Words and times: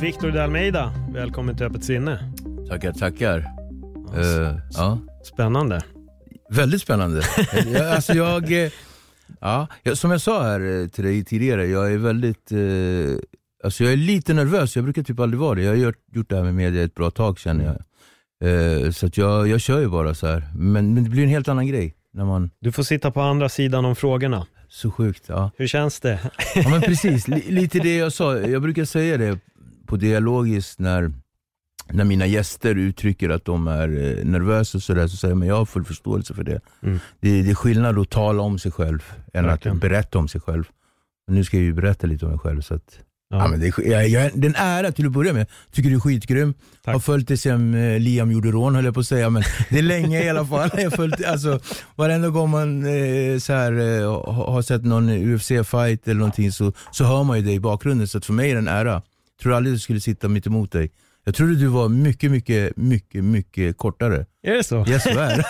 Victor 0.00 0.30
de 0.30 0.38
Almeida, 0.40 0.92
välkommen 1.12 1.56
till 1.56 1.66
Öppet 1.66 1.84
sinne. 1.84 2.32
Tackar, 2.68 2.92
tackar. 2.92 3.38
Eh, 4.16 4.58
ja. 4.74 4.98
Spännande. 5.24 5.80
Väldigt 6.50 6.82
spännande. 6.82 7.22
alltså 7.94 8.12
jag, 8.12 8.64
eh, 8.64 8.70
ja, 9.40 9.66
som 9.94 10.10
jag 10.10 10.20
sa 10.20 10.42
här 10.42 10.80
eh, 10.82 10.88
till 10.88 11.04
dig 11.04 11.24
tidigare, 11.24 11.66
jag 11.66 11.92
är 11.92 11.96
väldigt 11.98 12.52
eh, 12.52 12.58
alltså 13.64 13.84
jag 13.84 13.92
är 13.92 13.96
lite 13.96 14.34
nervös. 14.34 14.76
Jag 14.76 14.84
brukar 14.84 15.02
typ 15.02 15.20
aldrig 15.20 15.40
vara 15.40 15.54
det. 15.54 15.62
Jag 15.62 15.70
har 15.70 15.76
gjort, 15.76 15.98
gjort 16.12 16.30
det 16.30 16.36
här 16.36 16.42
med 16.44 16.54
media 16.54 16.82
ett 16.82 16.94
bra 16.94 17.10
tag 17.10 17.38
känner 17.38 17.64
jag. 17.64 17.76
Eh, 18.84 18.90
så 18.90 19.08
jag, 19.14 19.48
jag 19.48 19.60
kör 19.60 19.80
ju 19.80 19.88
bara 19.88 20.14
så 20.14 20.26
här. 20.26 20.48
Men, 20.56 20.94
men 20.94 21.04
det 21.04 21.10
blir 21.10 21.22
en 21.22 21.28
helt 21.28 21.48
annan 21.48 21.66
grej. 21.66 21.94
När 22.12 22.24
man, 22.24 22.50
Du 22.60 22.72
får 22.72 22.82
sitta 22.82 23.10
på 23.10 23.20
andra 23.20 23.48
sidan 23.48 23.84
om 23.84 23.96
frågorna. 23.96 24.46
så 24.68 24.90
sjukt. 24.90 25.24
Ja. 25.26 25.50
Hur 25.56 25.66
känns 25.66 26.00
det? 26.00 26.18
Ja 26.54 26.68
men 26.70 26.80
precis, 26.80 27.28
Li- 27.28 27.44
lite 27.50 27.78
det 27.78 27.96
jag 27.96 28.12
sa. 28.12 28.38
Jag 28.38 28.62
brukar 28.62 28.84
säga 28.84 29.16
det 29.16 29.38
på 29.88 29.96
dialogiskt 29.96 30.78
när, 30.78 31.12
när 31.90 32.04
mina 32.04 32.26
gäster 32.26 32.74
uttrycker 32.74 33.30
att 33.30 33.44
de 33.44 33.68
är 33.68 33.88
eh, 33.88 34.24
nervösa 34.24 34.78
och 34.78 34.82
sådär, 34.82 35.06
så 35.06 35.16
säger 35.16 35.32
jag 35.32 35.38
men 35.38 35.48
jag 35.48 35.56
har 35.56 35.64
full 35.66 35.84
förståelse 35.84 36.34
för 36.34 36.44
det. 36.44 36.60
Mm. 36.82 36.98
det. 37.20 37.42
Det 37.42 37.50
är 37.50 37.54
skillnad 37.54 37.98
att 37.98 38.10
tala 38.10 38.42
om 38.42 38.58
sig 38.58 38.72
själv 38.72 39.04
än 39.34 39.46
Verkligen. 39.46 39.76
att 39.76 39.80
berätta 39.80 40.18
om 40.18 40.28
sig 40.28 40.40
själv. 40.40 40.64
Men 41.26 41.36
nu 41.36 41.44
ska 41.44 41.56
jag 41.56 41.64
ju 41.64 41.72
berätta 41.72 42.06
lite 42.06 42.24
om 42.24 42.30
mig 42.30 42.40
själv. 42.40 42.60
Så 42.60 42.74
att, 42.74 42.98
Ja. 43.30 43.38
ja. 43.38 43.48
men 43.48 43.60
det, 43.60 43.78
jag, 43.78 44.08
jag, 44.08 44.30
det 44.34 44.46
är 44.46 44.50
en 44.50 44.56
ära 44.56 44.92
till 44.92 45.06
att 45.06 45.12
börja 45.12 45.32
med. 45.32 45.46
Tycker 45.72 45.90
du 45.90 45.96
är 45.96 46.00
skitgrym. 46.00 46.54
Tack. 46.84 46.92
Har 46.94 47.00
följt 47.00 47.28
dig 47.28 47.36
sen 47.36 47.74
eh, 47.74 48.00
Liam 48.00 48.32
gjorde 48.32 48.50
rån 48.50 48.74
höll 48.74 48.84
jag 48.84 48.94
på 48.94 49.00
att 49.00 49.06
säga, 49.06 49.30
men 49.30 49.42
det 49.70 49.78
är 49.78 49.82
länge 49.82 50.24
i 50.24 50.28
alla 50.28 50.46
fall. 50.46 50.70
Jag 50.76 50.92
följt, 50.92 51.24
alltså, 51.24 51.60
varenda 51.96 52.28
gång 52.28 52.50
man 52.50 52.86
eh, 52.86 53.38
så 53.38 53.52
här, 53.52 53.72
eh, 53.72 54.24
har 54.32 54.62
sett 54.62 54.84
någon 54.84 55.08
UFC-fight 55.10 55.98
eller 56.04 56.14
någonting 56.18 56.52
så, 56.52 56.72
så 56.92 57.04
hör 57.04 57.22
man 57.24 57.38
ju 57.38 57.44
dig 57.44 57.54
i 57.54 57.60
bakgrunden. 57.60 58.08
Så 58.08 58.18
att 58.18 58.24
för 58.26 58.32
mig 58.32 58.50
är 58.50 58.54
det 58.54 58.58
en 58.60 58.68
ära. 58.68 59.02
Tror 59.42 59.54
aldrig 59.54 59.74
du 59.74 59.78
skulle 59.78 60.00
sitta 60.00 60.28
mitt 60.28 60.46
emot 60.46 60.72
dig. 60.72 60.90
Jag 61.24 61.34
trodde 61.34 61.54
du 61.54 61.66
var 61.66 61.88
mycket, 61.88 62.30
mycket, 62.30 62.76
mycket, 62.76 63.24
mycket 63.24 63.76
kortare. 63.76 64.26
Är 64.42 64.54
det 64.54 64.64
så? 64.64 64.84
Yes, 64.88 65.02
tyvärr. 65.04 65.46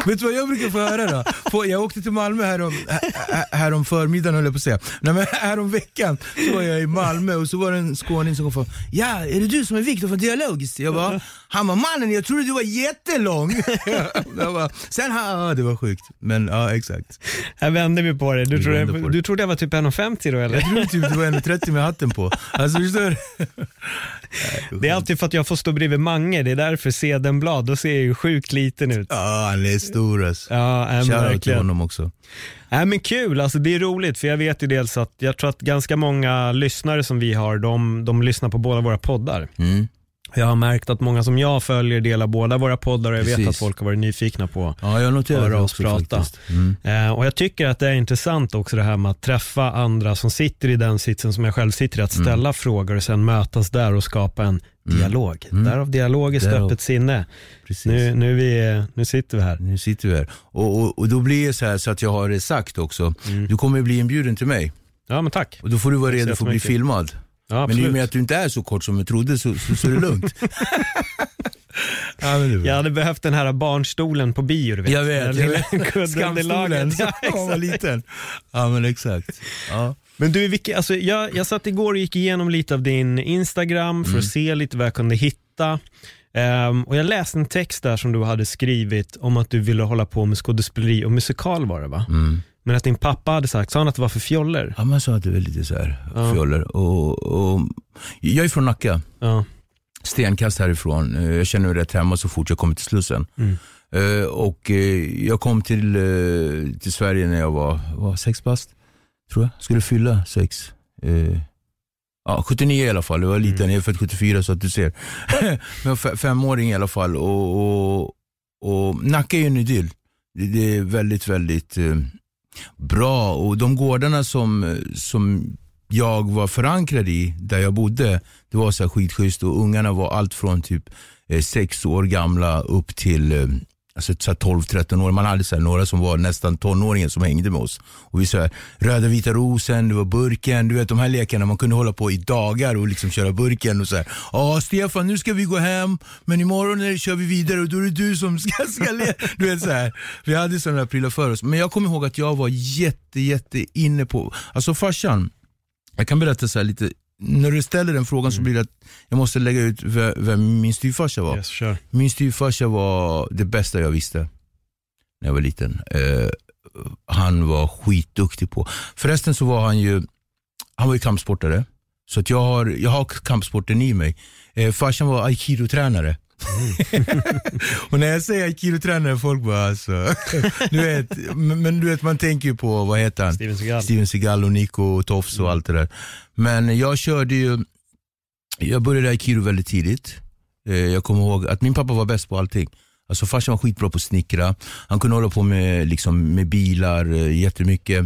Vet 0.05 0.19
du 0.19 0.25
vad 0.25 0.33
jag 0.33 0.47
brukar 0.47 0.69
få 0.69 0.79
höra 0.79 1.05
då? 1.11 1.23
På, 1.51 1.65
jag 1.65 1.81
åkte 1.83 2.01
till 2.01 2.11
Malmö 2.11 2.43
härom, 2.45 2.73
här, 2.87 3.45
här 3.57 3.73
om 3.73 3.85
förmiddagen 3.85 4.35
höll 4.35 4.43
jag 4.43 4.53
på 4.53 4.57
att 4.57 4.63
säga. 4.63 4.79
Nej, 5.01 5.13
men 5.13 5.25
här 5.31 5.59
om 5.59 5.71
veckan 5.71 6.17
så 6.49 6.55
var 6.55 6.61
jag 6.61 6.81
i 6.81 6.87
Malmö 6.87 7.35
och 7.35 7.47
så 7.49 7.57
var 7.57 7.71
det 7.71 7.77
en 7.77 7.95
skåning 7.95 8.35
som 8.35 8.45
kom 8.45 8.65
fram. 8.65 8.75
Ja, 8.91 9.25
är 9.25 9.39
det 9.39 9.47
du 9.47 9.65
som 9.65 9.77
är 9.77 9.81
Viktor 9.81 10.07
från 10.07 10.17
Dialogiskt? 10.17 10.79
Jag 10.79 10.93
bara, 10.93 11.21
han 11.47 11.67
var 11.67 11.75
mannen 11.75 12.11
jag 12.11 12.25
trodde 12.25 12.43
du 12.43 12.53
var 12.53 12.61
jättelång. 12.61 13.51
jag 14.37 14.53
bara, 14.53 14.69
Sen, 14.89 15.11
ja, 15.15 15.53
det 15.53 15.63
var 15.63 15.75
sjukt. 15.75 16.01
Men 16.19 16.47
ja, 16.47 16.75
exakt. 16.75 17.19
Här 17.55 17.69
vänder 17.69 18.03
vi 18.03 18.13
på 18.13 18.33
det. 18.33 18.45
Du, 18.45 18.57
Vi 18.57 18.63
trodde, 18.63 18.87
på 18.87 18.93
det. 18.93 19.09
du 19.11 19.21
trodde 19.21 19.43
jag 19.43 19.47
var 19.47 19.55
typ 19.55 19.73
1,50 19.73 20.31
då 20.31 20.37
eller? 20.37 20.55
Jag 20.55 20.69
trodde 20.69 20.87
typ 20.87 21.09
du 21.13 21.17
var 21.19 21.25
1,30 21.25 21.71
med 21.71 21.83
hatten 21.83 22.09
på. 22.09 22.31
Alltså 22.51 22.79
förstår 22.79 23.09
du? 23.09 23.15
Det 24.81 24.89
är 24.89 24.93
alltid 24.93 25.19
för 25.19 25.25
att 25.25 25.33
jag 25.33 25.47
får 25.47 25.55
stå 25.55 25.71
bredvid 25.71 25.99
Mange, 25.99 26.43
det 26.43 26.51
är 26.51 26.55
därför 26.55 26.91
Sedenblad, 26.91 27.65
då 27.65 27.75
ser 27.75 27.89
jag 27.89 28.01
ju 28.03 28.15
sjukt 28.15 28.53
liten 28.53 28.91
ut. 28.91 29.07
Ja, 29.09 29.47
han 29.51 29.65
är 29.65 29.79
stor 29.91 30.25
alltså. 30.25 30.53
Ja, 30.53 30.99
äh, 30.99 31.05
Shoutout 31.05 31.41
till 31.41 31.55
honom 31.55 31.81
också. 31.81 32.11
Nej 32.69 32.85
men 32.85 32.99
kul, 32.99 33.41
alltså 33.41 33.59
det 33.59 33.75
är 33.75 33.79
roligt 33.79 34.17
för 34.17 34.27
jag 34.27 34.37
vet 34.37 34.63
ju 34.63 34.67
dels 34.67 34.97
att 34.97 35.15
jag 35.17 35.37
tror 35.37 35.49
att 35.49 35.61
ganska 35.61 35.97
många 35.97 36.51
lyssnare 36.51 37.03
som 37.03 37.19
vi 37.19 37.33
har, 37.33 37.57
de, 37.57 38.05
de 38.05 38.21
lyssnar 38.21 38.49
på 38.49 38.57
båda 38.57 38.81
våra 38.81 38.97
poddar. 38.97 39.47
Mm. 39.57 39.87
Jag 40.35 40.45
har 40.45 40.55
märkt 40.55 40.89
att 40.89 40.99
många 40.99 41.23
som 41.23 41.37
jag 41.37 41.63
följer 41.63 42.01
delar 42.01 42.27
båda 42.27 42.57
våra 42.57 42.77
poddar 42.77 43.11
och 43.11 43.17
jag 43.17 43.23
vet 43.23 43.35
Precis. 43.35 43.49
att 43.49 43.57
folk 43.57 43.79
har 43.79 43.85
varit 43.85 43.99
nyfikna 43.99 44.47
på 44.47 44.75
Ja, 44.81 45.01
jag 45.01 45.13
noterade 45.13 45.43
Höra 45.43 45.61
oss 45.61 45.77
prata. 45.77 46.23
Mm. 46.49 46.75
Eh, 46.83 47.11
och 47.11 47.25
jag 47.25 47.35
tycker 47.35 47.67
att 47.67 47.79
det 47.79 47.87
är 47.87 47.93
intressant 47.93 48.55
också 48.55 48.75
det 48.75 48.83
här 48.83 48.97
med 48.97 49.11
att 49.11 49.21
träffa 49.21 49.71
andra 49.71 50.15
som 50.15 50.31
sitter 50.31 50.69
i 50.69 50.75
den 50.75 50.99
sitsen 50.99 51.33
som 51.33 51.43
jag 51.45 51.55
själv 51.55 51.71
sitter 51.71 51.99
i, 51.99 52.01
att 52.01 52.11
ställa 52.11 52.53
frågor 52.53 52.95
och 52.95 53.03
sen 53.03 53.25
mötas 53.25 53.69
där 53.69 53.93
och 53.93 54.03
skapa 54.03 54.43
en 54.43 54.61
dialog. 54.83 55.47
Mm. 55.51 55.63
Därav 55.63 55.89
dialogiskt 55.91 56.45
Därav. 56.45 56.65
öppet 56.65 56.81
sinne. 56.81 57.25
Precis. 57.67 57.85
Nu, 57.85 58.15
nu, 58.15 58.33
vi, 58.33 58.83
nu 58.93 59.05
sitter 59.05 59.37
vi 59.37 59.43
här. 59.43 59.57
Nu 59.59 59.77
sitter 59.77 60.07
vi 60.09 60.15
här. 60.15 60.27
Och, 60.33 60.81
och, 60.81 60.99
och 60.99 61.09
då 61.09 61.19
blir 61.19 61.47
det 61.47 61.53
så 61.53 61.65
här 61.65 61.77
så 61.77 61.91
att 61.91 62.01
jag 62.01 62.11
har 62.11 62.29
det 62.29 62.39
sagt 62.39 62.77
också. 62.77 63.13
Mm. 63.27 63.47
Du 63.47 63.57
kommer 63.57 63.81
bli 63.81 63.97
inbjuden 63.97 64.35
till 64.35 64.47
mig 64.47 64.71
Ja 65.07 65.21
men 65.21 65.31
tack. 65.31 65.59
och 65.63 65.69
då 65.69 65.77
får 65.77 65.91
du 65.91 65.97
vara 65.97 66.11
redo 66.11 66.35
för 66.35 66.45
att 66.45 66.49
bli 66.49 66.59
filmad. 66.59 67.11
Ja, 67.51 67.67
Men 67.67 67.79
i 67.79 67.87
och 67.87 67.91
med 67.91 68.03
att 68.03 68.11
du 68.11 68.19
inte 68.19 68.35
är 68.35 68.49
så 68.49 68.63
kort 68.63 68.83
som 68.83 68.97
jag 68.97 69.07
trodde 69.07 69.37
så, 69.39 69.55
så, 69.55 69.75
så 69.75 69.87
är 69.87 69.91
det 69.91 69.99
lugnt. 69.99 70.35
ja, 72.21 72.37
det. 72.37 72.67
Jag 72.67 72.75
hade 72.75 72.89
behövt 72.91 73.21
den 73.21 73.33
här 73.33 73.53
barnstolen 73.53 74.33
på 74.33 74.41
bio 74.41 74.75
du 74.75 74.81
vet. 74.81 74.91
jag 74.91 75.03
vet. 75.03 75.25
Den 75.25 75.35
Jag 75.37 75.45
lilla 75.45 75.63
vet. 75.95 76.09
Skamstolen 76.09 76.91
Ja, 76.99 77.11
var 77.21 77.53
exakt. 77.53 77.59
liten. 77.59 78.03
Ja 78.51 78.69
men 78.69 78.85
exakt. 78.85 79.41
Ja. 79.69 79.95
Men 80.17 80.31
du, 80.31 80.47
vilka, 80.47 80.77
alltså, 80.77 80.95
jag, 80.95 81.35
jag 81.35 81.47
satt 81.47 81.67
igår 81.67 81.93
och 81.93 81.99
gick 81.99 82.15
igenom 82.15 82.49
lite 82.49 82.73
av 82.73 82.81
din 82.81 83.19
Instagram 83.19 84.05
för 84.05 84.17
att 84.17 84.25
se 84.25 84.55
lite 84.55 84.77
vad 84.77 84.85
jag 84.85 84.93
kunde 84.93 85.15
hitta. 85.15 85.79
Ehm, 86.33 86.83
och 86.83 86.95
jag 86.95 87.05
läste 87.05 87.37
en 87.39 87.45
text 87.45 87.83
där 87.83 87.97
som 87.97 88.11
du 88.11 88.23
hade 88.23 88.45
skrivit 88.45 89.15
om 89.19 89.37
att 89.37 89.49
du 89.49 89.59
ville 89.59 89.83
hålla 89.83 90.05
på 90.05 90.25
med 90.25 90.37
skådespeleri 90.37 91.05
och 91.05 91.11
musikal 91.11 91.65
var 91.65 91.81
det 91.81 91.87
va? 91.87 92.05
Mm. 92.09 92.41
Men 92.63 92.75
att 92.75 92.83
din 92.83 92.95
pappa 92.95 93.31
hade 93.31 93.47
sagt, 93.47 93.71
sa 93.71 93.79
han 93.79 93.87
att 93.87 93.95
det 93.95 94.01
var 94.01 94.09
för 94.09 94.19
fjoller? 94.19 94.73
ja 94.77 94.83
man 94.85 95.01
sa 95.01 95.15
att 95.15 95.23
det 95.23 95.31
var 95.31 95.39
lite 95.39 95.65
så 95.65 95.75
här 95.75 96.05
Ja. 96.15 96.33
fjoller. 96.33 96.75
Och, 96.77 97.23
och, 97.23 97.61
jag 98.19 98.45
är 98.45 98.49
från 98.49 98.65
Nacka. 98.65 99.01
Ja. 99.19 99.45
stenkast 100.03 100.59
härifrån. 100.59 101.15
Eh, 101.15 101.31
Jag 101.35 101.47
känner 101.47 101.67
mig 101.67 101.75
rätt 101.77 101.91
hemma 101.91 102.17
så 102.17 102.29
fort 102.29 102.49
jag 102.49 102.57
kommer 102.57 102.75
till 102.75 102.85
Slussen. 102.85 103.25
Mm. 103.37 103.57
Eh, 103.91 104.25
och 104.25 104.71
eh, 104.71 105.25
jag 105.25 105.39
kom 105.41 105.61
till, 105.61 105.93
till 106.81 106.93
Sverige 106.93 107.27
när 107.27 107.39
jag 107.39 107.51
var, 107.51 107.79
var 107.95 108.15
sex 108.15 108.43
bast, 108.43 108.69
tror 109.33 109.43
jag. 109.45 109.63
Skulle 109.63 109.81
fylla 109.81 110.25
sex. 110.25 110.71
Ja, 112.25 112.43
79 112.47 112.85
i 112.85 112.89
alla 112.89 113.01
fall, 113.01 113.21
jag 113.21 113.29
var 113.29 113.39
liten, 113.39 113.69
jag 113.69 113.77
är 113.77 113.81
född 113.81 113.99
74 113.99 114.43
så 114.43 114.51
att 114.51 114.61
du 114.61 114.69
ser. 114.69 114.93
Men 115.85 115.97
femåring 116.17 116.69
i 116.69 116.73
alla 116.75 116.87
fall. 116.87 117.17
Och, 117.17 117.57
och, 118.01 118.11
och 118.61 119.03
Nacka 119.05 119.37
är 119.37 119.41
ju 119.41 119.47
en 119.47 119.57
idyll. 119.57 119.89
Det, 120.33 120.45
det 120.47 120.77
är 120.77 120.81
väldigt, 120.81 121.27
väldigt 121.27 121.77
bra. 122.77 123.33
Och 123.33 123.57
de 123.57 123.75
gårdarna 123.75 124.23
som, 124.23 124.77
som 124.95 125.53
jag 125.87 126.31
var 126.31 126.47
förankrad 126.47 127.09
i, 127.09 127.35
där 127.39 127.59
jag 127.59 127.73
bodde, 127.73 128.21
det 128.51 128.57
var 128.57 128.71
så 128.71 128.83
här 128.83 128.89
skitschysst 128.89 129.43
och 129.43 129.61
ungarna 129.61 129.91
var 129.91 130.11
allt 130.11 130.33
från 130.33 130.61
typ 130.61 130.89
eh, 131.27 131.41
sex 131.41 131.85
år 131.85 132.03
gamla 132.03 132.61
upp 132.61 132.95
till 132.95 133.31
eh, 133.31 133.47
alltså, 133.95 134.13
12-13 134.13 135.03
år. 135.03 135.11
Man 135.11 135.25
hade 135.25 135.43
så 135.43 135.55
här, 135.55 135.61
några 135.61 135.85
som 135.85 135.99
var 135.99 136.17
nästan 136.17 136.57
tonåringar 136.57 137.07
som 137.07 137.23
hängde 137.23 137.49
med 137.49 137.61
oss. 137.61 137.79
Och 137.85 138.21
vi 138.21 138.25
så 138.25 138.39
här, 138.39 138.49
Röda 138.77 139.07
vita 139.07 139.33
rosen, 139.33 139.87
det 139.87 139.95
var 139.95 140.05
burken, 140.05 140.67
du 140.67 140.75
vet 140.75 140.89
de 140.89 140.99
här 140.99 141.09
lekarna 141.09 141.45
man 141.45 141.57
kunde 141.57 141.75
hålla 141.75 141.93
på 141.93 142.11
i 142.11 142.17
dagar 142.17 142.75
och 142.75 142.87
liksom 142.87 143.09
köra 143.09 143.31
burken 143.31 143.81
och 143.81 143.87
så 143.87 143.95
här. 143.95 144.07
Ja 144.31 144.61
Stefan 144.61 145.07
nu 145.07 145.17
ska 145.17 145.33
vi 145.33 145.43
gå 145.43 145.57
hem 145.57 145.97
men 146.25 146.41
imorgon 146.41 146.97
kör 146.97 147.15
vi 147.15 147.25
vidare 147.25 147.59
och 147.59 147.69
då 147.69 147.77
är 147.77 147.81
det 147.81 147.89
du 147.89 148.15
som 148.15 148.39
ska, 148.39 148.65
ska 148.71 148.91
le. 148.91 149.13
Du 149.37 149.49
vet 149.49 149.61
så 149.61 149.71
här. 149.71 149.93
Vi 150.25 150.35
hade 150.35 150.59
sådana 150.59 150.85
prylar 150.85 151.09
för 151.09 151.29
oss. 151.29 151.43
Men 151.43 151.59
jag 151.59 151.71
kommer 151.71 151.89
ihåg 151.89 152.05
att 152.05 152.17
jag 152.17 152.35
var 152.35 152.47
jätte, 152.51 153.19
jätte 153.19 153.65
inne 153.73 154.05
på, 154.05 154.33
alltså 154.53 154.73
farsan, 154.73 155.29
jag 155.95 156.07
kan 156.07 156.19
berätta 156.19 156.47
så 156.47 156.59
här 156.59 156.63
lite, 156.63 156.91
när 157.23 157.51
du 157.51 157.61
ställer 157.63 157.93
den 157.93 158.05
frågan 158.05 158.31
så 158.31 158.41
blir 158.41 158.53
det 158.53 158.61
att 158.61 158.83
jag 159.09 159.17
måste 159.17 159.39
lägga 159.39 159.61
ut 159.61 159.83
ve- 159.83 160.13
vem 160.17 160.61
min 160.61 160.73
styvfarsa 160.73 161.21
var. 161.21 161.37
Yes, 161.37 161.47
kör. 161.47 161.77
Min 161.89 162.09
styvfarsa 162.09 162.67
var 162.67 163.27
det 163.31 163.45
bästa 163.45 163.79
jag 163.79 163.89
visste 163.89 164.17
när 165.21 165.27
jag 165.29 165.33
var 165.33 165.41
liten. 165.41 165.81
Eh, 165.91 166.29
han 167.05 167.47
var 167.47 167.67
skitduktig 167.67 168.51
på. 168.51 168.67
Förresten 168.95 169.33
så 169.35 169.45
var 169.45 169.61
han 169.65 169.79
ju, 169.79 170.01
han 170.75 170.87
var 170.87 170.93
ju 170.95 170.99
kampsportare. 170.99 171.65
Så 172.09 172.19
att 172.19 172.29
jag, 172.29 172.41
har, 172.41 172.65
jag 172.65 172.89
har 172.89 173.05
kampsporten 173.05 173.81
i 173.81 173.93
mig. 173.93 174.15
Eh, 174.53 174.71
farsan 174.71 175.07
var 175.07 175.23
aikido-tränare. 175.29 176.15
och 177.89 177.99
när 177.99 178.07
jag 178.07 178.21
säger 178.21 178.45
aikido-tränare, 178.45 179.17
folk 179.17 179.43
bara 179.43 179.67
alltså, 179.67 179.91
du 180.71 180.77
vet, 180.77 181.35
men, 181.35 181.79
du 181.79 181.89
vet 181.89 182.01
man 182.01 182.17
tänker 182.17 182.49
ju 182.49 182.55
på, 182.55 182.85
vad 182.85 182.99
heter 182.99 183.23
han? 183.23 183.33
Steven 183.33 183.57
Seagal. 183.57 183.83
Steven 183.83 184.07
Seagal 184.07 184.43
och 184.43 184.51
Nico 184.51 185.03
Tofs 185.03 185.39
och 185.39 185.51
allt 185.51 185.65
det 185.65 185.73
där. 185.73 185.89
Men 186.35 186.77
jag 186.77 186.97
körde 186.97 187.35
ju, 187.35 187.59
jag 188.57 188.81
började 188.81 189.09
aikido 189.09 189.41
väldigt 189.41 189.67
tidigt. 189.67 190.15
Eh, 190.67 190.75
jag 190.75 191.03
kommer 191.03 191.21
ihåg 191.21 191.47
att 191.47 191.61
min 191.61 191.73
pappa 191.73 191.93
var 191.93 192.05
bäst 192.05 192.29
på 192.29 192.37
allting. 192.37 192.69
Alltså 193.09 193.25
farsan 193.25 193.53
var 193.53 193.57
skitbra 193.57 193.89
på 193.89 193.95
att 193.95 194.01
snickra. 194.01 194.55
Han 194.87 194.99
kunde 194.99 195.15
hålla 195.15 195.29
på 195.29 195.43
med, 195.43 195.87
liksom, 195.87 196.35
med 196.35 196.47
bilar 196.47 197.13
eh, 197.13 197.37
jättemycket. 197.39 198.05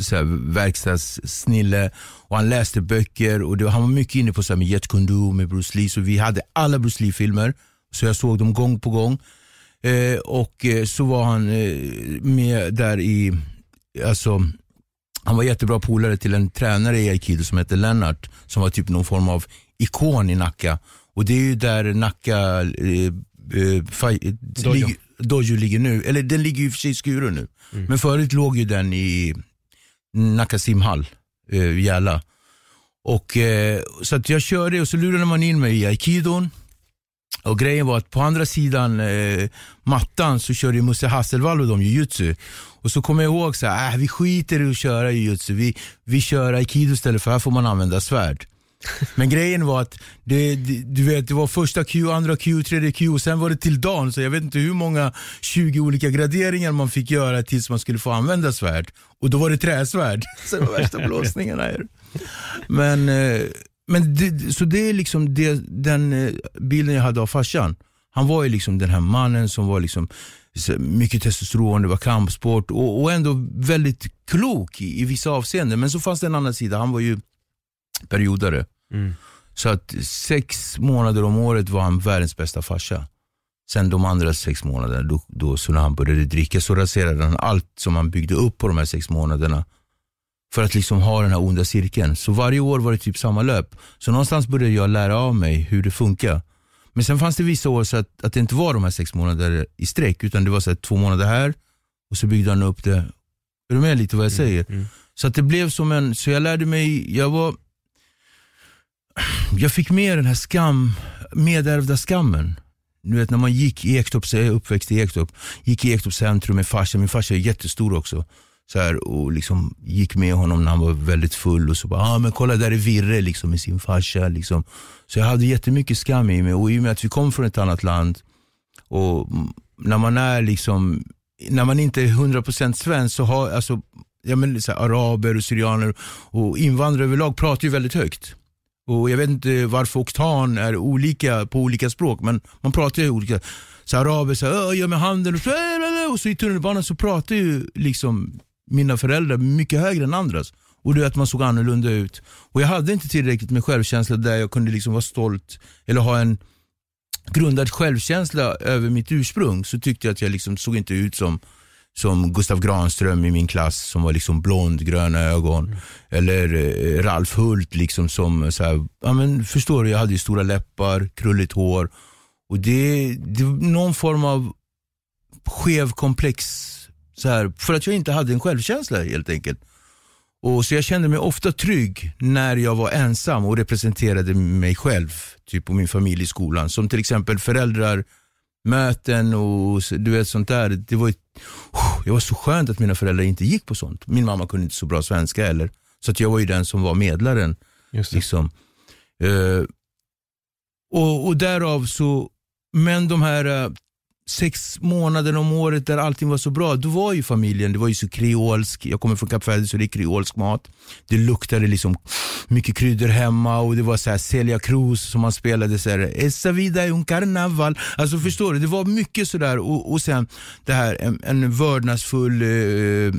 Så 0.00 0.16
här, 0.16 0.52
verkstadssnille 0.52 1.90
och 2.28 2.36
han 2.36 2.48
läste 2.48 2.80
böcker 2.80 3.42
och 3.42 3.56
det, 3.56 3.70
han 3.70 3.82
var 3.82 3.88
mycket 3.88 4.14
inne 4.14 4.32
på 4.32 4.42
så 4.42 4.52
här, 4.52 4.58
med 4.58 4.66
Jet 4.66 4.88
Kundu 4.88 5.32
med 5.32 5.48
Bruce 5.48 5.78
Lee. 5.78 5.88
Så 5.88 6.00
vi 6.00 6.18
hade 6.18 6.40
alla 6.52 6.78
Bruce 6.78 7.04
Lee-filmer. 7.04 7.54
Så 7.92 8.06
jag 8.06 8.16
såg 8.16 8.38
dem 8.38 8.52
gång 8.54 8.80
på 8.80 8.90
gång. 8.90 9.18
Eh, 9.82 10.18
och 10.18 10.64
eh, 10.64 10.84
så 10.84 11.04
var 11.04 11.24
han 11.24 11.48
eh, 11.48 11.76
med 12.22 12.74
där 12.74 13.00
i, 13.00 13.32
alltså 14.04 14.40
han 15.24 15.36
var 15.36 15.44
jättebra 15.44 15.80
polare 15.80 16.16
till 16.16 16.34
en 16.34 16.50
tränare 16.50 17.00
i 17.00 17.08
aikido 17.08 17.44
som 17.44 17.58
hette 17.58 17.76
Lennart, 17.76 18.30
som 18.46 18.62
var 18.62 18.70
typ 18.70 18.88
någon 18.88 19.04
form 19.04 19.28
av 19.28 19.44
ikon 19.78 20.30
i 20.30 20.34
Nacka. 20.34 20.78
Och 21.14 21.24
det 21.24 21.32
är 21.32 21.40
ju 21.40 21.54
där 21.54 21.84
Nacka 21.94 22.38
eh, 22.60 23.06
eh, 23.60 24.32
Dojo. 24.40 24.88
dojo 25.18 25.56
ligger 25.56 25.78
nu. 25.78 26.02
Eller 26.02 26.22
den 26.22 26.42
ligger 26.42 26.58
ju 26.58 26.66
i 26.66 26.68
och 26.68 26.72
för 26.72 26.78
sig 26.78 26.90
i 26.90 26.94
Skuru 26.94 27.30
nu. 27.30 27.48
Men 27.70 27.98
förut 27.98 28.32
låg 28.32 28.56
ju 28.56 28.64
den 28.64 28.92
i 28.92 29.34
Nacka 30.14 30.58
simhall, 30.58 31.06
eh, 31.52 31.78
Järla. 31.78 32.22
Och, 33.04 33.36
eh, 33.36 33.82
så 34.02 34.16
att 34.16 34.28
jag 34.28 34.42
körde 34.42 34.80
och 34.80 34.88
så 34.88 34.96
lurade 34.96 35.24
man 35.24 35.42
in 35.42 35.60
mig 35.60 35.78
i 35.78 35.86
aikidon. 35.86 36.50
Och 37.42 37.58
grejen 37.58 37.86
var 37.86 37.98
att 37.98 38.10
på 38.10 38.20
andra 38.20 38.46
sidan 38.46 39.00
eh, 39.00 39.48
mattan 39.82 40.40
så 40.40 40.54
körde 40.54 40.82
Musse 40.82 41.06
Hasselvall 41.06 41.60
och 41.60 41.66
de 41.66 41.82
jujutsu. 41.82 42.34
Och 42.82 42.92
så 42.92 43.02
kommer 43.02 43.22
jag 43.22 43.32
ihåg 43.32 43.56
så 43.56 43.66
här, 43.66 43.92
äh, 43.92 43.98
vi 43.98 44.08
skiter 44.08 44.60
i 44.60 44.70
att 44.70 44.76
köra 44.76 45.10
jujutsu, 45.10 45.54
vi, 45.54 45.76
vi 46.04 46.20
kör 46.20 46.52
aikido 46.52 46.92
istället 46.92 47.22
för 47.22 47.30
här 47.30 47.38
får 47.38 47.50
man 47.50 47.66
använda 47.66 48.00
svärd. 48.00 48.46
Men 49.14 49.28
grejen 49.28 49.66
var 49.66 49.80
att 49.82 49.98
det, 50.24 50.54
det, 50.54 50.82
du 50.86 51.04
vet, 51.04 51.28
det 51.28 51.34
var 51.34 51.46
första 51.46 51.84
Q, 51.84 52.10
andra 52.10 52.36
Q, 52.36 52.62
tredje 52.62 52.92
Q 52.92 53.08
och 53.08 53.20
sen 53.20 53.40
var 53.40 53.50
det 53.50 53.56
till 53.56 53.80
dagen. 53.80 54.12
Så 54.12 54.20
jag 54.20 54.30
vet 54.30 54.42
inte 54.42 54.58
hur 54.58 54.74
många 54.74 55.12
20 55.40 55.80
olika 55.80 56.10
graderingar 56.10 56.72
man 56.72 56.90
fick 56.90 57.10
göra 57.10 57.42
tills 57.42 57.70
man 57.70 57.78
skulle 57.78 57.98
få 57.98 58.10
använda 58.10 58.52
svärd. 58.52 58.90
Och 59.20 59.30
då 59.30 59.38
var 59.38 59.50
det 59.50 59.58
träsvärd. 59.58 60.24
Så 60.46 60.56
det 60.56 60.66
var 60.66 60.78
värsta 60.78 60.98
blåsningarna. 61.06 61.62
Här. 61.62 61.86
Men, 62.68 63.08
eh, 63.08 63.42
men 63.90 64.14
det, 64.14 64.54
så 64.54 64.64
det 64.64 64.78
är 64.78 64.92
liksom 64.92 65.34
det, 65.34 65.60
den 65.68 66.12
eh, 66.12 66.32
bilden 66.60 66.94
jag 66.94 67.02
hade 67.02 67.20
av 67.20 67.26
farsan. 67.26 67.76
Han 68.10 68.26
var 68.26 68.42
ju 68.42 68.48
liksom 68.48 68.78
den 68.78 68.90
här 68.90 69.00
mannen 69.00 69.48
som 69.48 69.66
var 69.66 69.80
liksom 69.80 70.08
mycket 70.78 71.22
testosteron, 71.22 71.82
det 71.82 71.88
var 71.88 71.96
kampsport 71.96 72.70
och, 72.70 73.02
och 73.02 73.12
ändå 73.12 73.46
väldigt 73.54 74.06
klok 74.26 74.80
i, 74.80 75.00
i 75.00 75.04
vissa 75.04 75.30
avseenden. 75.30 75.80
Men 75.80 75.90
så 75.90 76.00
fanns 76.00 76.20
det 76.20 76.26
en 76.26 76.34
annan 76.34 76.54
sida, 76.54 76.78
han 76.78 76.92
var 76.92 77.00
ju 77.00 77.18
periodare. 78.08 78.66
Mm. 78.94 79.14
Så 79.54 79.68
att 79.68 79.94
sex 80.02 80.78
månader 80.78 81.24
om 81.24 81.38
året 81.38 81.68
var 81.68 81.80
han 81.80 81.98
världens 81.98 82.36
bästa 82.36 82.62
farsa. 82.62 83.06
Sen 83.70 83.90
de 83.90 84.04
andra 84.04 84.34
sex 84.34 84.64
månaderna, 84.64 85.02
då, 85.02 85.22
då 85.28 85.56
så 85.56 85.72
när 85.72 85.80
han 85.80 85.94
började 85.94 86.24
dricka 86.24 86.60
så 86.60 86.74
raserade 86.74 87.24
han 87.24 87.36
allt 87.36 87.72
som 87.78 87.96
han 87.96 88.10
byggde 88.10 88.34
upp 88.34 88.58
på 88.58 88.68
de 88.68 88.78
här 88.78 88.84
sex 88.84 89.10
månaderna. 89.10 89.64
För 90.54 90.62
att 90.62 90.74
liksom 90.74 91.02
ha 91.02 91.22
den 91.22 91.30
här 91.30 91.40
onda 91.40 91.64
cirkeln. 91.64 92.16
Så 92.16 92.32
varje 92.32 92.60
år 92.60 92.78
var 92.78 92.92
det 92.92 92.98
typ 92.98 93.18
samma 93.18 93.42
löp. 93.42 93.76
Så 93.98 94.10
någonstans 94.10 94.48
började 94.48 94.74
jag 94.74 94.90
lära 94.90 95.18
av 95.18 95.34
mig 95.34 95.54
hur 95.54 95.82
det 95.82 95.90
funkar. 95.90 96.42
Men 96.92 97.04
sen 97.04 97.18
fanns 97.18 97.36
det 97.36 97.42
vissa 97.42 97.68
år 97.68 97.84
så 97.84 97.96
att, 97.96 98.24
att 98.24 98.32
det 98.32 98.40
inte 98.40 98.54
var 98.54 98.74
de 98.74 98.84
här 98.84 98.90
sex 98.90 99.14
månader 99.14 99.66
i 99.76 99.86
sträck, 99.86 100.24
utan 100.24 100.44
det 100.44 100.50
var 100.50 100.60
så 100.60 100.76
två 100.76 100.96
månader 100.96 101.26
här 101.26 101.54
och 102.10 102.16
så 102.16 102.26
byggde 102.26 102.50
han 102.50 102.62
upp 102.62 102.84
det. 102.84 102.96
Är 103.70 103.74
du 103.74 103.80
med 103.80 103.98
lite 103.98 104.16
vad 104.16 104.24
jag 104.24 104.32
säger? 104.32 104.66
mm. 104.68 104.86
Så 105.14 105.26
att 105.26 105.34
det 105.34 105.42
blev 105.42 105.70
som 105.70 105.92
en, 105.92 106.14
så 106.14 106.30
jag 106.30 106.42
lärde 106.42 106.66
mig, 106.66 107.16
jag 107.16 107.30
var, 107.30 107.54
jag 109.58 109.72
fick 109.72 109.90
med 109.90 110.18
den 110.18 110.26
här 110.26 110.34
skam, 110.34 110.92
medärvda 111.32 111.96
skammen. 111.96 112.60
Du 113.02 113.16
vet 113.16 113.30
när 113.30 113.38
man 113.38 113.52
gick 113.52 113.84
i 113.84 113.96
Ektorp, 113.96 114.26
så 114.26 114.36
jag 114.36 114.46
är 114.46 114.50
uppväxt 114.50 114.92
i 114.92 115.00
Ektorp, 115.00 115.32
gick 115.64 115.84
i 115.84 115.92
Ektorp 115.92 116.14
centrum 116.14 116.56
med 116.56 116.66
farsan, 116.66 117.00
min 117.00 117.08
farsa 117.08 117.34
är 117.34 117.38
jättestor 117.38 117.94
också. 117.94 118.24
Så 118.72 118.78
här, 118.78 119.08
och 119.08 119.32
liksom 119.32 119.74
gick 119.84 120.14
med 120.14 120.34
honom 120.34 120.64
när 120.64 120.70
han 120.70 120.80
var 120.80 120.92
väldigt 120.92 121.34
full 121.34 121.70
och 121.70 121.76
så 121.76 121.88
bara, 121.88 122.00
ah, 122.00 122.18
men 122.18 122.32
kolla 122.32 122.56
där 122.56 122.70
är 122.70 122.76
Virre 122.76 123.20
liksom 123.20 123.50
med 123.50 123.60
sin 123.60 123.80
farsa. 123.80 124.28
Liksom. 124.28 124.64
Så 125.06 125.18
jag 125.18 125.26
hade 125.26 125.46
jättemycket 125.46 125.98
skam 125.98 126.30
i 126.30 126.42
mig 126.42 126.54
och 126.54 126.72
i 126.72 126.78
och 126.78 126.82
med 126.82 126.92
att 126.92 127.04
vi 127.04 127.08
kom 127.08 127.32
från 127.32 127.46
ett 127.46 127.58
annat 127.58 127.82
land 127.82 128.18
och 128.88 129.28
när 129.78 129.98
man 129.98 130.16
är 130.16 130.42
liksom, 130.42 131.04
när 131.48 131.64
man 131.64 131.80
inte 131.80 132.02
är 132.02 132.06
100% 132.06 132.72
svensk 132.72 133.16
så 133.16 133.24
har, 133.24 133.50
alltså, 133.50 133.80
ja, 134.22 134.36
men, 134.36 134.62
så 134.62 134.72
här, 134.72 134.78
araber 134.78 135.36
och 135.36 135.44
syrianer 135.44 135.94
och 136.30 136.58
invandrare 136.58 137.04
överlag 137.04 137.36
pratar 137.36 137.64
ju 137.64 137.70
väldigt 137.70 137.94
högt. 137.94 138.34
Och 138.88 139.10
Jag 139.10 139.16
vet 139.16 139.30
inte 139.30 139.66
varför 139.66 140.00
oktan 140.00 140.58
är 140.58 140.76
olika 140.76 141.46
på 141.46 141.60
olika 141.60 141.90
språk, 141.90 142.20
men 142.20 142.40
man 142.60 142.72
pratar 142.72 143.02
ju 143.02 143.10
olika. 143.10 143.40
Så 143.84 143.96
araber 143.96 144.34
så 144.34 144.46
gör 144.74 144.86
med 144.86 144.98
handen 144.98 145.34
och 145.34 145.40
så, 145.40 145.50
äh, 145.50 145.56
äh, 145.56 146.04
äh. 146.04 146.12
och 146.12 146.20
så 146.20 146.28
i 146.28 146.36
tunnelbanan 146.36 146.84
så 146.84 146.94
pratar 146.94 147.34
ju 147.34 147.66
liksom 147.74 148.40
mina 148.70 148.96
föräldrar 148.96 149.36
mycket 149.36 149.80
högre 149.80 150.04
än 150.04 150.14
andras. 150.14 150.52
Och 150.84 150.94
du 150.94 151.00
vet 151.00 151.16
man 151.16 151.26
såg 151.26 151.42
annorlunda 151.42 151.90
ut. 151.90 152.22
Och 152.52 152.62
jag 152.62 152.68
hade 152.68 152.92
inte 152.92 153.08
tillräckligt 153.08 153.50
med 153.50 153.64
självkänsla 153.64 154.16
där 154.16 154.36
jag 154.36 154.50
kunde 154.50 154.70
liksom 154.70 154.92
vara 154.92 155.02
stolt 155.02 155.60
eller 155.86 156.00
ha 156.00 156.18
en 156.18 156.38
grundad 157.32 157.70
självkänsla 157.70 158.42
över 158.54 158.90
mitt 158.90 159.12
ursprung. 159.12 159.64
Så 159.64 159.80
tyckte 159.80 160.06
jag 160.06 160.12
att 160.12 160.22
jag 160.22 160.30
liksom 160.30 160.56
såg 160.56 160.76
inte 160.76 160.94
ut 160.94 161.14
som 161.14 161.40
som 161.98 162.32
Gustav 162.32 162.60
Granström 162.60 163.24
i 163.24 163.30
min 163.30 163.46
klass 163.46 163.76
som 163.76 164.02
var 164.02 164.12
liksom 164.12 164.42
blond, 164.42 164.86
gröna 164.86 165.20
ögon. 165.20 165.76
Eller 166.08 166.54
eh, 166.54 167.02
Ralf 167.02 167.38
Hult 167.38 167.74
liksom 167.74 168.08
som, 168.08 168.52
så 168.52 168.64
här, 168.64 168.86
ja 169.04 169.12
men 169.12 169.44
förstår 169.44 169.84
du, 169.84 169.90
jag 169.90 169.98
hade 169.98 170.12
ju 170.12 170.18
stora 170.18 170.42
läppar, 170.42 171.10
krulligt 171.14 171.52
hår. 171.52 171.90
Och 172.50 172.58
det, 172.58 173.14
det 173.18 173.44
var 173.44 173.52
någon 173.52 173.94
form 173.94 174.24
av 174.24 174.52
skev 175.46 175.90
komplex, 175.90 176.44
så 177.14 177.28
här, 177.28 177.52
för 177.58 177.74
att 177.74 177.86
jag 177.86 177.96
inte 177.96 178.12
hade 178.12 178.32
en 178.32 178.40
självkänsla 178.40 179.02
helt 179.02 179.28
enkelt. 179.30 179.60
Och 180.42 180.64
Så 180.64 180.74
jag 180.74 180.84
kände 180.84 181.08
mig 181.08 181.18
ofta 181.18 181.52
trygg 181.52 182.12
när 182.18 182.56
jag 182.56 182.74
var 182.74 182.90
ensam 182.90 183.44
och 183.44 183.56
representerade 183.56 184.34
mig 184.34 184.74
själv, 184.74 185.12
typ 185.50 185.68
och 185.68 185.76
min 185.76 185.88
familj 185.88 186.22
i 186.22 186.26
skolan. 186.26 186.70
Som 186.70 186.88
till 186.88 186.98
exempel 186.98 187.38
föräldrar, 187.38 188.04
möten 188.68 189.34
och 189.34 189.82
du 189.90 190.10
vet 190.10 190.28
sånt 190.28 190.48
där. 190.48 190.68
Det 190.68 190.96
var, 190.96 191.14
det 192.04 192.10
var 192.10 192.20
så 192.20 192.34
skönt 192.34 192.70
att 192.70 192.78
mina 192.78 192.94
föräldrar 192.94 193.24
inte 193.24 193.44
gick 193.44 193.66
på 193.66 193.74
sånt. 193.74 194.06
Min 194.06 194.24
mamma 194.24 194.46
kunde 194.46 194.64
inte 194.64 194.76
så 194.76 194.86
bra 194.86 195.02
svenska 195.02 195.46
heller. 195.46 195.70
Så 196.00 196.10
att 196.10 196.20
jag 196.20 196.30
var 196.30 196.38
ju 196.38 196.46
den 196.46 196.64
som 196.64 196.82
var 196.82 196.94
medlaren. 196.94 197.56
Just. 197.92 198.12
Liksom. 198.12 198.50
Eh, 199.22 199.64
och, 200.94 201.26
och 201.26 201.36
därav 201.36 201.86
så, 201.86 202.30
men 202.72 203.08
de 203.08 203.22
här 203.22 203.44
eh, 203.44 203.70
sex 204.28 204.80
månaderna 204.80 205.38
om 205.38 205.52
året 205.52 205.86
där 205.86 205.98
allting 205.98 206.28
var 206.28 206.36
så 206.36 206.50
bra, 206.50 206.76
då 206.76 206.88
var 206.88 207.12
ju 207.12 207.22
familjen, 207.22 207.72
det 207.72 207.78
var 207.78 207.88
ju 207.88 207.94
så 207.94 208.08
kreolsk, 208.08 208.86
jag 208.86 209.00
kommer 209.00 209.16
från 209.16 209.28
Kap 209.28 209.48
Verde 209.48 209.66
så 209.66 209.76
det 209.76 209.84
är 209.84 209.88
kreolsk 209.88 210.36
mat. 210.36 210.68
Det 211.08 211.16
luktade 211.16 211.66
liksom 211.66 211.96
mycket 212.48 212.76
kryddor 212.76 213.08
hemma 213.08 213.58
och 213.58 213.76
det 213.76 213.82
var 213.82 213.96
så 213.96 214.10
här 214.10 214.18
Celia 214.18 214.58
Cruz 214.58 215.02
som 215.02 215.20
man 215.20 215.32
spelade 215.32 215.78
så 215.78 215.90
här, 215.90 216.12
Esa 216.14 216.52
vida 216.52 216.86
un 216.86 217.04
carnaval. 217.04 217.78
Alltså 217.96 218.18
förstår 218.18 218.52
du, 218.52 218.58
det 218.58 218.66
var 218.66 218.84
mycket 218.84 219.28
sådär 219.28 219.58
och, 219.58 219.92
och 219.92 220.02
sen 220.02 220.26
det 220.64 220.72
här, 220.72 220.96
en, 221.00 221.20
en 221.24 221.50
vördnadsfull 221.50 222.42
eh, 222.42 223.14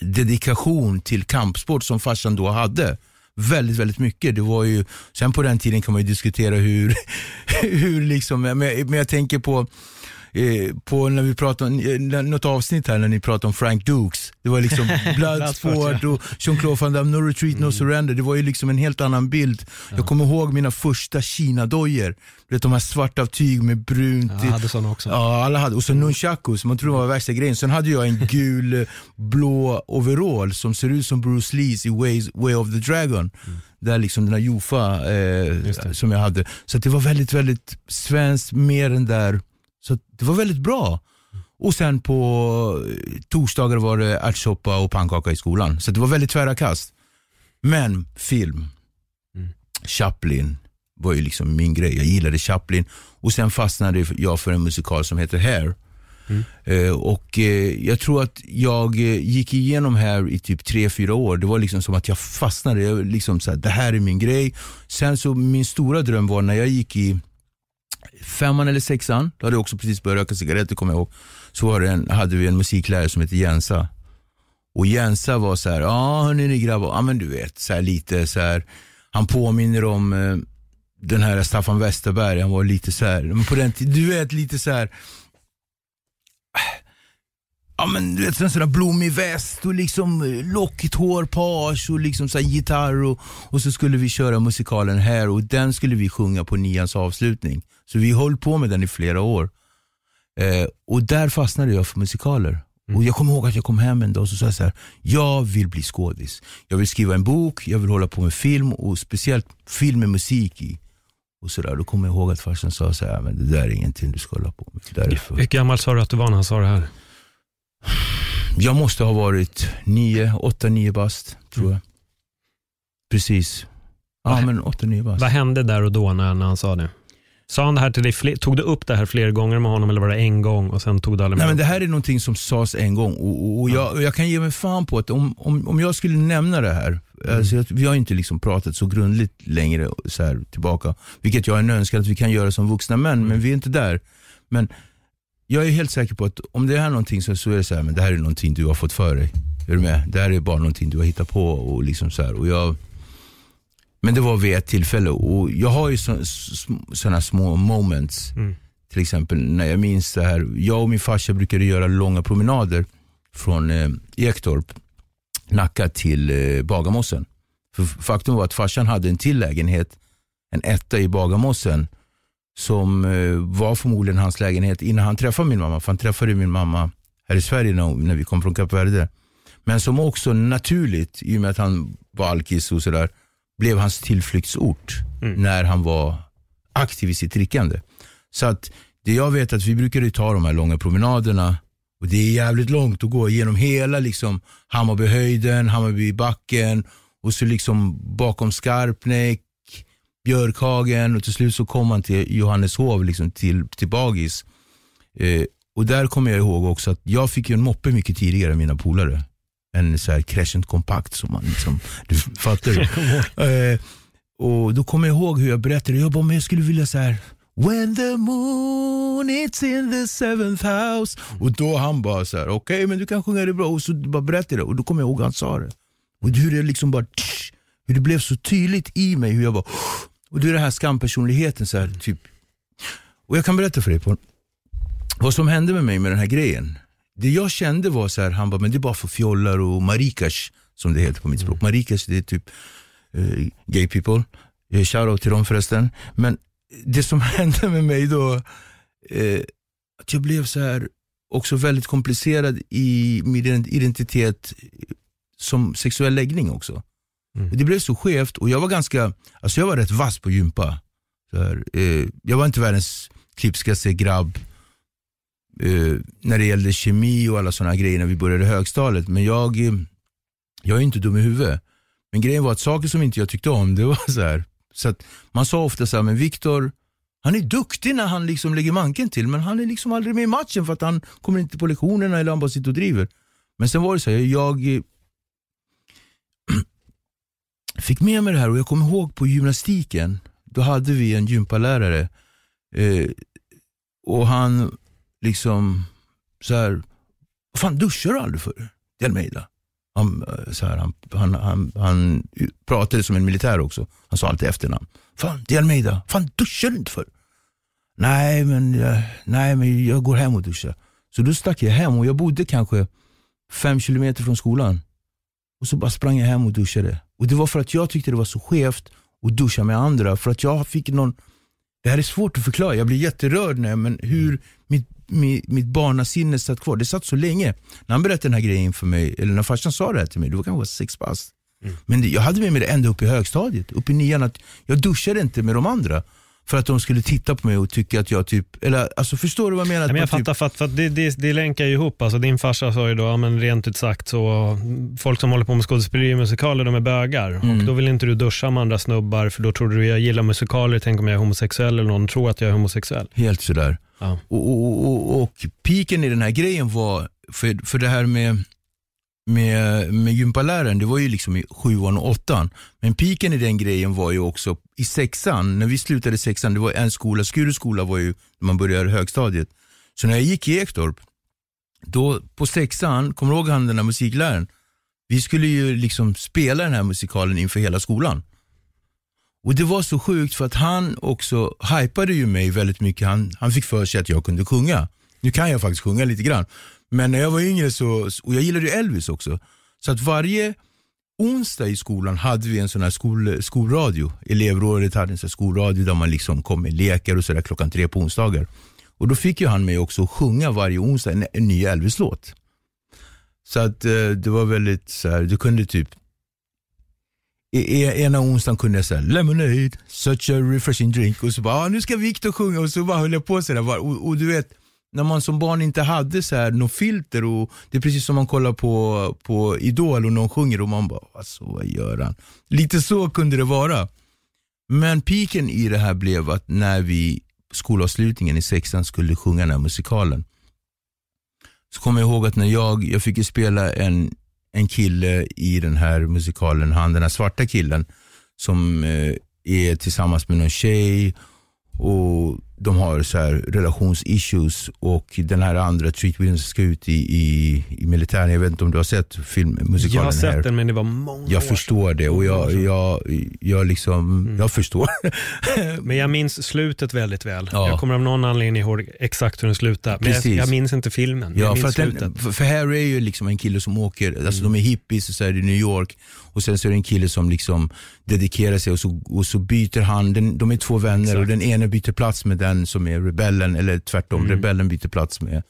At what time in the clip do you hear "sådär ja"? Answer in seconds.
353.40-354.18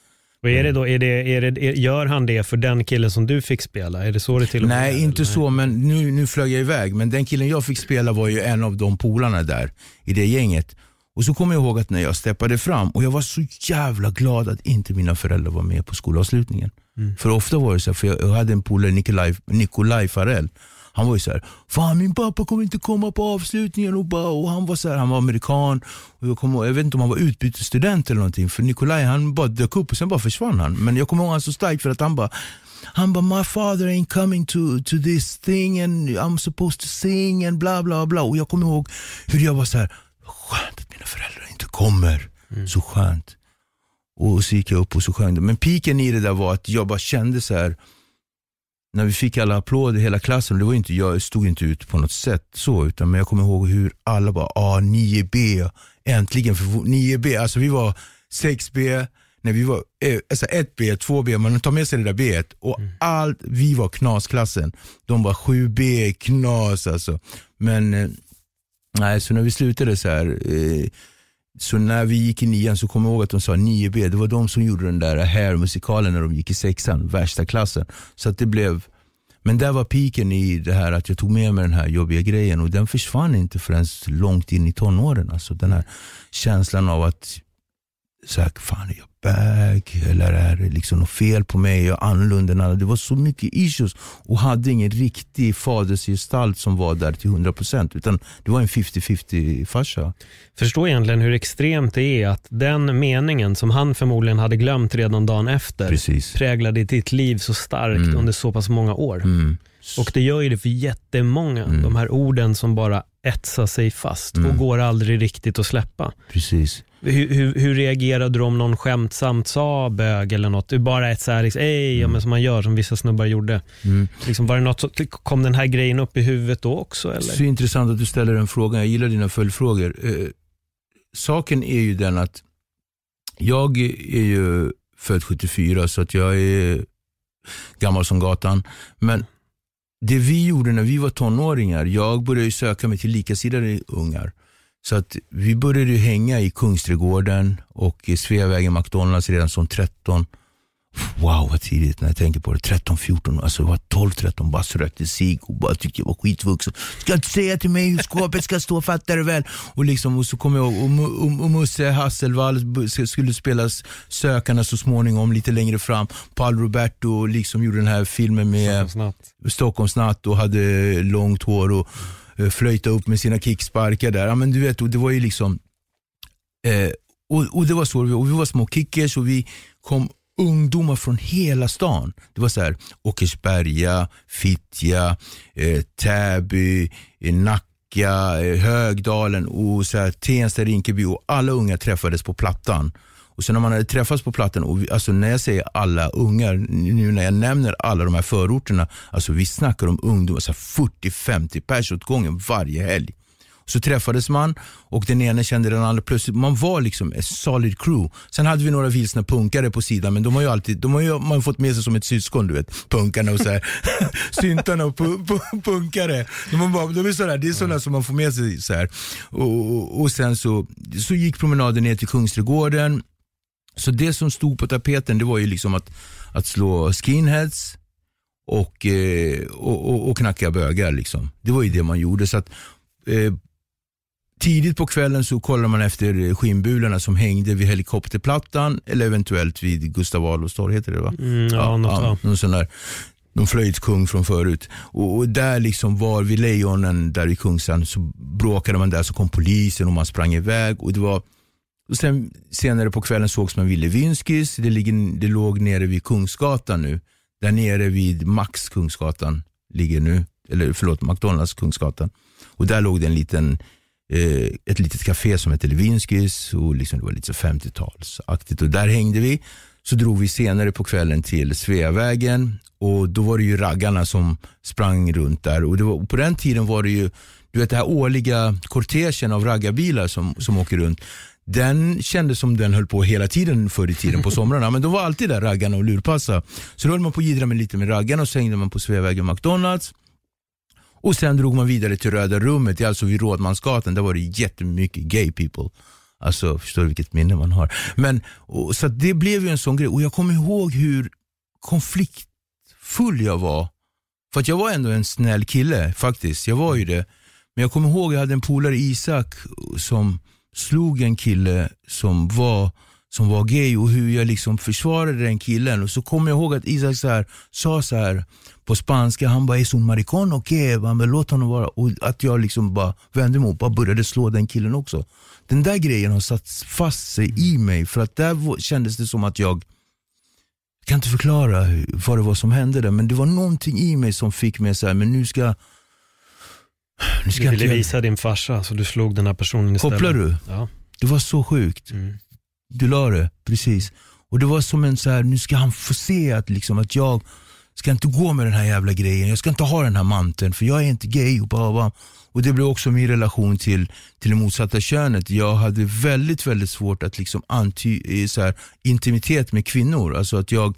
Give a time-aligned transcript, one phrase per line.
[0.42, 3.26] Och är det då, är det, är det, gör han det för den killen som
[3.26, 4.06] du fick spela?
[4.06, 5.32] Är det så det till och med Nej, inte eller?
[5.32, 6.94] så, men nu, nu flög jag iväg.
[6.94, 9.70] Men den killen jag fick spela var ju en av de polarna där
[10.04, 10.76] i det gänget.
[11.16, 14.10] Och så kommer jag ihåg att när jag steppade fram och jag var så jävla
[14.10, 16.70] glad att inte mina föräldrar var med på skolavslutningen.
[16.98, 17.16] Mm.
[17.16, 20.48] För ofta var det så här, för jag, jag hade en polare, Nikolaj, Nikolaj Farell.
[20.96, 24.28] Han var ju så här, fan min pappa kommer inte komma på avslutningen och, bara,
[24.28, 25.80] och han var så här, han var amerikan
[26.18, 29.34] och jag, kommer, jag vet inte om han var utbytesstudent eller någonting för Nikolaj han
[29.34, 30.72] bara dök upp och sen bara försvann han.
[30.72, 32.30] Men jag kommer ihåg han så starkt för att han bara
[32.84, 37.46] han bara, my father ain't coming to, to this thing and I'm supposed to sing
[37.46, 38.22] and bla bla bla.
[38.22, 38.88] Och jag kommer ihåg
[39.26, 39.92] hur jag var så här,
[40.24, 42.30] skönt att mina föräldrar inte kommer.
[42.66, 43.36] Så skönt.
[44.20, 45.46] Och så gick jag upp och så sjöng.
[45.46, 47.76] Men piken i det där var att jag bara kände så här
[48.96, 51.98] när vi fick alla applåder, hela klassen, det var inte, jag stod inte ut på
[51.98, 55.70] något sätt så, utan men jag kommer ihåg hur alla bara, ah 9B,
[56.04, 57.94] äntligen, för 9B, alltså vi var
[58.42, 59.06] 6B,
[59.42, 62.80] när vi var, eh, alltså 1B, 2B, man tar med sig det där B och
[63.00, 64.72] allt, vi var knasklassen.
[65.06, 67.18] De var 7B, knas alltså.
[67.58, 68.08] Men, eh,
[68.98, 70.86] nej, så när vi slutade så här, eh,
[71.58, 74.16] så när vi gick i nian så kommer jag ihåg att de sa 9B, det
[74.16, 77.86] var de som gjorde den där Hair-musikalen när de gick i sexan, värsta klassen.
[78.14, 78.86] Så att det blev,
[79.42, 82.20] men där var piken i det här att jag tog med mig den här jobbiga
[82.20, 85.30] grejen och den försvann inte förrän långt in i tonåren.
[85.30, 85.84] Alltså den här
[86.30, 87.40] känslan av att,
[88.26, 90.02] så här, fan är jag bag?
[90.10, 91.84] Eller är det liksom något fel på mig?
[91.84, 92.74] Jag är annorlunda än alla.
[92.74, 97.96] Det var så mycket issues och hade ingen riktig fadersgestalt som var där till 100%
[97.96, 100.12] utan det var en 50-50 farsa.
[100.58, 105.26] Förstår egentligen hur extremt det är att den meningen som han förmodligen hade glömt redan
[105.26, 106.32] dagen efter Precis.
[106.32, 108.16] präglade ditt liv så starkt Mm.
[108.16, 109.16] under så pass många år.
[109.24, 109.56] Mm.
[109.98, 111.64] Och det gör ju det för jättemånga.
[111.64, 111.82] Mm.
[111.82, 114.56] De här orden som bara etsar sig fast och Mm.
[114.56, 116.12] går aldrig riktigt att släppa.
[116.32, 116.82] Precis.
[117.00, 120.72] Hur, hur, hur reagerade du om någon skämtsamt sa bög eller något?
[120.72, 123.26] Är bara ett så här, liksom, ej, ja, men som man gör, som vissa snubbar
[123.26, 123.62] gjorde.
[123.84, 124.08] Mm.
[124.26, 127.10] Liksom, var det något, så- kom den här grejen upp i huvudet då också?
[127.10, 127.20] Eller?
[127.20, 128.78] Så intressant att du ställer den frågan.
[128.80, 129.94] Jag gillar dina följdfrågor.
[130.02, 130.26] Eh,
[131.16, 132.42] saken är ju den att
[133.38, 136.84] jag är ju född 74 så att jag är
[137.78, 138.62] gammal som gatan.
[138.98, 139.24] Men
[140.00, 144.32] det vi gjorde när vi var tonåringar, jag började ju söka mig till likasinnade ungar.
[144.82, 150.26] Så att vi började ju hänga i Kungsträdgården och i Sveavägen McDonalds redan som 13.
[151.18, 152.58] Wow vad tidigt när jag tänker på det.
[152.58, 156.14] 13, 14, alltså jag var 12, 13 bara rökte cigg och bara tyckte jag var
[156.14, 156.72] skitvuxen.
[156.98, 159.44] Ska inte säga till mig hur skåpet ska stå, fattar du väl?
[159.74, 164.64] Och, liksom, och så kom jag ihåg, och, och, och Musse Hasselvall skulle spelas Sökarna
[164.64, 166.06] så småningom lite längre fram.
[166.34, 168.90] Paul Roberto liksom gjorde den här filmen med.
[169.48, 171.88] Stockholmsnatt och hade långt hår och
[172.36, 174.26] eh, flöjta upp med sina kicksparkar där.
[174.26, 175.58] Ja, men du vet, och det var ju liksom
[176.66, 176.90] eh,
[177.28, 179.46] och, och det var så, och vi var små kickers och vi
[179.80, 182.12] kom ungdomar från hela stan.
[182.34, 185.16] Det var så här Åkersberga, Fittja,
[185.54, 192.22] eh, Täby, eh, Nacka, eh, Högdalen och så här, Tensta, Rinkeby och alla unga träffades
[192.22, 192.92] på Plattan.
[193.36, 196.08] Och sen när man hade träffats på Plattan, och vi, alltså när jag säger alla
[196.08, 201.60] ungar, nu när jag nämner alla de här förorterna, alltså vi snackar om ungdomar, 40-50
[201.60, 203.14] pers åt gången varje helg.
[203.68, 204.54] Så träffades man
[204.88, 206.02] och den ena kände den andra.
[206.02, 208.14] Plötsligt, man var liksom ett solid crew.
[208.30, 211.00] Sen hade vi några vilsna punkare på sidan, men de har ju alltid, de har
[211.00, 212.88] ju man har fått med sig som ett syskon, du vet.
[212.88, 213.66] Punkarna och så här.
[214.40, 216.26] syntarna och pu, pu, punkare.
[216.50, 218.60] De, bara, de är sådär, det är sådana som man får med sig.
[218.62, 218.90] Så här.
[219.22, 220.66] Och, och, och sen så,
[221.06, 223.02] så gick promenaden ner till Kungsträdgården.
[223.76, 225.90] Så det som stod på tapeten det var ju liksom att,
[226.32, 227.78] att slå skinheads
[228.46, 230.92] och, eh, och, och, och knacka bögar.
[230.92, 231.30] Liksom.
[231.42, 232.26] Det var ju det man gjorde.
[232.26, 232.50] Så att,
[233.06, 233.32] eh,
[234.40, 239.94] Tidigt på kvällen så kollade man efter skinnbulorna som hängde vid helikopterplattan eller eventuellt vid
[239.94, 241.14] Gustav Adolfs torg, heter det va?
[241.18, 242.68] Mm, ja, något, ja, någon sån där
[243.36, 244.68] någon flöjtskung från förut.
[244.72, 249.14] Och, och, där liksom var vid Lejonen, där i Kungsan, så bråkade man där, så
[249.14, 250.82] kom polisen och man sprang iväg.
[250.82, 251.22] Och det var,
[251.88, 256.04] och sen, senare på kvällen sågs man vid Levinskis, det, ligger, det låg nere vid
[256.04, 257.00] Kungsgatan nu.
[257.40, 259.42] Där nere vid Max Kungsgatan
[259.74, 262.10] ligger nu, eller förlåt, McDonalds Kungsgatan.
[262.46, 263.58] Och där låg det en liten
[264.12, 268.88] eh, ett litet café som hette Levinskis och liksom det var lite 50-talsaktigt och där
[268.88, 269.42] hängde vi.
[269.82, 274.36] Så drog vi senare på kvällen till Sveavägen och då var det ju raggarna som
[274.64, 277.10] sprang runt där och, var, och på den tiden var det ju
[277.50, 281.00] du vet, den här årliga kortegen av raggarbilar som, som åker runt
[281.46, 284.70] den kändes som den höll på hela tiden förr i tiden på somrarna.
[284.70, 286.42] Men de var alltid där raggarna och lurpassa.
[286.76, 288.70] Så då höll man på att jiddra med lite med raggarna och så hängde man
[288.70, 289.94] på Sveavägen McDonalds.
[291.00, 293.94] Och sen drog man vidare till Röda rummet, alltså vid Rådmansgatan.
[293.94, 295.70] Där var det jättemycket gay people.
[296.20, 297.72] Alltså, förstår du vilket minne man har?
[297.96, 299.88] Men, och, så det blev ju en sån grej.
[299.88, 301.10] Och jag kommer ihåg hur
[301.60, 303.68] konfliktfull jag var.
[304.34, 306.48] För att jag var ändå en snäll kille faktiskt.
[306.48, 307.06] Jag var ju det.
[307.56, 309.34] Men jag kommer ihåg, jag hade en polare Isak
[309.78, 310.20] som
[310.54, 312.70] slog en kille som var
[313.08, 315.82] som var gay och hur jag liksom försvarade den killen.
[315.82, 318.24] Och så kommer jag ihåg att Isak så här, sa så här
[318.66, 320.72] på spanska, han bara, är un maricón o qué?
[320.72, 321.68] Han bara, låt honom vara.
[321.68, 325.04] Och att jag liksom bara vände mig och bara började slå den killen också.
[325.46, 329.24] Den där grejen har satt fast sig i mig för att där kändes det som
[329.24, 329.56] att jag,
[330.78, 331.66] jag kan inte förklara
[332.06, 334.74] vad det var som hände där, men det var någonting i mig som fick mig
[334.74, 335.54] så här, men nu ska
[337.24, 337.74] nu ska du ville inte...
[337.74, 339.94] visa din farsa, så du slog den här personen istället.
[339.94, 340.36] Kopplar du?
[340.48, 340.68] Ja.
[341.00, 341.90] Det var så sjukt.
[341.90, 342.18] Mm.
[342.68, 343.92] Du la det, precis.
[344.30, 346.96] Och det var som en så här, nu ska han få se att, liksom, att
[346.96, 347.22] jag
[347.78, 350.52] ska inte gå med den här jävla grejen, jag ska inte ha den här manteln
[350.52, 351.40] för jag är inte gay.
[351.40, 351.92] Och, bara.
[352.32, 355.30] och Det blev också min relation till, till det motsatta könet.
[355.30, 360.16] Jag hade väldigt väldigt svårt att liksom anty, så här, intimitet med kvinnor.
[360.16, 360.76] Alltså att jag,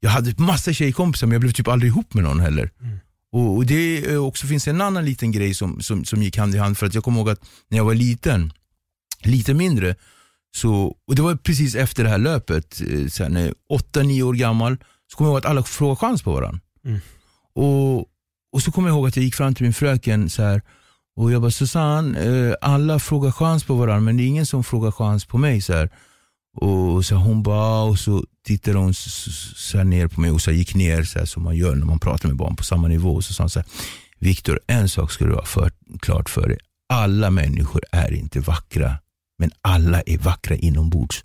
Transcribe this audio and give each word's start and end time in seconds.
jag 0.00 0.10
hade 0.10 0.34
massa 0.42 0.72
tjejkompisar 0.72 1.26
men 1.26 1.32
jag 1.32 1.40
blev 1.40 1.52
typ 1.52 1.68
aldrig 1.68 1.90
ihop 1.92 2.14
med 2.14 2.24
någon 2.24 2.40
heller. 2.40 2.70
Mm. 2.80 2.98
Och, 3.32 3.56
och, 3.56 3.66
Det 3.66 4.16
också 4.16 4.46
finns 4.46 4.68
en 4.68 4.80
annan 4.80 5.04
liten 5.04 5.32
grej 5.32 5.54
som, 5.54 5.80
som, 5.80 6.04
som 6.04 6.22
gick 6.22 6.36
hand 6.36 6.54
i 6.54 6.58
hand. 6.58 6.78
För 6.78 6.86
att 6.86 6.94
jag 6.94 7.04
kommer 7.04 7.18
ihåg 7.18 7.30
att 7.30 7.40
när 7.68 7.78
jag 7.78 7.84
var 7.84 7.94
liten, 7.94 8.52
lite 9.22 9.54
mindre, 9.54 9.94
så, 10.56 10.96
och 11.06 11.14
det 11.14 11.22
var 11.22 11.36
precis 11.36 11.74
efter 11.74 12.04
det 12.04 12.10
här 12.10 12.18
löpet, 12.18 12.80
eh, 12.80 13.06
så 13.06 13.22
här, 13.22 13.30
när 13.30 13.54
8-9 13.94 14.22
år 14.22 14.34
gammal, 14.34 14.76
så 15.10 15.16
kommer 15.16 15.30
jag 15.30 15.32
ihåg 15.32 15.38
att 15.38 15.50
alla 15.50 15.62
frågade 15.62 15.96
chans 15.96 16.22
på 16.22 16.32
varandra. 16.32 16.60
Mm. 16.84 17.00
Och, 17.54 17.98
och 18.52 18.62
så 18.62 18.72
kommer 18.72 18.88
jag 18.88 18.96
ihåg 18.96 19.08
att 19.08 19.16
jag 19.16 19.24
gick 19.24 19.34
fram 19.34 19.54
till 19.54 19.64
min 19.64 19.72
fröken 19.72 20.30
så 20.30 20.42
här, 20.42 20.62
och 21.16 21.32
jag 21.32 21.42
bara, 21.42 21.50
Susanne, 21.50 22.20
eh, 22.20 22.54
alla 22.60 22.98
frågar 22.98 23.30
chans 23.30 23.64
på 23.64 23.74
varandra 23.74 24.00
men 24.00 24.16
det 24.16 24.22
är 24.22 24.26
ingen 24.26 24.46
som 24.46 24.64
frågar 24.64 24.90
chans 24.90 25.24
på 25.24 25.38
mig. 25.38 25.60
Så 25.60 25.72
här. 25.72 25.90
Och 26.56 27.04
så 27.04 27.14
hon 27.14 27.42
bara, 27.42 27.82
och 27.82 27.98
så 27.98 28.24
tittade 28.46 28.78
hon 28.78 28.94
så 28.94 29.78
här 29.78 29.84
ner 29.84 30.06
på 30.06 30.20
mig 30.20 30.30
och 30.30 30.40
så 30.40 30.50
gick 30.50 30.74
ner 30.74 31.02
så 31.02 31.18
här, 31.18 31.26
som 31.26 31.42
man 31.42 31.56
gör 31.56 31.74
när 31.74 31.86
man 31.86 31.98
pratar 31.98 32.28
med 32.28 32.36
barn 32.36 32.56
på 32.56 32.64
samma 32.64 32.88
nivå. 32.88 33.14
Och 33.14 33.24
så 33.24 33.34
sa 33.34 33.42
hon 33.42 33.50
så 33.50 33.58
här, 33.58 33.68
Viktor, 34.18 34.60
en 34.66 34.88
sak 34.88 35.12
ska 35.12 35.24
du 35.24 35.34
ha 35.34 35.44
för, 35.44 35.72
klart 36.00 36.30
för 36.30 36.48
dig. 36.48 36.58
Alla 36.88 37.30
människor 37.30 37.82
är 37.92 38.12
inte 38.14 38.40
vackra, 38.40 38.98
men 39.38 39.50
alla 39.60 40.00
är 40.00 40.18
vackra 40.18 40.56
inombords. 40.56 41.24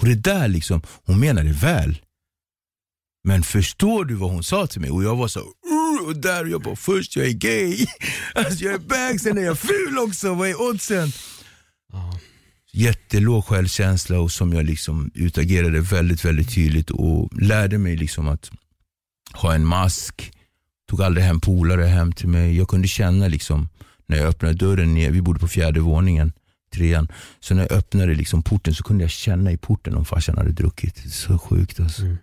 Och 0.00 0.06
det 0.06 0.14
där 0.14 0.48
liksom, 0.48 0.82
hon 1.06 1.20
menade 1.20 1.52
väl. 1.52 1.98
Men 3.24 3.42
förstår 3.42 4.04
du 4.04 4.14
vad 4.14 4.30
hon 4.30 4.44
sa 4.44 4.66
till 4.66 4.80
mig? 4.80 4.90
Och 4.90 5.04
jag 5.04 5.16
var 5.16 5.28
så 5.28 5.40
och 6.06 6.16
där 6.16 6.44
jag 6.44 6.62
bara, 6.62 6.76
först 6.76 7.16
jag 7.16 7.26
är 7.26 7.32
gay, 7.32 7.86
alltså 8.34 8.64
jag 8.64 8.74
är 8.74 8.78
bag, 8.78 9.20
sen 9.20 9.38
är 9.38 9.42
jag 9.42 9.58
ful 9.58 9.98
också, 9.98 10.34
vad 10.34 10.48
är 10.48 10.60
oddsen? 10.60 11.12
Ja. 11.92 12.18
Jättelåg 12.72 13.44
självkänsla 13.44 14.20
och 14.20 14.32
som 14.32 14.52
jag 14.52 14.64
liksom 14.64 15.10
utagerade 15.14 15.80
väldigt, 15.80 16.24
väldigt 16.24 16.54
tydligt 16.54 16.90
och 16.90 17.28
lärde 17.40 17.78
mig 17.78 17.96
liksom 17.96 18.28
att 18.28 18.50
ha 19.32 19.54
en 19.54 19.66
mask. 19.66 20.32
Tog 20.88 21.02
aldrig 21.02 21.26
hem 21.26 21.40
polare 21.40 21.84
hem 21.84 22.12
till 22.12 22.28
mig. 22.28 22.56
Jag 22.56 22.68
kunde 22.68 22.88
känna 22.88 23.28
liksom 23.28 23.68
när 24.06 24.16
jag 24.16 24.26
öppnade 24.26 24.54
dörren 24.54 24.94
ner, 24.94 25.10
vi 25.10 25.22
bodde 25.22 25.40
på 25.40 25.48
fjärde 25.48 25.80
våningen, 25.80 26.32
trean. 26.74 27.08
Så 27.40 27.54
när 27.54 27.62
jag 27.62 27.72
öppnade 27.72 28.14
liksom 28.14 28.42
porten 28.42 28.74
så 28.74 28.82
kunde 28.82 29.04
jag 29.04 29.10
känna 29.10 29.52
i 29.52 29.56
porten 29.56 29.94
om 29.94 30.04
farsan 30.04 30.38
hade 30.38 30.52
druckit. 30.52 31.12
Så 31.12 31.38
sjukt 31.38 31.80
alltså. 31.80 32.02
Mm. 32.02 32.16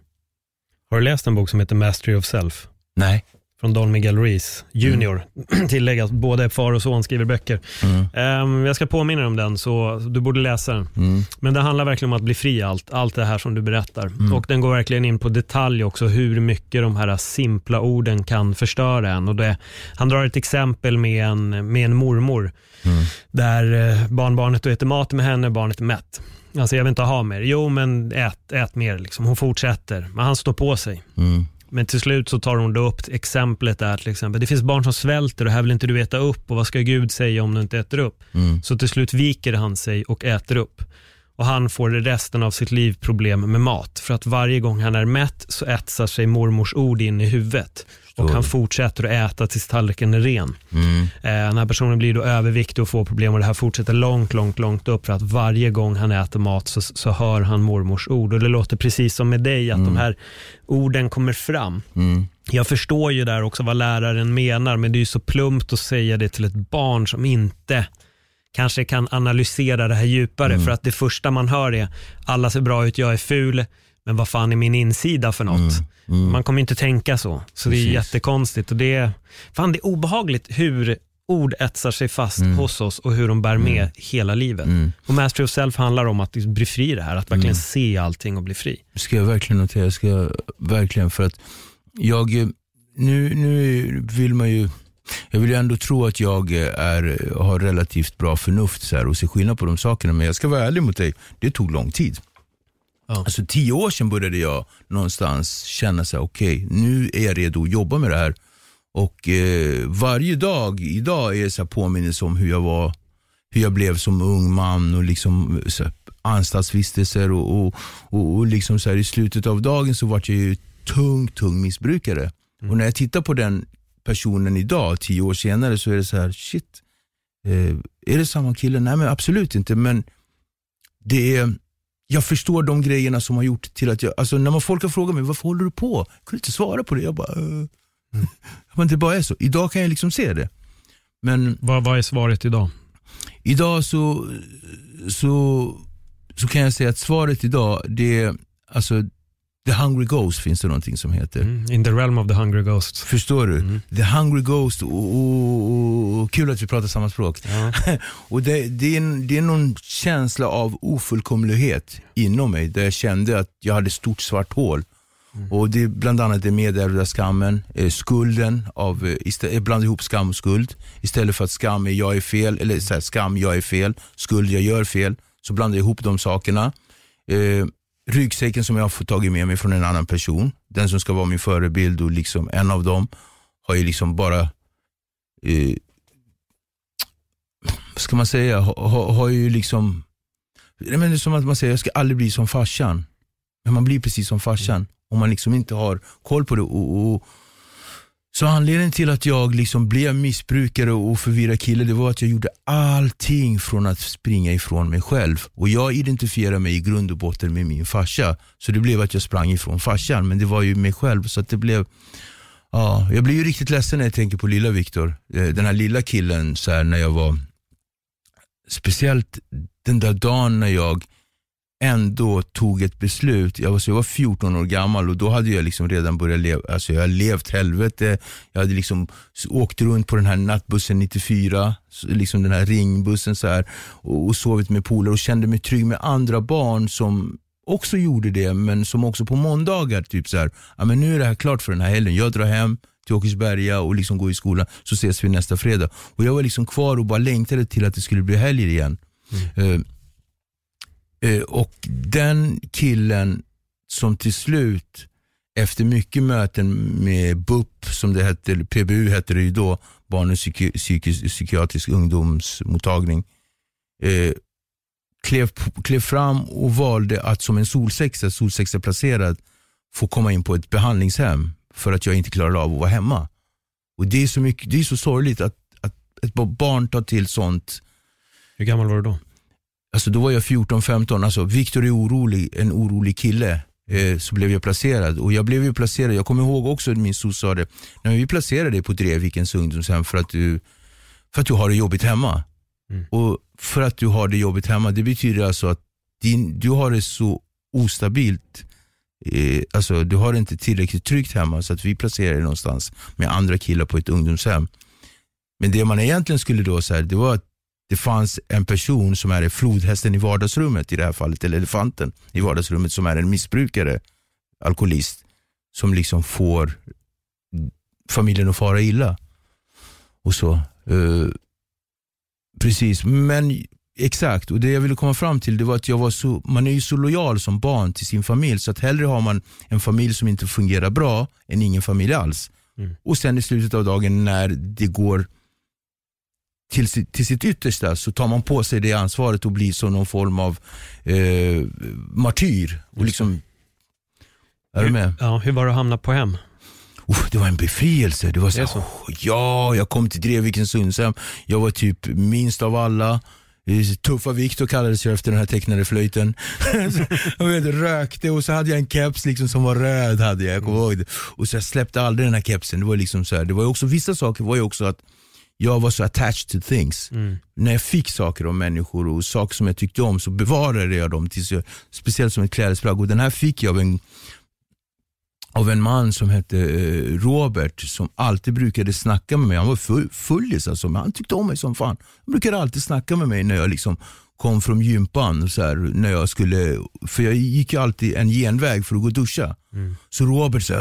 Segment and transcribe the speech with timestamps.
[0.89, 2.67] Har du läst en bok som heter Mastery of Self?
[2.95, 3.25] Nej.
[3.61, 5.25] Från Don Miguel Ruiz, junior.
[5.51, 5.99] Mm.
[6.03, 7.59] Att både far och son skriver böcker.
[7.83, 8.41] Mm.
[8.43, 10.89] Um, jag ska påminna dig om den, så du borde läsa den.
[10.97, 11.23] Mm.
[11.39, 14.07] Men det handlar verkligen om att bli fri allt, allt det här som du berättar.
[14.07, 14.33] Mm.
[14.33, 18.55] Och den går verkligen in på detalj också, hur mycket de här simpla orden kan
[18.55, 19.27] förstöra en.
[19.27, 19.57] Och det,
[19.95, 22.51] han drar ett exempel med en, med en mormor,
[22.85, 23.03] mm.
[23.31, 26.21] där eh, barnbarnet äter mat med henne, barnet är mätt.
[26.59, 27.41] Alltså jag vill inte ha mer.
[27.41, 28.99] Jo men ät, ät mer.
[28.99, 29.25] Liksom.
[29.25, 31.03] Hon fortsätter, men han står på sig.
[31.17, 31.45] Mm.
[31.69, 34.83] Men till slut så tar hon då upp exemplet där till exempel, det finns barn
[34.83, 37.53] som svälter och här vill inte du äta upp och vad ska Gud säga om
[37.53, 38.23] du inte äter upp?
[38.31, 38.61] Mm.
[38.63, 40.81] Så till slut viker han sig och äter upp.
[41.37, 43.99] och han får resten av sitt liv problem med mat.
[43.99, 47.85] För att varje gång han är mätt så etsar sig mormors ord in i huvudet.
[48.17, 50.55] Och han fortsätter att äta tills tallriken är ren.
[50.71, 51.01] Mm.
[51.01, 54.33] Eh, den här personen blir då överviktig och får problem och det här fortsätter långt,
[54.33, 58.07] långt, långt upp för att varje gång han äter mat så, så hör han mormors
[58.07, 58.33] ord.
[58.33, 60.15] Och det låter precis som med dig, att de här
[60.65, 61.81] orden kommer fram.
[61.95, 62.27] Mm.
[62.51, 65.79] Jag förstår ju där också vad läraren menar, men det är ju så plumpt att
[65.79, 67.85] säga det till ett barn som inte
[68.53, 70.53] kanske kan analysera det här djupare.
[70.53, 70.65] Mm.
[70.65, 71.87] För att det första man hör är,
[72.25, 73.65] alla ser bra ut, jag är ful,
[74.07, 75.73] men vad fan är min insida för något?
[76.05, 77.41] Man kommer inte tänka så.
[77.53, 77.93] Så det är Mm.
[77.95, 78.13] Precis.
[78.13, 78.71] jättekonstigt.
[78.71, 79.11] Och det, är,
[79.53, 83.57] fan, det är obehagligt hur ord etsar sig fast hos oss och hur de bär
[83.57, 84.65] med hela livet.
[84.65, 84.91] Mm.
[85.05, 87.55] Och Mastery of Self handlar om att liksom bli fri i det här, att verkligen
[87.55, 88.79] se allting och bli fri.
[88.95, 91.39] ska jag verkligen notera, jag ska verkligen för att
[91.99, 92.47] jag, eh,
[92.95, 94.69] nu, nu vill man ju,
[95.31, 99.07] jag vill ju ändå tro att jag eh, är, har relativt bra förnuft så här,
[99.07, 101.71] och ser skillnad på de sakerna, men jag ska vara ärlig mot dig, det tog
[101.71, 102.17] lång tid.
[103.07, 103.15] Ja.
[103.15, 107.63] Alltså tio år sedan började jag någonstans känna så här, okej, nu är jag redo
[107.63, 108.35] att jobba med det här.
[108.93, 112.93] Och eh, varje dag idag är så här påminnelse om hur jag var,
[113.49, 117.75] hur jag blev som ung man och liksom så här, anstaltsvistelser och, och,
[118.09, 121.61] och, och liksom så här, i slutet av dagen så var jag ju tung, tung
[121.61, 122.31] missbrukare.
[122.69, 123.65] Och när jag tittar på den
[124.03, 126.81] personen idag, tio år senare, så är det så här, shit,
[127.45, 128.79] eh, är det samma kille?
[128.79, 130.03] Nej men absolut inte, men
[131.03, 131.55] det är,
[132.07, 134.89] jag förstår de grejerna som har gjort till att jag, alltså när man folk har
[134.89, 135.97] frågat mig, varför håller du på?
[135.97, 137.01] Jag kunde inte svara på det.
[137.01, 137.65] Jag bara, uh.
[138.75, 139.35] men det bara är så.
[139.39, 140.49] Idag kan jag liksom se det.
[141.21, 142.69] Men Vad, vad är svaret idag?
[143.43, 144.27] idag så,
[145.09, 145.73] så,
[146.35, 148.35] så kan jag säga att svaret idag, det är,
[148.71, 149.03] alltså,
[149.67, 151.41] The Hungry Ghost finns det någonting som heter.
[151.41, 151.71] Mm.
[151.71, 153.01] In the realm of the hungry ghosts.
[153.01, 153.79] Förstår du?
[153.95, 157.39] The Hungry Ghost, och, och, och, kul att vi pratar samma språk.
[157.43, 157.73] Ja.
[158.29, 162.93] och det, det, är en, det är någon känsla av ofullkomlighet inom mig, där jag
[162.93, 164.83] kände att jag hade stort svart hål.
[165.51, 169.85] Och det är bland annat det medärvda skammen, eh, skulden, av, eh, istä- jag blandar
[169.85, 170.73] ihop skam och skuld.
[171.01, 173.93] Istället för att skam är jag är fel, eller så här, skam jag är fel,
[174.15, 176.71] skuld jag gör fel, så blandar jag ihop de sakerna.
[177.31, 177.67] Eh,
[178.07, 181.13] ryggsäcken som jag har fått tagit med mig från en annan person, den som ska
[181.13, 183.07] vara min förebild och liksom en av dem
[183.67, 184.39] har ju liksom bara,
[185.41, 185.75] eh,
[187.93, 190.03] vad ska man säga, har, har, har ju liksom,
[190.79, 193.05] men det är som att man säger jag ska aldrig bli som farsan.
[193.65, 196.61] Men man blir precis som farsan om man liksom inte har koll på det.
[196.61, 197.27] Och, och,
[198.37, 202.31] så anledningen till att jag liksom blev missbrukare och förvirrad kille, det var att jag
[202.31, 205.45] gjorde allting från att springa ifrån mig själv.
[205.53, 208.37] Och jag identifierar mig i grund och botten med min farsa.
[208.57, 211.23] Så det blev att jag sprang ifrån farsan, men det var ju mig själv.
[211.23, 211.85] Så att det blev,
[212.71, 215.15] ja, jag blir ju riktigt ledsen när jag tänker på lilla Viktor.
[215.33, 217.37] Eh, den här lilla killen, så här, när jag var,
[218.67, 219.39] speciellt
[219.85, 221.03] den där dagen när jag
[221.83, 223.59] ändå tog ett beslut.
[223.59, 226.39] Jag var, så jag var 14 år gammal och då hade jag liksom redan börjat
[226.39, 228.17] leva, alltså jag hade levt helvete.
[228.53, 229.07] Jag hade liksom
[229.49, 233.65] åkt runt på den här nattbussen 94, s- liksom den här ringbussen så här,
[234.01, 238.29] och, och sovit med polare och kände mig trygg med andra barn som också gjorde
[238.31, 241.35] det, men som också på måndagar typ så här, ja men nu är det här
[241.35, 242.15] klart för den här helgen.
[242.15, 245.89] Jag drar hem till Åkersberga och liksom går i skolan, så ses vi nästa fredag.
[246.15, 248.97] Och jag var liksom kvar och bara längtade till att det skulle bli helg igen.
[249.55, 249.79] Eh, Eh,
[251.21, 253.43] Eh, och den killen
[253.87, 255.07] som till slut,
[255.59, 259.77] efter mycket möten med BUP, som det hette, eller PBU hette det ju då,
[260.07, 263.23] barnens psyki psykisk, psykiatrisk ungdomsmottagning,
[264.03, 264.33] eh,
[265.23, 265.47] klev,
[265.83, 269.37] klev fram och valde att som en solsexa, solsexa placerad,
[269.93, 273.29] få komma in på ett behandlingshem för att jag inte klarade av att vara hemma.
[273.97, 277.27] Och Det är så, mycket, det är så sorgligt att, att ett barn tar till
[277.27, 277.81] sånt
[278.57, 279.17] Hur gammal var du då?
[279.93, 283.61] Alltså då var jag 14-15, alltså Viktor är orolig, en orolig kille.
[283.89, 287.13] Eh, så blev jag placerad och jag blev ju placerad, jag kommer ihåg också min
[287.13, 287.67] soc sa det,
[288.03, 290.59] när vi placerade dig på Drevvikens ungdomshem för att du,
[291.33, 292.43] för att du har det jobbigt hemma.
[292.91, 293.05] Mm.
[293.09, 295.79] Och för att du har det jobbigt hemma, det betyder alltså att
[296.21, 297.41] din, du har det så
[297.73, 298.65] ostabilt,
[299.25, 302.91] eh, alltså du har det inte tillräckligt tryggt hemma så att vi placerar dig någonstans
[303.15, 304.67] med andra killar på ett ungdomshem.
[305.59, 307.45] Men det man egentligen skulle då säga, det var att
[307.89, 312.11] det fanns en person som är flodhästen i vardagsrummet i det här fallet, eller elefanten
[312.31, 313.99] i vardagsrummet som är en missbrukare,
[314.65, 315.25] alkoholist,
[315.77, 316.73] som liksom får
[318.09, 319.17] familjen att fara illa.
[320.23, 320.53] Och så.
[320.85, 321.27] Eh,
[322.59, 323.65] precis, men
[323.99, 326.67] exakt, och det jag ville komma fram till det var att jag var så, man
[326.67, 329.79] är ju så lojal som barn till sin familj, så att hellre har man en
[329.79, 332.51] familj som inte fungerar bra än ingen familj alls.
[332.77, 332.95] Mm.
[333.03, 335.27] Och sen i slutet av dagen när det går
[336.71, 339.93] till, sitt- till sitt yttersta så tar man på sig det ansvaret och blir som
[339.93, 340.59] någon form av
[341.03, 341.63] eh,
[342.11, 342.79] martyr.
[342.95, 343.41] Och liksom,
[344.77, 345.13] är du med?
[345.19, 346.37] Ja, hur var det att hamna på hem?
[347.05, 348.31] Oh, det var en befrielse.
[348.31, 348.77] Det var så, Det så.
[348.79, 351.13] "Åh, Ja, jag kom till Drevvikens Sundshem.
[351.45, 353.19] Jag var typ minst av alla.
[354.01, 356.33] Tuffa Viktor kallades jag efter den här tecknade flöjten.
[357.37, 360.19] Jag vet, rökte och så hade jag en keps liksom som var röd.
[360.19, 361.03] Hade jag, jag.
[361.11, 362.79] Och så jag släppte aldrig den här kepsen.
[362.79, 364.97] Det var liksom så här, det var också, vissa saker var ju också att
[365.57, 367.09] jag var så attached to things.
[367.55, 371.11] När jag fick saker av människor och saker som jag tyckte om så bevarade jag
[371.11, 371.29] dem.
[371.29, 372.99] Tills jag, speciellt som ett klädesplagg.
[372.99, 373.99] Och den här fick jag av en
[375.53, 379.57] av en man som hette eh, Robert som alltid brukade snacka med mig.
[379.57, 381.97] Han var full, fullis alltså, men han tyckte om mig som fan.
[382.25, 383.97] Han brukade alltid snacka med mig när jag liksom
[384.37, 385.49] kom från gympan.
[385.49, 389.07] Så här, när jag skulle, för jag gick ju alltid en genväg för att gå
[389.07, 389.55] och duscha.
[390.09, 390.75] Så Robert sa,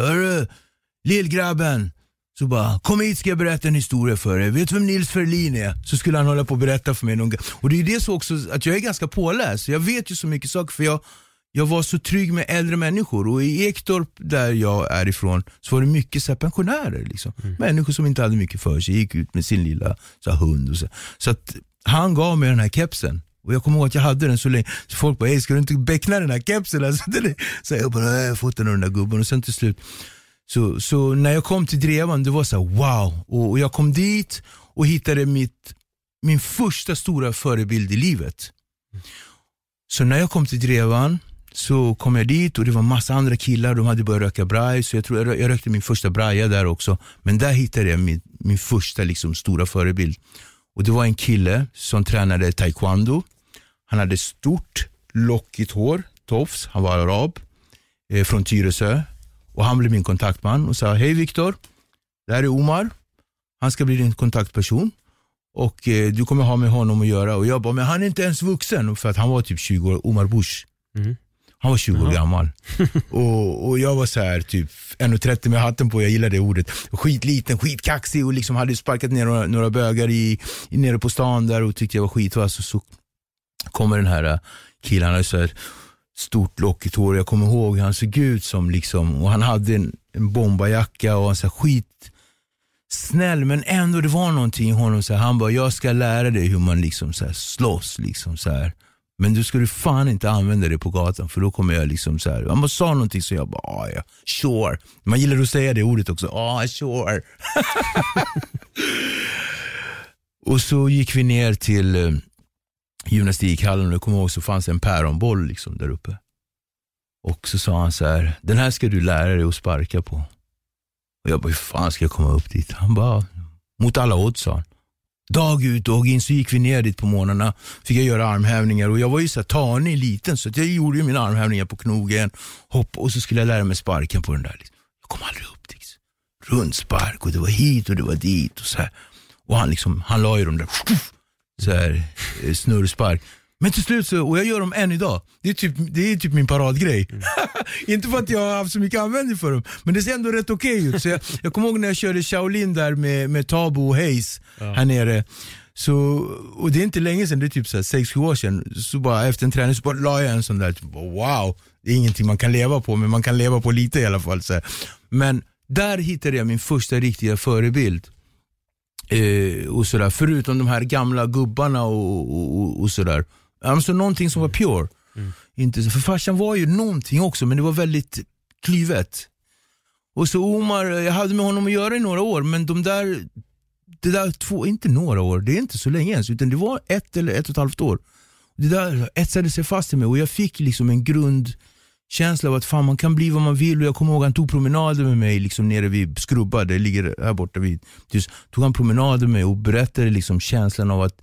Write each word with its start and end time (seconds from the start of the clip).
lillgrabben. 1.04 1.90
Så 2.38 2.46
bara, 2.46 2.78
kom 2.78 3.00
hit 3.00 3.18
ska 3.18 3.28
jag 3.28 3.38
berätta 3.38 3.68
en 3.68 3.74
historia 3.74 4.16
för 4.16 4.38
dig. 4.38 4.50
Vet 4.50 4.68
du 4.68 4.74
vem 4.74 4.86
Nils 4.86 5.08
Ferlin 5.08 5.56
är? 5.56 5.74
Så 5.84 5.96
skulle 5.96 6.18
han 6.18 6.26
hålla 6.26 6.44
på 6.44 6.54
och 6.54 6.58
berätta 6.58 6.94
för 6.94 7.06
mig. 7.06 7.16
Någon 7.16 7.30
gång. 7.30 7.38
Och 7.52 7.68
det 7.70 7.76
är 7.76 7.78
ju 7.78 7.82
det 7.94 8.00
så 8.00 8.14
också, 8.14 8.34
att 8.52 8.66
jag 8.66 8.76
är 8.76 8.80
ganska 8.80 9.08
påläst. 9.08 9.68
Jag 9.68 9.80
vet 9.80 10.10
ju 10.10 10.16
så 10.16 10.26
mycket 10.26 10.50
saker 10.50 10.72
för 10.72 10.84
jag 10.84 11.00
jag 11.52 11.66
var 11.66 11.82
så 11.82 11.98
trygg 11.98 12.32
med 12.32 12.44
äldre 12.48 12.76
människor 12.76 13.28
och 13.28 13.42
i 13.44 13.66
Ektorp 13.66 14.08
där 14.18 14.52
jag 14.52 14.92
är 14.92 15.08
ifrån 15.08 15.42
så 15.60 15.74
var 15.74 15.82
det 15.82 15.88
mycket 15.88 16.22
så 16.22 16.36
pensionärer. 16.36 17.04
Liksom. 17.04 17.32
Människor 17.58 17.92
som 17.92 18.06
inte 18.06 18.22
hade 18.22 18.36
mycket 18.36 18.60
för 18.60 18.80
sig, 18.80 18.94
gick 18.94 19.14
ut 19.14 19.34
med 19.34 19.44
sin 19.44 19.64
lilla 19.64 19.96
så 20.24 20.30
här, 20.30 20.36
hund. 20.38 20.70
Och 20.70 20.76
så. 20.76 20.88
så 21.18 21.30
att 21.30 21.56
han 21.84 22.14
gav 22.14 22.38
mig 22.38 22.48
den 22.48 22.60
här 22.60 22.68
kepsen 22.68 23.22
och 23.44 23.54
jag 23.54 23.64
kommer 23.64 23.76
ihåg 23.78 23.86
att 23.86 23.94
jag 23.94 24.02
hade 24.02 24.26
den 24.26 24.38
så 24.38 24.48
länge, 24.48 24.64
så 24.86 24.96
folk 24.96 25.18
bara, 25.18 25.30
"Ey, 25.30 25.40
ska 25.40 25.54
du 25.54 25.60
inte 25.60 25.74
beckna 25.74 26.20
den 26.20 26.30
här 26.30 26.40
kepsen? 26.40 26.84
Alltså, 26.84 27.10
den 27.10 27.26
är, 27.26 27.34
så 27.62 27.74
jag 27.74 27.92
bara, 27.92 28.04
"Nej, 28.04 28.22
jag 28.22 28.28
har 28.28 28.36
fått 28.36 28.56
den 28.56 28.66
av 28.66 28.72
den 28.72 28.80
där 28.80 28.88
gubben 28.88 29.20
och 29.20 29.26
sen 29.26 29.42
till 29.42 29.52
slut 29.54 29.78
så, 30.46 30.80
så 30.80 31.14
när 31.14 31.32
jag 31.32 31.44
kom 31.44 31.66
till 31.66 31.80
Drevan, 31.80 32.22
det 32.22 32.30
var 32.30 32.44
så 32.44 32.62
här, 32.62 32.76
wow. 32.76 33.24
Och, 33.28 33.50
och 33.50 33.58
jag 33.58 33.72
kom 33.72 33.92
dit 33.92 34.42
och 34.48 34.86
hittade 34.86 35.26
mitt, 35.26 35.74
min 36.22 36.40
första 36.40 36.96
stora 36.96 37.32
förebild 37.32 37.92
i 37.92 37.96
livet. 37.96 38.52
Så 39.88 40.04
när 40.04 40.18
jag 40.18 40.30
kom 40.30 40.46
till 40.46 40.60
Drevan 40.60 41.18
så 41.52 41.94
kom 41.94 42.16
jag 42.16 42.26
dit 42.26 42.58
och 42.58 42.64
det 42.64 42.70
var 42.70 42.82
massa 42.82 43.14
andra 43.14 43.36
killar, 43.36 43.74
de 43.74 43.86
hade 43.86 44.04
börjat 44.04 44.22
röka 44.22 44.44
braj, 44.44 44.82
så 44.82 44.96
jag 44.96 45.04
tror 45.04 45.18
jag, 45.18 45.28
rö- 45.28 45.40
jag 45.40 45.50
rökte 45.50 45.70
min 45.70 45.82
första 45.82 46.10
braja 46.10 46.48
där 46.48 46.66
också. 46.66 46.98
Men 47.22 47.38
där 47.38 47.52
hittade 47.52 47.90
jag 47.90 48.00
min, 48.00 48.20
min 48.40 48.58
första 48.58 49.04
liksom, 49.04 49.34
stora 49.34 49.66
förebild. 49.66 50.16
Och 50.76 50.84
det 50.84 50.90
var 50.92 51.04
en 51.04 51.14
kille 51.14 51.66
som 51.74 52.04
tränade 52.04 52.52
taekwondo. 52.52 53.22
Han 53.86 53.98
hade 53.98 54.16
stort, 54.18 54.86
lockigt 55.12 55.70
hår, 55.70 56.02
tofs, 56.28 56.66
han 56.66 56.82
var 56.82 56.98
arab, 56.98 57.40
eh, 58.12 58.24
från 58.24 58.44
Tyresö. 58.44 59.02
Och 59.56 59.64
han 59.64 59.78
blev 59.78 59.90
min 59.90 60.04
kontaktman 60.04 60.68
och 60.68 60.76
sa, 60.76 60.94
hej 60.94 61.14
Viktor, 61.14 61.54
det 62.26 62.32
här 62.34 62.42
är 62.42 62.48
Omar. 62.48 62.90
Han 63.60 63.70
ska 63.70 63.84
bli 63.84 63.96
din 63.96 64.12
kontaktperson 64.12 64.90
och 65.54 65.88
eh, 65.88 66.12
du 66.12 66.24
kommer 66.24 66.44
ha 66.44 66.56
med 66.56 66.70
honom 66.70 67.00
att 67.00 67.06
göra. 67.06 67.36
Och 67.36 67.46
jag 67.46 67.60
bara, 67.60 67.72
men 67.72 67.84
han 67.84 68.02
är 68.02 68.06
inte 68.06 68.22
ens 68.22 68.42
vuxen. 68.42 68.96
För 68.96 69.08
att 69.08 69.16
han 69.16 69.30
var 69.30 69.42
typ 69.42 69.58
20 69.58 69.92
år, 69.92 70.06
Omar 70.06 70.26
Bush. 70.26 70.66
Mm. 70.98 71.16
Han 71.58 71.70
var 71.70 71.78
20 71.78 72.06
år 72.06 72.12
gammal. 72.12 72.48
och, 73.10 73.68
och 73.68 73.78
jag 73.78 73.94
var 73.94 74.06
så 74.06 74.20
här 74.20 74.40
typ 74.40 74.70
1,30 74.98 75.48
med 75.48 75.60
hatten 75.60 75.90
på, 75.90 76.02
jag 76.02 76.10
gillade 76.10 76.36
det 76.36 76.40
ordet. 76.40 76.70
Skitliten, 76.70 77.58
skitkaxig 77.58 78.26
och 78.26 78.32
liksom 78.32 78.56
hade 78.56 78.76
sparkat 78.76 79.12
ner 79.12 79.24
några, 79.24 79.46
några 79.46 79.70
bögar 79.70 80.10
i, 80.10 80.38
nere 80.68 80.98
på 80.98 81.10
stan 81.10 81.46
där 81.46 81.62
och 81.62 81.76
tyckte 81.76 81.96
jag 81.96 82.02
var 82.02 82.08
skitvass. 82.08 82.58
Och 82.58 82.64
så 82.64 82.82
kommer 83.70 83.96
den 83.96 84.06
här 84.06 84.24
eh, 84.24 84.38
killen, 84.82 85.24
så 85.24 85.38
här 85.38 85.50
stort 86.16 86.60
lockigt 86.60 86.94
hår. 86.94 87.16
Jag 87.16 87.26
kommer 87.26 87.46
ihåg 87.46 87.76
hur 87.76 87.84
han 87.84 87.94
såg 87.94 88.16
ut 88.16 88.44
som 88.44 88.70
liksom, 88.70 89.22
och 89.22 89.30
han 89.30 89.42
hade 89.42 89.74
en, 89.74 89.96
en 90.12 90.32
bombajacka 90.32 91.16
och 91.16 91.26
han 91.26 91.36
så 91.36 91.46
här 91.46 91.50
skit 91.50 92.10
snäll 92.88 93.44
men 93.44 93.62
ändå 93.66 94.00
det 94.00 94.08
var 94.08 94.32
någonting 94.32 94.68
i 94.68 94.72
honom. 94.72 95.02
Så 95.02 95.14
här, 95.14 95.20
han 95.20 95.38
bara, 95.38 95.50
jag 95.50 95.72
ska 95.72 95.92
lära 95.92 96.30
dig 96.30 96.46
hur 96.46 96.58
man 96.58 96.80
liksom 96.80 97.12
så 97.12 97.24
här, 97.24 97.32
slåss. 97.32 97.98
Liksom, 97.98 98.36
så 98.36 98.50
här. 98.50 98.72
Men 99.18 99.34
du 99.34 99.44
skulle 99.44 99.66
fan 99.66 100.08
inte 100.08 100.30
använda 100.30 100.68
det 100.68 100.78
på 100.78 100.90
gatan 100.90 101.28
för 101.28 101.40
då 101.40 101.50
kommer 101.50 101.74
jag 101.74 101.88
liksom 101.88 102.18
så 102.18 102.30
här. 102.30 102.44
Han 102.48 102.60
bara 102.60 102.68
sa 102.68 102.94
någonting 102.94 103.22
så 103.22 103.34
jag 103.34 103.48
bara, 103.48 103.60
ah, 103.62 103.88
ja, 103.94 104.02
sure. 104.26 104.78
Man 105.02 105.20
gillar 105.20 105.42
att 105.42 105.50
säga 105.50 105.74
det 105.74 105.82
ordet 105.82 106.08
också, 106.08 106.28
ah, 106.28 106.68
sure. 106.68 107.20
och 110.46 110.60
så 110.60 110.88
gick 110.88 111.16
vi 111.16 111.22
ner 111.22 111.54
till 111.54 111.96
eh, 111.96 112.10
gymnastikhallen 113.14 113.86
och 113.86 113.92
jag 113.92 114.00
kommer 114.00 114.18
ihåg 114.18 114.30
så 114.30 114.40
fanns 114.40 114.68
en 114.68 114.80
päronboll 114.80 115.46
liksom 115.46 115.78
där 115.78 115.88
uppe. 115.88 116.18
Och 117.28 117.48
så 117.48 117.58
sa 117.58 117.80
han 117.80 117.92
så 117.92 118.06
här, 118.06 118.32
den 118.42 118.58
här 118.58 118.70
ska 118.70 118.88
du 118.88 119.00
lära 119.00 119.34
dig 119.34 119.44
att 119.44 119.54
sparka 119.54 120.02
på. 120.02 120.16
Och 121.24 121.30
jag 121.30 121.40
bara, 121.40 121.48
hur 121.48 121.54
fan 121.54 121.92
ska 121.92 122.04
jag 122.04 122.12
komma 122.12 122.30
upp 122.30 122.50
dit? 122.50 122.72
Han 122.72 122.94
bara, 122.94 123.26
mot 123.82 123.96
alla 123.96 124.14
odds 124.14 124.40
sa 124.40 124.54
han. 124.54 124.64
Dag 125.28 125.64
ut 125.64 125.84
dag 125.84 126.06
in 126.06 126.20
så 126.20 126.32
gick 126.32 126.52
vi 126.52 126.58
ner 126.58 126.82
dit 126.82 126.96
på 126.96 127.06
morgnarna, 127.06 127.54
fick 127.84 127.96
jag 127.96 128.04
göra 128.04 128.26
armhävningar 128.28 128.88
och 128.88 128.98
jag 128.98 129.08
var 129.08 129.20
ju 129.20 129.28
så 129.28 129.40
här 129.40 129.44
tanig 129.44 129.98
liten 129.98 130.36
så 130.36 130.48
att 130.48 130.56
jag 130.56 130.66
gjorde 130.66 130.98
ju 130.98 131.04
mina 131.04 131.20
armhävningar 131.20 131.64
på 131.64 131.76
knogen, 131.76 132.30
hopp 132.68 132.98
och 132.98 133.12
så 133.12 133.20
skulle 133.20 133.40
jag 133.40 133.46
lära 133.46 133.64
mig 133.64 133.76
sparken 133.76 134.22
på 134.22 134.32
den 134.32 134.42
där. 134.42 134.56
liksom. 134.58 134.76
Jag 135.02 135.08
kom 135.08 135.28
aldrig 135.28 135.46
upp 135.46 135.68
dit. 135.68 135.98
Rundspark 136.46 137.26
och 137.26 137.32
det 137.32 137.38
var 137.38 137.48
hit 137.48 137.88
och 137.88 137.96
det 137.96 138.02
var 138.02 138.14
dit 138.14 138.60
och 138.60 138.66
så 138.66 138.78
här. 138.78 138.90
Och 139.46 139.56
han 139.56 139.70
liksom, 139.70 140.02
han 140.06 140.22
la 140.22 140.38
ju 140.38 140.44
de 140.44 140.58
där 140.58 140.68
så 141.62 141.70
här, 141.70 142.02
eh, 142.44 142.54
snurrspark. 142.54 143.22
Men 143.60 143.72
till 143.72 143.82
slut 143.82 144.06
så, 144.06 144.28
och 144.28 144.38
jag 144.38 144.44
gör 144.44 144.60
dem 144.60 144.72
än 144.76 144.92
idag. 144.92 145.22
Det 145.42 145.50
är 145.50 145.54
typ, 145.54 145.74
det 145.78 146.12
är 146.12 146.16
typ 146.16 146.32
min 146.32 146.46
paradgrej. 146.46 147.08
Inte 147.86 148.08
för 148.08 148.18
att 148.18 148.30
jag 148.30 148.40
har 148.40 148.56
haft 148.56 148.72
så 148.72 148.78
mycket 148.78 149.00
användning 149.00 149.36
för 149.36 149.52
dem, 149.52 149.62
men 149.82 149.94
det 149.94 150.02
ser 150.02 150.14
ändå 150.14 150.32
rätt 150.32 150.50
okej 150.50 150.86
ut. 150.86 151.02
Så 151.02 151.08
jag, 151.08 151.20
jag 151.42 151.52
kommer 151.52 151.68
ihåg 151.68 151.80
när 151.80 151.88
jag 151.88 151.96
körde 151.96 152.22
Shaolin 152.22 152.74
där 152.74 152.94
med, 152.94 153.30
med 153.30 153.48
Tabo 153.48 153.88
och 153.88 153.96
Hayes 153.96 154.40
här 154.58 154.84
nere. 154.84 155.24
Så, 155.74 155.94
och 156.56 156.72
det 156.72 156.80
är 156.80 156.84
inte 156.84 157.00
länge 157.00 157.26
sedan, 157.26 157.38
det 157.38 157.46
är 157.46 157.50
typ 157.50 157.66
6-7 157.66 158.16
år 158.16 158.34
sedan. 158.34 158.72
Så 158.76 158.98
bara 158.98 159.26
efter 159.26 159.44
en 159.44 159.50
träning 159.50 159.74
så 159.74 159.82
bara 159.82 159.94
la 159.94 160.22
jag 160.22 160.32
en 160.32 160.42
sån 160.42 160.58
där, 160.58 160.72
typ, 160.72 160.94
wow, 160.94 161.56
det 161.84 161.90
är 161.90 161.96
ingenting 161.96 162.26
man 162.26 162.38
kan 162.38 162.52
leva 162.52 162.80
på, 162.80 162.96
men 162.96 163.10
man 163.10 163.22
kan 163.22 163.38
leva 163.38 163.60
på 163.60 163.70
lite 163.70 164.00
i 164.00 164.06
alla 164.06 164.20
fall. 164.20 164.42
Så 164.42 164.52
här. 164.52 164.64
Men 165.08 165.42
där 165.68 165.98
hittade 165.98 166.36
jag 166.36 166.46
min 166.46 166.58
första 166.58 167.00
riktiga 167.00 167.36
förebild. 167.36 168.06
Eh, 169.08 169.66
och 169.66 169.86
sådär. 169.86 170.10
Förutom 170.10 170.58
de 170.58 170.66
här 170.66 170.80
gamla 170.80 171.26
gubbarna 171.26 171.84
och, 171.84 172.36
och, 172.36 172.60
och, 172.60 172.80
och 172.80 172.90
sådär. 172.90 173.24
Alltså 173.64 173.92
någonting 173.92 174.30
som 174.30 174.42
var 174.42 174.48
pure. 174.48 174.88
Inte 175.54 175.82
så, 175.82 175.90
för 175.90 176.00
farsan 176.00 176.36
var 176.36 176.54
ju 176.54 176.66
någonting 176.66 177.20
också, 177.20 177.46
men 177.46 177.56
det 177.56 177.62
var 177.62 177.72
väldigt 177.72 178.18
klyvet. 178.62 179.28
Och 180.14 180.28
så 180.28 180.44
Omar, 180.44 180.84
jag 180.84 181.12
hade 181.12 181.34
med 181.34 181.46
honom 181.46 181.66
att 181.66 181.72
göra 181.72 181.96
i 181.96 182.00
några 182.00 182.22
år, 182.22 182.42
men 182.42 182.66
de 182.66 182.82
där, 182.82 183.28
det 184.00 184.10
där 184.10 184.30
två, 184.30 184.66
inte 184.66 184.88
några 184.88 185.22
år, 185.22 185.40
det 185.40 185.52
är 185.52 185.58
inte 185.58 185.78
så 185.78 185.90
länge 185.90 186.12
ens, 186.12 186.30
utan 186.30 186.50
det 186.50 186.56
var 186.56 186.80
ett 186.88 187.16
eller 187.16 187.32
ett 187.32 187.44
och 187.44 187.50
ett 187.50 187.56
halvt 187.56 187.80
år. 187.80 187.98
Det 188.56 188.68
där 188.68 189.10
etsade 189.14 189.50
sig 189.50 189.64
fast 189.64 189.92
i 189.92 189.96
mig 189.96 190.06
och 190.06 190.18
jag 190.18 190.30
fick 190.30 190.60
liksom 190.60 190.90
en 190.90 191.04
grundkänsla 192.10 192.50
av 192.50 192.56
att 192.56 192.64
fan 192.64 192.84
man 192.84 192.96
kan 192.96 193.14
bli 193.14 193.30
vad 193.30 193.42
man 193.42 193.54
vill 193.54 193.80
och 193.80 193.86
jag 193.86 193.94
kommer 193.94 194.12
ihåg 194.12 194.22
han 194.22 194.32
tog 194.32 194.50
promenader 194.50 195.04
med 195.04 195.18
mig 195.18 195.40
liksom 195.40 195.68
nere 195.68 195.88
vid 195.88 196.18
Skrubba, 196.18 196.64
det 196.64 196.78
ligger 196.78 197.14
här 197.18 197.32
borta 197.32 197.60
vid, 197.60 197.82
just, 198.10 198.30
tog 198.50 198.64
han 198.64 198.72
promenader 198.72 199.26
med 199.26 199.30
mig 199.30 199.44
och 199.44 199.56
berättade 199.56 200.10
liksom 200.10 200.40
känslan 200.40 200.90
av 200.90 201.02
att 201.02 201.22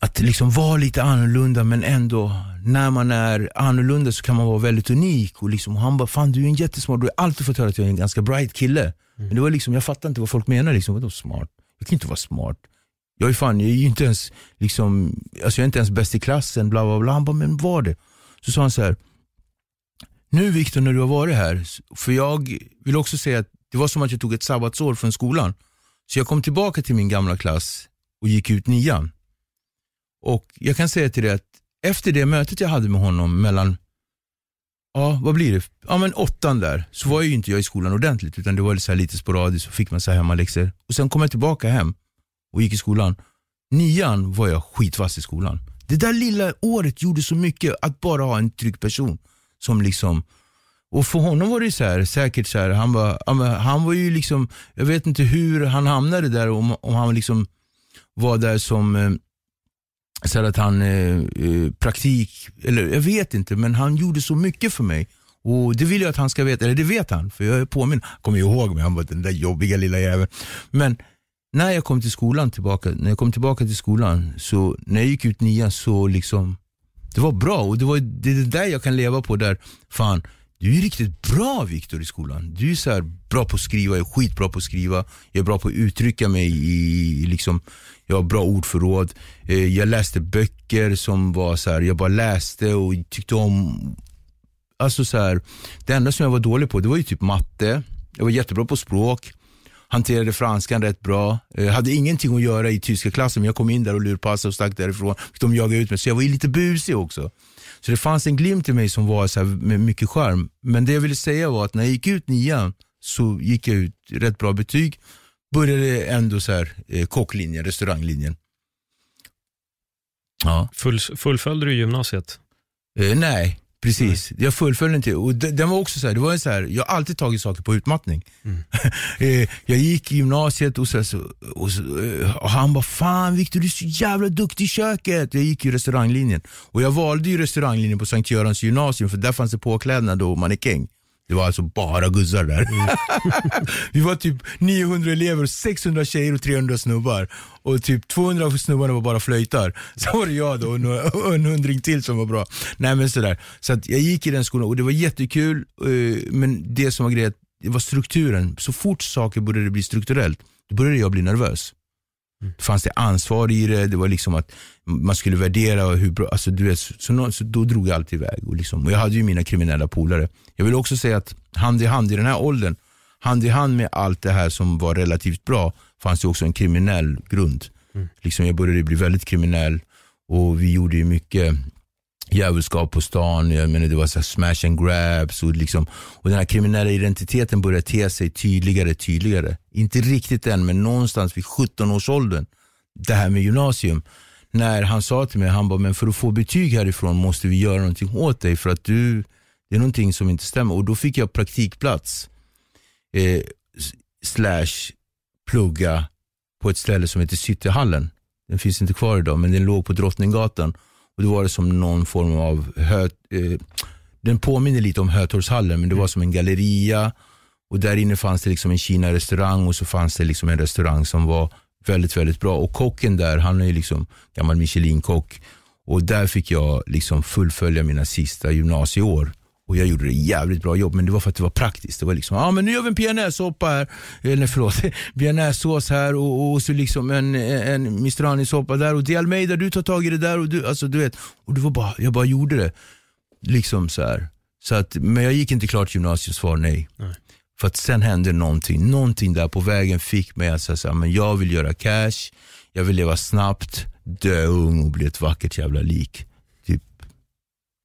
att 0.00 0.20
liksom 0.20 0.50
vara 0.50 0.76
lite 0.76 1.02
annorlunda 1.02 1.64
men 1.64 1.84
ändå 1.84 2.32
när 2.64 2.90
man 2.90 3.10
är 3.10 3.50
annorlunda 3.54 4.12
så 4.12 4.22
kan 4.22 4.36
man 4.36 4.46
vara 4.46 4.58
väldigt 4.58 4.90
unik. 4.90 5.42
Och 5.42 5.50
liksom, 5.50 5.76
och 5.76 5.82
han 5.82 5.96
bara, 5.96 6.06
fan 6.06 6.32
du 6.32 6.42
är 6.42 6.46
en 6.46 6.54
jättesmart, 6.54 7.00
du 7.00 7.06
har 7.06 7.24
alltid 7.24 7.46
fått 7.46 7.58
höra 7.58 7.68
att 7.68 7.78
jag 7.78 7.84
är 7.84 7.90
en 7.90 7.96
ganska 7.96 8.22
bright 8.22 8.52
kille. 8.52 8.92
Men 9.16 9.34
det 9.34 9.40
var 9.40 9.50
liksom, 9.50 9.74
jag 9.74 9.84
fattar 9.84 10.08
inte 10.08 10.20
vad 10.20 10.30
folk 10.30 10.46
menar, 10.46 10.72
liksom, 10.72 10.94
vadå 10.94 11.10
smart? 11.10 11.48
Jag 11.78 11.88
kan 11.88 11.96
inte 11.96 12.06
vara 12.06 12.16
smart. 12.16 12.56
Jag 13.18 13.30
är 13.30 13.34
fan, 13.34 13.60
jag 13.60 13.70
är 13.70 13.74
inte 13.74 14.04
ens, 14.04 14.32
liksom, 14.58 15.20
alltså 15.44 15.60
jag 15.60 15.64
är 15.64 15.66
inte 15.66 15.78
ens 15.78 15.90
bäst 15.90 16.14
i 16.14 16.20
klassen, 16.20 16.70
bla 16.70 16.84
bla 16.84 16.98
bla. 16.98 17.12
Han 17.12 17.24
bara, 17.24 17.36
men 17.36 17.56
var 17.56 17.82
det? 17.82 17.96
Så 18.40 18.52
sa 18.52 18.60
han 18.60 18.70
så 18.70 18.82
här, 18.82 18.96
nu 20.30 20.50
Viktor 20.50 20.80
när 20.80 20.92
du 20.92 21.00
har 21.00 21.06
varit 21.06 21.36
här, 21.36 21.62
för 21.96 22.12
jag 22.12 22.58
vill 22.84 22.96
också 22.96 23.18
säga 23.18 23.38
att 23.38 23.48
det 23.72 23.78
var 23.78 23.88
som 23.88 24.02
att 24.02 24.10
jag 24.10 24.20
tog 24.20 24.34
ett 24.34 24.42
sabbatsår 24.42 24.94
från 24.94 25.12
skolan. 25.12 25.54
Så 26.06 26.18
jag 26.18 26.26
kom 26.26 26.42
tillbaka 26.42 26.82
till 26.82 26.94
min 26.94 27.08
gamla 27.08 27.36
klass 27.36 27.88
och 28.22 28.28
gick 28.28 28.50
ut 28.50 28.66
nian. 28.66 29.10
Och 30.22 30.46
jag 30.54 30.76
kan 30.76 30.88
säga 30.88 31.10
till 31.10 31.22
dig 31.22 31.32
att 31.32 31.46
efter 31.82 32.12
det 32.12 32.26
mötet 32.26 32.60
jag 32.60 32.68
hade 32.68 32.88
med 32.88 33.00
honom 33.00 33.40
mellan, 33.40 33.76
ja 34.94 35.20
vad 35.22 35.34
blir 35.34 35.52
det, 35.52 35.70
ja 35.88 35.98
men 35.98 36.14
åttan 36.14 36.60
där, 36.60 36.84
så 36.90 37.08
var 37.08 37.22
ju 37.22 37.34
inte 37.34 37.50
jag 37.50 37.60
i 37.60 37.62
skolan 37.62 37.92
ordentligt 37.92 38.38
utan 38.38 38.56
det 38.56 38.62
var 38.62 38.76
så 38.76 38.92
här 38.92 38.96
lite 38.96 39.18
sporadiskt 39.18 39.68
och 39.68 39.74
fick 39.74 39.90
man 39.90 40.00
så 40.00 40.10
här 40.10 40.18
hemmaläxor. 40.18 40.72
Och 40.88 40.94
sen 40.94 41.08
kom 41.08 41.20
jag 41.20 41.30
tillbaka 41.30 41.68
hem 41.68 41.94
och 42.52 42.62
gick 42.62 42.72
i 42.72 42.76
skolan. 42.76 43.16
Nian 43.70 44.32
var 44.32 44.48
jag 44.48 44.64
skitvass 44.64 45.18
i 45.18 45.22
skolan. 45.22 45.58
Det 45.86 45.96
där 45.96 46.12
lilla 46.12 46.52
året 46.60 47.02
gjorde 47.02 47.22
så 47.22 47.34
mycket 47.34 47.74
att 47.82 48.00
bara 48.00 48.22
ha 48.22 48.38
en 48.38 48.50
trygg 48.50 48.80
person. 48.80 49.18
Som 49.58 49.82
liksom, 49.82 50.22
och 50.90 51.06
för 51.06 51.18
honom 51.18 51.50
var 51.50 51.60
det 51.60 51.72
så 51.72 51.84
här, 51.84 52.04
säkert 52.04 52.46
så 52.46 52.58
här, 52.58 52.70
han 52.70 52.92
var, 52.92 53.58
han 53.58 53.84
var 53.84 53.92
ju 53.92 54.10
liksom, 54.10 54.48
jag 54.74 54.84
vet 54.84 55.06
inte 55.06 55.22
hur 55.22 55.66
han 55.66 55.86
hamnade 55.86 56.28
där, 56.28 56.50
om, 56.50 56.76
om 56.80 56.94
han 56.94 57.14
liksom 57.14 57.46
var 58.14 58.38
där 58.38 58.58
som 58.58 58.96
eh, 58.96 59.10
så 60.24 60.44
att 60.44 60.56
han, 60.56 60.82
eh, 60.82 61.16
eh, 61.18 61.70
praktik, 61.78 62.48
eller 62.62 62.88
jag 62.88 63.00
vet 63.00 63.34
inte, 63.34 63.56
men 63.56 63.74
han 63.74 63.96
gjorde 63.96 64.20
så 64.20 64.34
mycket 64.34 64.72
för 64.72 64.84
mig. 64.84 65.08
Och 65.44 65.76
Det 65.76 65.84
vill 65.84 66.02
jag 66.02 66.08
att 66.08 66.16
han 66.16 66.30
ska 66.30 66.44
veta, 66.44 66.64
eller 66.64 66.74
det 66.74 66.84
vet 66.84 67.10
han, 67.10 67.30
för 67.30 67.44
jag 67.44 67.60
är 67.60 67.64
påminn. 67.64 68.00
Han 68.04 68.20
kommer 68.22 68.38
ihåg 68.38 68.74
mig, 68.74 68.82
han 68.82 68.94
var 68.94 69.02
den 69.02 69.22
där 69.22 69.30
jobbiga 69.30 69.76
lilla 69.76 70.00
jäveln. 70.00 70.30
Men 70.70 70.96
när 71.52 71.70
jag 71.70 71.84
kom 71.84 72.00
till 72.00 72.10
skolan 72.10 72.50
tillbaka, 72.50 72.90
när 72.90 73.08
jag 73.08 73.18
kom 73.18 73.32
tillbaka 73.32 73.64
till 73.64 73.76
skolan, 73.76 74.32
så 74.36 74.76
när 74.86 75.00
jag 75.00 75.10
gick 75.10 75.24
ut 75.24 75.40
nian 75.40 75.70
så 75.70 76.06
liksom, 76.06 76.56
det 77.18 77.22
var 77.22 77.32
bra 77.32 77.58
och 77.58 77.78
det 77.78 77.84
var 77.84 77.98
det, 77.98 78.34
det 78.34 78.44
där 78.44 78.64
jag 78.64 78.82
kan 78.82 78.96
leva 78.96 79.22
på 79.22 79.36
där, 79.36 79.58
fan, 79.90 80.22
du 80.58 80.78
är 80.78 80.82
riktigt 80.82 81.22
bra 81.22 81.64
Viktor 81.68 82.02
i 82.02 82.04
skolan. 82.04 82.54
Du 82.54 82.70
är 82.70 82.74
så 82.74 83.02
bra 83.28 83.44
på 83.44 83.54
att 83.54 83.60
skriva, 83.60 83.96
jag 83.96 84.06
är 84.06 84.12
skitbra 84.12 84.48
på 84.48 84.58
att 84.58 84.64
skriva, 84.64 85.04
jag 85.32 85.40
är 85.40 85.44
bra 85.44 85.58
på 85.58 85.68
att 85.68 85.74
uttrycka 85.74 86.28
mig 86.28 86.46
i, 86.46 87.26
liksom, 87.26 87.60
jag 88.06 88.16
har 88.16 88.22
bra 88.22 88.42
ordförråd. 88.42 89.14
Eh, 89.42 89.66
jag 89.66 89.88
läste 89.88 90.20
böcker 90.20 90.94
som 90.94 91.32
var 91.32 91.56
så 91.56 91.70
här, 91.70 91.80
jag 91.80 91.96
bara 91.96 92.08
läste 92.08 92.74
och 92.74 92.94
tyckte 93.10 93.34
om, 93.34 93.96
alltså 94.78 95.04
så 95.04 95.18
här, 95.18 95.40
det 95.86 95.92
enda 95.92 96.12
som 96.12 96.24
jag 96.24 96.30
var 96.30 96.40
dålig 96.40 96.70
på 96.70 96.80
det 96.80 96.88
var 96.88 96.96
ju 96.96 97.02
typ 97.02 97.20
matte, 97.20 97.82
jag 98.16 98.24
var 98.24 98.30
jättebra 98.30 98.64
på 98.64 98.76
språk, 98.76 99.32
hanterade 99.88 100.32
franskan 100.32 100.82
rätt 100.82 101.00
bra. 101.00 101.38
Jag 101.54 101.66
eh, 101.66 101.72
hade 101.72 101.92
ingenting 101.92 102.36
att 102.36 102.42
göra 102.42 102.70
i 102.70 102.80
tyska 102.80 103.10
klassen 103.10 103.42
men 103.42 103.46
jag 103.46 103.56
kom 103.56 103.70
in 103.70 103.84
där 103.84 103.94
och 103.94 104.00
lurpassade 104.00 104.48
och 104.48 104.54
stack 104.54 104.76
därifrån. 104.76 105.14
De 105.40 105.54
jagade 105.54 105.82
ut 105.82 105.90
mig 105.90 105.98
så 105.98 106.08
jag 106.08 106.14
var 106.14 106.22
lite 106.22 106.48
busig 106.48 106.96
också. 106.96 107.30
Så 107.80 107.90
det 107.90 107.96
fanns 107.96 108.26
en 108.26 108.36
glimt 108.36 108.68
i 108.68 108.72
mig 108.72 108.88
som 108.88 109.06
var 109.06 109.26
så 109.26 109.44
med 109.44 109.80
mycket 109.80 110.08
charm. 110.08 110.50
Men 110.62 110.84
det 110.84 110.92
jag 110.92 111.00
ville 111.00 111.16
säga 111.16 111.50
var 111.50 111.64
att 111.64 111.74
när 111.74 111.82
jag 111.82 111.92
gick 111.92 112.06
ut 112.06 112.28
nian 112.28 112.74
så 113.00 113.38
gick 113.42 113.68
jag 113.68 113.76
ut 113.76 113.94
rätt 114.10 114.38
bra 114.38 114.52
betyg. 114.52 115.00
Började 115.54 116.04
ändå 116.04 116.40
så 116.40 116.52
här, 116.52 116.72
eh, 116.88 117.06
kocklinjen, 117.06 117.64
restauranglinjen. 117.64 118.36
Ja. 120.44 120.68
Full, 120.72 121.00
fullföljde 121.00 121.66
du 121.66 121.74
gymnasiet? 121.74 122.40
Eh, 123.00 123.18
nej, 123.18 123.60
Precis, 123.82 124.32
jag 124.38 124.54
fullföljde 124.54 124.96
inte. 124.96 125.14
Och 125.14 125.34
den 125.34 125.68
var 125.68 125.78
också 125.78 126.00
så 126.00 126.06
här, 126.06 126.14
det 126.14 126.20
var 126.20 126.36
så 126.36 126.50
här, 126.50 126.62
jag 126.62 126.84
har 126.84 126.96
alltid 126.96 127.18
tagit 127.18 127.42
saker 127.42 127.62
på 127.62 127.74
utmattning. 127.74 128.24
Mm. 128.44 128.64
Eh, 129.20 129.48
jag 129.66 129.78
gick 129.78 130.12
i 130.12 130.16
gymnasiet 130.16 130.78
och, 130.78 130.88
så, 130.88 130.98
och, 131.54 131.70
så, 131.70 131.82
eh, 131.82 132.36
och 132.36 132.50
han 132.50 132.72
bara, 132.72 132.82
fan 132.82 133.36
Viktor 133.36 133.60
du 133.60 133.66
är 133.66 133.70
så 133.70 133.84
jävla 133.84 134.28
duktig 134.28 134.64
i 134.64 134.68
köket. 134.68 135.34
Jag 135.34 135.42
gick 135.42 135.64
i 135.64 135.70
restauranglinjen. 135.70 136.40
Och 136.48 136.82
jag 136.82 136.90
valde 136.90 137.28
ju 137.28 137.38
restauranglinjen 137.38 137.98
på 137.98 138.06
Sankt 138.06 138.30
Görans 138.30 138.62
gymnasium 138.62 139.10
för 139.10 139.16
där 139.16 139.32
fanns 139.32 139.50
det 139.50 139.58
påklädnad 139.58 140.22
och 140.22 140.38
mannekäng. 140.38 140.88
Det 141.28 141.34
var 141.34 141.46
alltså 141.46 141.62
bara 141.62 142.08
guzzar 142.08 142.44
där. 142.44 142.60
Mm. 142.60 142.86
vi 143.92 144.00
var 144.00 144.14
typ 144.14 144.36
900 144.58 145.12
elever, 145.12 145.46
600 145.46 146.04
tjejer 146.04 146.34
och 146.34 146.42
300 146.42 146.78
snubbar. 146.78 147.28
Och 147.62 147.82
typ 147.82 148.08
200 148.08 148.46
av 148.46 148.50
snubbarna 148.50 148.92
var 148.92 149.00
bara 149.00 149.20
flöjtar. 149.20 149.78
Så 149.96 150.18
var 150.18 150.26
det 150.26 150.32
jag 150.32 150.60
då 150.60 150.68
och 150.68 151.34
en 151.34 151.44
hundring 151.44 151.80
till 151.80 152.02
som 152.02 152.16
var 152.16 152.26
bra. 152.26 152.46
Nej 152.76 152.96
men 152.96 153.10
sådär. 153.10 153.40
Så 153.60 153.72
att 153.72 153.88
jag 153.88 154.00
gick 154.00 154.26
i 154.26 154.30
den 154.30 154.44
skolan 154.44 154.68
och 154.68 154.76
det 154.76 154.82
var 154.82 154.90
jättekul. 154.90 155.64
Eh, 155.84 156.32
men 156.32 156.74
det 156.74 156.90
som 156.92 157.04
var 157.04 157.10
grejen, 157.10 157.32
det 157.62 157.68
var 157.68 157.80
strukturen. 157.80 158.56
Så 158.58 158.72
fort 158.72 159.02
saker 159.02 159.40
började 159.40 159.70
bli 159.70 159.82
strukturellt, 159.82 160.40
då 160.70 160.76
började 160.76 160.98
jag 160.98 161.10
bli 161.10 161.22
nervös. 161.22 161.72
Det 162.40 162.62
fanns 162.62 162.82
det 162.82 162.92
ansvar 162.96 163.50
i 163.50 163.66
det, 163.66 163.86
det 163.86 163.96
var 163.96 164.08
liksom 164.08 164.34
att 164.34 164.52
man 164.84 165.16
skulle 165.16 165.36
värdera 165.36 165.86
hur 165.86 166.10
bra, 166.10 166.28
alltså 166.28 166.50
du 166.50 166.64
vet, 166.64 166.78
så, 166.78 167.32
så 167.32 167.44
då 167.44 167.64
drog 167.64 167.88
jag 167.88 167.94
alltid 167.94 168.18
iväg. 168.18 168.48
Och, 168.48 168.56
liksom, 168.56 168.86
och 168.86 168.92
jag 168.92 168.98
hade 168.98 169.14
ju 169.14 169.22
mina 169.22 169.44
kriminella 169.44 169.88
polare. 169.88 170.28
Jag 170.56 170.64
vill 170.64 170.74
också 170.74 170.96
säga 170.96 171.16
att 171.16 171.34
hand 171.52 171.82
i 171.82 171.86
hand 171.86 172.12
i 172.12 172.16
den 172.16 172.26
här 172.26 172.40
åldern, 172.40 172.76
hand 173.18 173.44
i 173.44 173.48
hand 173.48 173.76
med 173.76 173.88
allt 173.92 174.22
det 174.22 174.32
här 174.32 174.48
som 174.48 174.78
var 174.78 174.94
relativt 174.94 175.44
bra, 175.44 175.72
fanns 176.02 176.20
det 176.20 176.28
också 176.28 176.44
en 176.44 176.52
kriminell 176.52 177.16
grund. 177.30 177.64
Mm. 177.94 178.08
Liksom 178.20 178.46
jag 178.46 178.54
började 178.54 178.82
bli 178.82 178.96
väldigt 178.96 179.24
kriminell 179.24 179.80
och 180.28 180.62
vi 180.62 180.72
gjorde 180.72 180.96
ju 180.96 181.04
mycket 181.04 181.54
djävulskap 182.30 182.90
på 182.90 183.00
stan, 183.00 183.50
jag 183.50 183.70
menar, 183.70 183.86
det 183.86 183.96
var 183.96 184.06
så 184.06 184.22
smash 184.22 184.66
and 184.66 184.84
grabs 184.84 185.42
och, 185.42 185.56
liksom, 185.56 185.86
och 185.92 186.30
den 186.30 186.38
här 186.38 186.44
kriminella 186.44 186.90
identiteten 186.90 187.60
började 187.60 187.82
te 187.82 188.10
sig 188.10 188.30
tydligare 188.30 188.94
tydligare. 188.94 189.56
Inte 189.70 190.00
riktigt 190.00 190.46
än, 190.46 190.66
men 190.66 190.82
någonstans 190.82 191.36
vid 191.36 191.44
17 191.44 191.90
års 191.90 192.08
åldern, 192.08 192.46
det 192.98 193.14
här 193.14 193.30
med 193.30 193.42
gymnasium. 193.42 194.02
När 194.50 194.82
han 194.82 195.02
sa 195.02 195.26
till 195.26 195.40
mig, 195.40 195.48
han 195.48 195.68
bara, 195.68 195.78
men 195.78 195.94
för 195.94 196.06
att 196.06 196.16
få 196.16 196.30
betyg 196.30 196.72
härifrån 196.72 197.16
måste 197.16 197.48
vi 197.48 197.58
göra 197.58 197.78
någonting 197.78 198.16
åt 198.16 198.40
dig 198.40 198.56
för 198.56 198.70
att 198.70 198.84
du, 198.84 199.24
det 199.70 199.76
är 199.76 199.78
någonting 199.78 200.12
som 200.12 200.30
inte 200.30 200.44
stämmer. 200.44 200.74
Och 200.74 200.84
då 200.84 200.94
fick 200.94 201.18
jag 201.18 201.32
praktikplats, 201.32 202.30
eh, 203.12 203.42
slash 204.24 204.92
plugga 205.50 206.08
på 206.62 206.70
ett 206.70 206.76
ställe 206.76 207.08
som 207.08 207.20
heter 207.20 207.36
Cityhallen. 207.36 208.10
Den 208.48 208.58
finns 208.58 208.80
inte 208.80 208.94
kvar 208.94 209.18
idag, 209.18 209.38
men 209.38 209.52
den 209.52 209.64
låg 209.64 209.86
på 209.86 209.92
Drottninggatan 209.92 210.74
och 211.18 211.24
då 211.24 211.34
var 211.34 211.42
det 211.42 211.48
som 211.48 211.80
någon 211.80 212.06
form 212.06 212.36
av, 212.36 212.78
hö, 212.78 213.04
eh, 213.04 213.60
den 214.20 214.38
påminner 214.38 214.80
lite 214.80 215.00
om 215.00 215.08
Hötorgshallen 215.08 215.80
men 215.80 215.88
det 215.88 215.94
var 215.94 216.06
som 216.06 216.22
en 216.22 216.30
galleria 216.30 217.12
och 217.70 217.80
där 217.80 217.96
inne 217.96 218.16
fanns 218.16 218.42
det 218.42 218.50
liksom 218.50 218.70
en 218.70 218.78
Kina-restaurang 218.78 219.66
och 219.66 219.76
så 219.76 219.84
fanns 219.84 220.16
det 220.16 220.24
liksom 220.24 220.48
en 220.48 220.58
restaurang 220.58 221.06
som 221.06 221.26
var 221.26 221.52
väldigt, 221.86 222.16
väldigt 222.16 222.40
bra. 222.40 222.56
Och 222.56 222.72
kocken 222.72 223.16
där, 223.16 223.38
han 223.38 223.60
är 223.60 223.66
ju 223.66 223.72
liksom 223.72 224.06
gammal 224.36 224.56
Michelin-kock 224.56 225.40
och 225.86 226.02
där 226.02 226.26
fick 226.26 226.50
jag 226.50 226.82
liksom 226.86 227.22
fullfölja 227.22 227.82
mina 227.82 228.04
sista 228.04 228.50
gymnasieår. 228.50 229.32
Och 229.68 229.76
jag 229.76 229.86
gjorde 229.86 230.04
det 230.04 230.12
jävligt 230.12 230.62
bra 230.62 230.76
jobb, 230.76 230.94
men 230.94 231.06
det 231.06 231.12
var 231.12 231.20
för 231.20 231.30
att 231.30 231.36
det 231.36 231.42
var 231.42 231.50
praktiskt. 231.50 232.00
Det 232.00 232.06
var 232.06 232.14
liksom, 232.14 232.36
ja 232.36 232.44
ah, 232.44 232.50
men 232.50 232.64
nu 232.64 232.72
gör 232.72 232.82
vi 232.82 232.88
en 232.88 232.94
bearnaisesoppa 232.94 233.66
här, 233.66 233.88
eller 234.22 234.46
förlåt, 234.46 234.74
bearnaisesås 235.14 235.90
här 235.90 236.14
och, 236.14 236.52
och 236.52 236.62
så 236.62 236.72
liksom 236.72 237.10
en, 237.10 237.34
en 237.34 238.02
mistrani-soppa 238.02 238.76
där 238.76 238.94
och 238.94 239.04
Di 239.04 239.16
Almeida, 239.16 239.56
du 239.56 239.70
tar 239.70 239.82
tag 239.82 240.06
i 240.06 240.10
det 240.10 240.18
där 240.18 240.38
och 240.38 240.48
du, 240.48 240.66
alltså 240.66 240.88
du 240.88 240.98
vet. 240.98 241.16
Och 241.46 241.54
det 241.54 241.60
var 241.60 241.70
bara, 241.70 241.94
jag 241.98 242.12
bara 242.12 242.24
gjorde 242.24 242.56
det. 242.56 242.72
Liksom 243.42 243.88
så 243.88 244.02
här. 244.02 244.28
Så 244.64 244.74
att, 244.74 244.94
men 244.94 245.24
jag 245.24 245.32
gick 245.32 245.50
inte 245.50 245.66
klart 245.66 245.94
gymnasiet, 245.94 246.36
svar 246.36 246.56
nej. 246.56 246.88
nej. 246.96 247.14
För 247.60 247.66
att 247.66 247.76
sen 247.76 248.02
hände 248.02 248.32
någonting, 248.32 248.90
någonting 248.90 249.32
där 249.32 249.48
på 249.48 249.60
vägen 249.60 250.00
fick 250.00 250.36
mig 250.36 250.48
att 250.48 250.62
säga, 250.62 250.94
men 250.94 251.12
jag 251.12 251.36
vill 251.36 251.52
göra 251.52 251.74
cash, 251.74 252.30
jag 252.72 252.84
vill 252.84 252.96
leva 252.96 253.16
snabbt, 253.16 253.86
dö 254.04 254.46
ung 254.46 254.84
och 254.84 254.90
bli 254.90 255.06
ett 255.06 255.20
vackert 255.20 255.58
jävla 255.58 255.80
lik. 255.80 256.27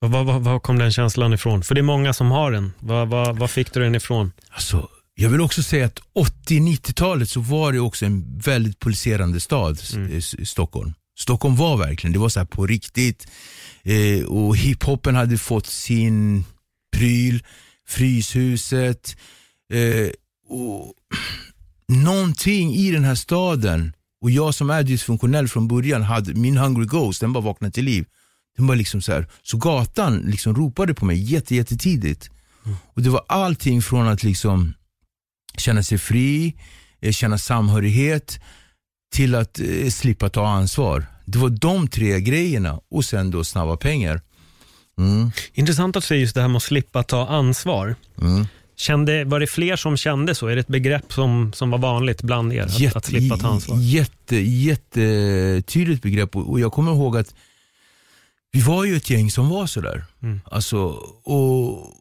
Var, 0.08 0.24
var, 0.24 0.40
var, 0.40 0.60
kom 0.60 0.80
den 0.80 0.92
känslan 0.92 1.34
ifrån? 1.34 1.64
För 1.64 1.76
det 1.76 1.82
är 1.82 1.84
många 1.84 2.14
som 2.14 2.32
har 2.32 2.52
den. 2.52 2.74
Var, 2.80 3.06
var, 3.06 3.34
var 3.34 3.48
fick 3.48 3.74
du 3.74 3.80
den 3.80 3.96
ifrån? 3.96 4.32
Alltså, 4.50 4.90
jag 5.16 5.30
vill 5.30 5.42
också 5.42 5.64
säga 5.64 5.86
att 5.86 6.00
80-90-talet 6.48 7.30
så 7.30 7.40
var 7.40 7.72
det 7.72 7.80
också 7.80 8.06
en 8.06 8.40
väldigt 8.40 8.80
pulserande 8.80 9.40
stad, 9.40 9.80
mm. 9.96 10.22
Stockholm. 10.22 10.94
Stockholm 11.20 11.56
var 11.56 11.78
verkligen, 11.78 12.14
det 12.14 12.20
var 12.20 12.30
så 12.30 12.40
här 12.40 12.46
på 12.46 12.68
riktigt. 12.68 13.28
Eh, 13.84 14.26
och 14.26 14.58
hiphopen 14.58 15.16
hade 15.16 15.38
fått 15.38 15.66
sin 15.66 16.46
pryl, 16.96 17.44
Fryshuset. 17.88 19.18
Eh, 19.74 20.10
och 20.50 20.94
någonting 21.88 22.74
i 22.74 22.92
den 22.92 23.04
här 23.04 23.16
staden, 23.16 23.94
och 24.22 24.32
jag 24.32 24.56
som 24.56 24.70
är 24.70 24.84
dysfunktionell 24.84 25.48
från 25.48 25.68
början, 25.68 26.02
hade 26.02 26.34
min 26.34 26.58
Hungry 26.58 26.86
Ghost, 26.86 27.22
den 27.22 27.34
bara 27.34 27.44
vaknade 27.44 27.72
till 27.72 27.86
liv. 27.86 28.06
Den 28.58 28.68
var 28.68 28.76
liksom 28.76 29.02
så, 29.02 29.12
här, 29.12 29.28
så 29.44 29.58
gatan 29.58 30.18
liksom 30.18 30.56
ropade 30.56 30.94
på 30.94 31.06
mig 31.06 31.32
jätte, 31.32 31.56
jättetidigt. 31.56 32.30
Mm. 32.66 32.78
Och 32.94 33.02
det 33.02 33.10
var 33.10 33.24
allting 33.28 33.82
från 33.82 34.08
att 34.08 34.24
liksom 34.24 34.74
känna 35.58 35.84
sig 35.84 35.98
fri, 35.98 36.56
eh, 37.02 37.12
känna 37.12 37.38
samhörighet 37.38 38.40
till 39.14 39.36
att 39.36 39.60
eh, 39.60 39.90
slippa 39.90 40.30
ta 40.30 40.48
ansvar. 40.48 41.06
Det 41.26 41.38
var 41.38 41.50
de 41.50 41.88
tre 41.88 42.22
grejerna 42.22 42.80
och 42.92 43.06
sen 43.06 43.32
då 43.32 43.44
snabba 43.44 43.78
pengar. 43.78 44.22
Mm. 44.98 45.32
Intressant 45.54 45.96
att 45.96 46.04
säga 46.04 46.22
just 46.22 46.36
det 46.36 46.42
här 46.42 46.48
med 46.48 46.58
att 46.58 46.64
slippa 46.64 47.04
ta 47.04 47.28
ansvar. 47.28 47.96
Mm. 48.22 48.48
Kände, 48.76 49.26
var 49.26 49.40
det 49.40 49.48
fler 49.48 49.76
som 49.76 49.98
kände 49.98 50.36
så? 50.36 50.48
Är 50.48 50.56
det 50.56 50.60
ett 50.60 50.68
begrepp 50.68 51.14
som, 51.14 51.54
som 51.54 51.70
var 51.70 51.78
vanligt 51.78 52.22
bland 52.22 52.54
er? 52.54 52.62
Att, 52.62 52.80
jätte, 52.80 52.98
att 52.98 53.06
slippa 53.06 53.38
ta 53.38 53.48
ansvar? 53.48 53.78
Jätte, 53.80 54.36
jättetydligt 54.36 56.02
begrepp 56.02 56.36
och 56.36 56.60
jag 56.60 56.72
kommer 56.72 56.92
ihåg 56.92 57.18
att 57.18 57.34
vi 58.54 58.62
var 58.62 58.86
ju 58.86 58.96
ett 58.96 59.10
gäng 59.10 59.32
som 59.32 59.50
var 59.50 59.68
sådär. 59.68 60.06
Mm. 60.24 60.42
Alltså, 60.46 60.78
och 61.24 61.94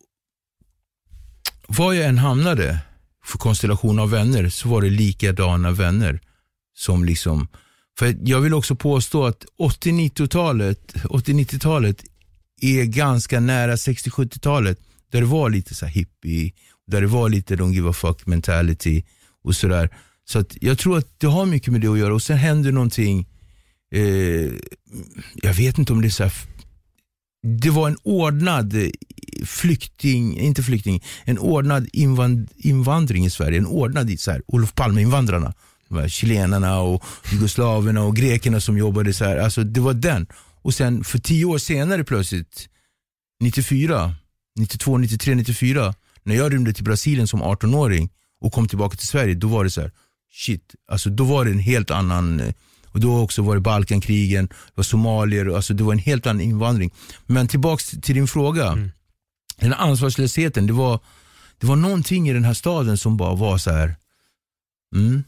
var 1.68 1.92
jag 1.92 2.06
än 2.06 2.18
hamnade 2.18 2.78
för 3.24 3.38
konstellation 3.38 3.98
av 3.98 4.10
vänner 4.10 4.48
så 4.48 4.68
var 4.68 4.82
det 4.82 4.90
likadana 4.90 5.70
vänner. 5.70 6.20
som 6.74 7.04
liksom, 7.04 7.48
för 7.98 8.16
Jag 8.22 8.40
vill 8.40 8.54
också 8.54 8.74
påstå 8.74 9.26
att 9.26 9.44
80-90-talet 9.58 10.94
80 11.04 11.96
är 12.60 12.84
ganska 12.84 13.40
nära 13.40 13.74
60-70-talet 13.76 14.78
där 15.12 15.20
det 15.20 15.26
var 15.26 15.50
lite 15.50 15.74
så 15.74 15.86
hippie, 15.86 16.52
där 16.86 17.00
det 17.00 17.06
var 17.06 17.28
lite 17.28 17.56
don't 17.56 17.72
give 17.72 17.90
a 17.90 17.92
fuck 17.92 18.26
mentality 18.26 19.04
och 19.44 19.56
sådär. 19.56 19.90
Så 20.24 20.38
att 20.38 20.56
jag 20.60 20.78
tror 20.78 20.98
att 20.98 21.20
det 21.20 21.26
har 21.26 21.46
mycket 21.46 21.72
med 21.72 21.80
det 21.80 21.88
att 21.88 21.98
göra 21.98 22.14
och 22.14 22.22
sen 22.22 22.36
händer 22.36 22.72
någonting, 22.72 23.28
eh, 23.94 24.52
jag 25.52 25.56
vet 25.56 25.78
inte 25.78 25.92
om 25.92 26.00
det 26.02 26.08
är 26.08 26.10
så 26.10 26.22
här, 26.22 26.32
det 27.42 27.70
var 27.70 27.88
en 27.88 27.96
ordnad 28.02 28.74
eh, 28.74 28.88
flykting, 29.44 30.38
inte 30.38 30.62
flykting, 30.62 31.02
en 31.24 31.38
ordnad 31.38 31.88
invand, 31.92 32.50
invandring 32.56 33.24
i 33.24 33.30
Sverige. 33.30 33.58
En 33.58 33.66
ordnad 33.66 34.20
så 34.20 34.30
här, 34.30 34.42
Olof 34.46 34.74
Palme-invandrarna. 34.74 35.54
De 35.88 35.98
här 35.98 36.08
chilenarna 36.08 36.80
och 36.80 37.04
jugoslaverna 37.32 38.02
och 38.02 38.16
grekerna 38.16 38.60
som 38.60 38.78
jobbade 38.78 39.12
så 39.12 39.24
här. 39.24 39.36
Alltså 39.36 39.64
det 39.64 39.80
var 39.80 39.94
den. 39.94 40.26
Och 40.62 40.74
sen 40.74 41.04
för 41.04 41.18
tio 41.18 41.44
år 41.44 41.58
senare 41.58 42.04
plötsligt, 42.04 42.68
94, 43.40 44.14
92, 44.58 44.98
93, 44.98 45.34
94, 45.34 45.94
när 46.22 46.34
jag 46.34 46.52
rymde 46.52 46.72
till 46.72 46.84
Brasilien 46.84 47.28
som 47.28 47.42
18-åring 47.42 48.10
och 48.40 48.52
kom 48.52 48.68
tillbaka 48.68 48.96
till 48.96 49.08
Sverige, 49.08 49.34
då 49.34 49.48
var 49.48 49.64
det 49.64 49.70
så 49.70 49.80
här, 49.80 49.90
shit, 50.32 50.74
alltså 50.88 51.10
då 51.10 51.24
var 51.24 51.44
det 51.44 51.50
en 51.50 51.58
helt 51.58 51.90
annan 51.90 52.40
eh, 52.40 52.54
och 52.92 53.00
då 53.00 53.18
också 53.18 53.42
var 53.42 53.54
det 53.54 53.60
Balkankrigen, 53.60 54.46
det 54.46 54.72
var 54.74 54.84
somalier, 54.84 55.56
alltså 55.56 55.74
det 55.74 55.84
var 55.84 55.92
en 55.92 55.98
helt 55.98 56.26
annan 56.26 56.40
invandring. 56.40 56.90
Men 57.26 57.48
tillbaks 57.48 57.90
till 57.90 58.14
din 58.14 58.28
fråga. 58.28 58.66
Mm. 58.66 58.90
Den 59.60 59.72
ansvarslösheten, 59.72 60.66
det 60.66 60.72
var, 60.72 61.00
det 61.58 61.66
var 61.66 61.76
någonting 61.76 62.28
i 62.28 62.32
den 62.32 62.44
här 62.44 62.54
staden 62.54 62.98
som 62.98 63.16
bara 63.16 63.34
var 63.34 63.58
så 63.58 63.70
här. 63.70 63.96
Mm, 64.94 65.24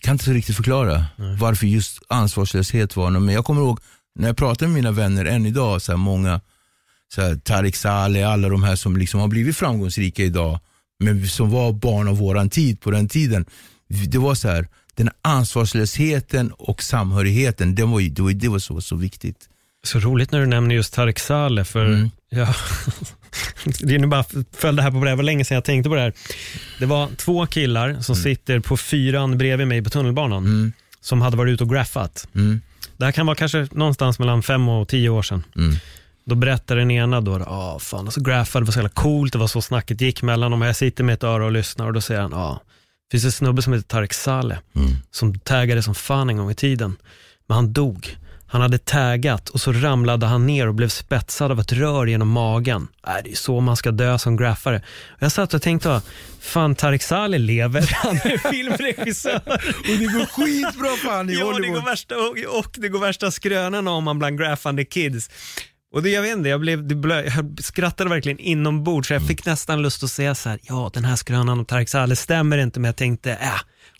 kan 0.00 0.12
inte 0.14 0.32
riktigt 0.32 0.56
förklara 0.56 1.04
Nej. 1.16 1.36
varför 1.36 1.66
just 1.66 2.02
ansvarslöshet 2.08 2.96
var 2.96 3.10
Men 3.10 3.34
jag 3.34 3.44
kommer 3.44 3.60
ihåg 3.60 3.80
när 4.14 4.26
jag 4.26 4.36
pratar 4.36 4.66
med 4.66 4.74
mina 4.74 4.90
vänner 4.90 5.24
än 5.24 5.46
idag, 5.46 5.82
så 5.82 5.92
här 5.92 5.96
många, 5.96 6.40
så 7.14 7.20
här, 7.22 7.36
Tarik 7.36 7.76
Saleh, 7.76 8.30
alla 8.30 8.48
de 8.48 8.62
här 8.62 8.76
som 8.76 8.96
liksom 8.96 9.20
har 9.20 9.28
blivit 9.28 9.56
framgångsrika 9.56 10.22
idag, 10.22 10.60
men 10.98 11.28
som 11.28 11.50
var 11.50 11.72
barn 11.72 12.08
av 12.08 12.16
våran 12.16 12.50
tid 12.50 12.80
på 12.80 12.90
den 12.90 13.08
tiden. 13.08 13.46
Det 13.88 14.18
var 14.18 14.34
så 14.34 14.48
här, 14.48 14.68
den 14.96 15.10
ansvarslösheten 15.22 16.52
och 16.52 16.82
samhörigheten, 16.82 17.74
det 17.74 17.84
var, 17.84 18.00
det 18.00 18.22
var, 18.22 18.32
det 18.32 18.48
var 18.48 18.58
så, 18.58 18.80
så 18.80 18.96
viktigt. 18.96 19.48
Så 19.84 19.98
roligt 19.98 20.32
när 20.32 20.40
du 20.40 20.46
nämner 20.46 20.74
just 20.74 20.94
Tareq 20.94 21.18
Saleh, 21.18 21.64
för 21.64 21.86
mm. 21.86 22.10
ja, 22.30 22.54
det 23.64 23.94
är 23.94 23.98
nu 23.98 24.06
bara 24.06 24.24
följde 24.52 24.82
här 24.82 24.90
på 24.90 25.04
det, 25.04 25.10
det 25.10 25.16
var 25.16 25.22
länge 25.22 25.44
sedan 25.44 25.54
jag 25.54 25.64
tänkte 25.64 25.88
på 25.88 25.94
det 25.94 26.00
här. 26.00 26.12
Det 26.78 26.86
var 26.86 27.08
två 27.16 27.46
killar 27.46 28.00
som 28.00 28.12
mm. 28.12 28.22
sitter 28.22 28.60
på 28.60 28.76
fyran 28.76 29.38
bredvid 29.38 29.66
mig 29.66 29.82
på 29.82 29.90
tunnelbanan, 29.90 30.44
mm. 30.44 30.72
som 31.00 31.22
hade 31.22 31.36
varit 31.36 31.52
ute 31.52 31.64
och 31.64 31.70
graffat. 31.70 32.28
Mm. 32.34 32.60
Det 32.96 33.04
här 33.04 33.12
kan 33.12 33.26
vara 33.26 33.36
kanske 33.36 33.68
någonstans 33.72 34.18
mellan 34.18 34.42
fem 34.42 34.68
och 34.68 34.88
tio 34.88 35.08
år 35.08 35.22
sedan. 35.22 35.44
Mm. 35.56 35.74
Då 36.26 36.34
berättar 36.34 36.76
den 36.76 36.90
ena 36.90 37.20
då, 37.20 37.34
ah, 37.34 37.78
fan, 37.78 38.04
alltså 38.04 38.20
graffade, 38.20 38.64
det 38.64 38.66
var 38.66 38.72
så 38.72 38.78
jävla 38.78 38.88
coolt, 38.88 39.32
det 39.32 39.38
var 39.38 39.46
så 39.46 39.62
snacket 39.62 40.00
gick 40.00 40.22
mellan 40.22 40.50
dem. 40.50 40.62
Jag 40.62 40.76
sitter 40.76 41.04
med 41.04 41.14
ett 41.14 41.24
öra 41.24 41.44
och 41.44 41.52
lyssnar 41.52 41.86
och 41.86 41.92
då 41.92 42.00
säger 42.00 42.20
han, 42.20 42.30
ja, 42.30 42.38
ah, 42.38 42.60
det 43.10 43.14
finns 43.14 43.24
en 43.24 43.32
snubbe 43.32 43.62
som 43.62 43.72
heter 43.72 43.88
Tarek 43.88 44.12
Saleh, 44.14 44.58
mm. 44.74 44.90
som 45.10 45.38
taggade 45.38 45.82
som 45.82 45.94
fan 45.94 46.30
en 46.30 46.36
gång 46.36 46.50
i 46.50 46.54
tiden. 46.54 46.96
Men 47.46 47.54
han 47.54 47.72
dog. 47.72 48.16
Han 48.46 48.60
hade 48.60 48.78
taggat 48.78 49.48
och 49.48 49.60
så 49.60 49.72
ramlade 49.72 50.26
han 50.26 50.46
ner 50.46 50.68
och 50.68 50.74
blev 50.74 50.88
spetsad 50.88 51.50
av 51.50 51.60
ett 51.60 51.72
rör 51.72 52.06
genom 52.06 52.28
magen. 52.28 52.88
Äh, 53.06 53.12
det 53.24 53.30
är 53.30 53.36
så 53.36 53.60
man 53.60 53.76
ska 53.76 53.90
dö 53.90 54.18
som 54.18 54.36
graffare. 54.36 54.82
Och 55.08 55.22
jag 55.22 55.32
satt 55.32 55.54
och 55.54 55.62
tänkte, 55.62 56.00
fan 56.40 56.74
Tarek 56.74 57.02
Saleh 57.02 57.40
lever, 57.40 57.90
han 58.02 58.16
är 58.16 58.50
filmregissör. 58.50 59.40
och 59.78 59.98
det 59.98 60.04
går 60.04 60.26
skitbra 60.26 60.96
för 60.96 61.16
han 61.16 61.30
i 61.30 61.34
ja, 61.38 61.44
Hollywood. 61.44 61.74
Det 61.74 61.80
går 61.80 61.90
värsta, 61.90 62.16
och, 62.16 62.58
och 62.58 62.74
det 62.78 62.88
går 62.88 62.98
värsta 62.98 63.30
skrönan 63.30 63.88
om 63.88 64.04
man 64.04 64.18
bland 64.18 64.38
graffande 64.38 64.84
kids. 64.84 65.30
Och 65.94 66.02
det, 66.02 66.10
jag 66.10 66.22
vet 66.22 66.36
inte, 66.36 66.48
jag, 66.48 66.60
blev, 66.60 66.88
det 66.88 66.94
blö, 66.94 67.22
jag 67.24 67.58
skrattade 67.60 68.10
verkligen 68.10 68.38
inombords, 68.38 69.08
så 69.08 69.14
jag 69.14 69.26
fick 69.26 69.46
nästan 69.46 69.82
lust 69.82 70.02
att 70.02 70.10
säga 70.10 70.34
så 70.34 70.48
här, 70.48 70.58
ja 70.62 70.90
den 70.94 71.04
här 71.04 71.16
skrönan 71.16 71.58
om 71.58 71.64
Tareq 71.64 71.88
Saleh 71.88 72.16
stämmer 72.16 72.58
inte, 72.58 72.80
men 72.80 72.88
jag 72.88 72.96
tänkte, 72.96 73.32
äh, 73.32 73.48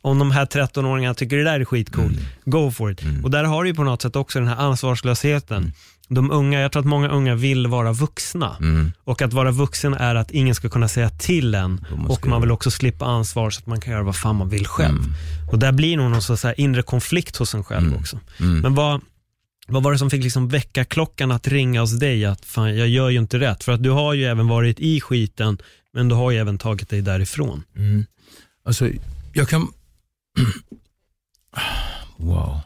om 0.02 0.18
de 0.18 0.30
här 0.30 0.46
13-åringarna 0.46 1.14
tycker 1.14 1.36
det 1.36 1.44
där 1.44 1.60
är 1.60 1.64
skitcoolt, 1.64 2.12
mm. 2.12 2.24
go 2.44 2.70
for 2.70 2.90
it. 2.90 3.02
Mm. 3.02 3.24
Och 3.24 3.30
där 3.30 3.44
har 3.44 3.62
du 3.62 3.68
ju 3.68 3.74
på 3.74 3.84
något 3.84 4.02
sätt 4.02 4.16
också 4.16 4.38
den 4.38 4.48
här 4.48 4.56
ansvarslösheten. 4.56 5.56
Mm. 5.56 5.72
De 6.08 6.30
unga, 6.30 6.60
jag 6.60 6.72
tror 6.72 6.80
att 6.80 6.86
många 6.86 7.08
unga 7.08 7.34
vill 7.34 7.66
vara 7.66 7.92
vuxna. 7.92 8.56
Mm. 8.60 8.92
Och 9.04 9.22
att 9.22 9.32
vara 9.32 9.50
vuxen 9.50 9.94
är 9.94 10.14
att 10.14 10.30
ingen 10.30 10.54
ska 10.54 10.68
kunna 10.68 10.88
säga 10.88 11.10
till 11.10 11.54
en 11.54 11.86
och 12.08 12.26
man 12.26 12.40
vill 12.40 12.50
också 12.50 12.70
slippa 12.70 13.04
ansvar 13.04 13.50
så 13.50 13.60
att 13.60 13.66
man 13.66 13.80
kan 13.80 13.92
göra 13.92 14.02
vad 14.02 14.16
fan 14.16 14.36
man 14.36 14.48
vill 14.48 14.66
själv. 14.66 14.98
Mm. 14.98 15.12
Och 15.52 15.58
där 15.58 15.72
blir 15.72 15.96
nog 15.96 16.10
någon 16.10 16.22
så 16.22 16.36
här 16.46 16.60
inre 16.60 16.82
konflikt 16.82 17.36
hos 17.36 17.54
en 17.54 17.64
själv 17.64 17.86
mm. 17.86 17.98
också. 17.98 18.20
Men 18.38 18.74
vad, 18.74 19.00
vad 19.66 19.82
var 19.82 19.92
det 19.92 19.98
som 19.98 20.10
fick 20.10 20.22
liksom 20.24 20.48
väcka 20.48 20.84
klockan 20.84 21.30
att 21.30 21.48
ringa 21.48 21.80
hos 21.80 21.98
dig 21.98 22.24
att 22.24 22.44
fan, 22.44 22.76
jag 22.76 22.88
gör 22.88 23.10
ju 23.10 23.18
inte 23.18 23.38
rätt? 23.38 23.64
För 23.64 23.72
att 23.72 23.82
du 23.82 23.90
har 23.90 24.14
ju 24.14 24.24
även 24.24 24.48
varit 24.48 24.80
i 24.80 25.00
skiten, 25.00 25.58
men 25.92 26.08
du 26.08 26.14
har 26.14 26.30
ju 26.30 26.38
även 26.38 26.58
tagit 26.58 26.88
dig 26.88 27.02
därifrån. 27.02 27.62
Mm. 27.76 28.04
Alltså, 28.64 28.90
jag 29.32 29.48
kan... 29.48 29.72
wow. 32.16 32.60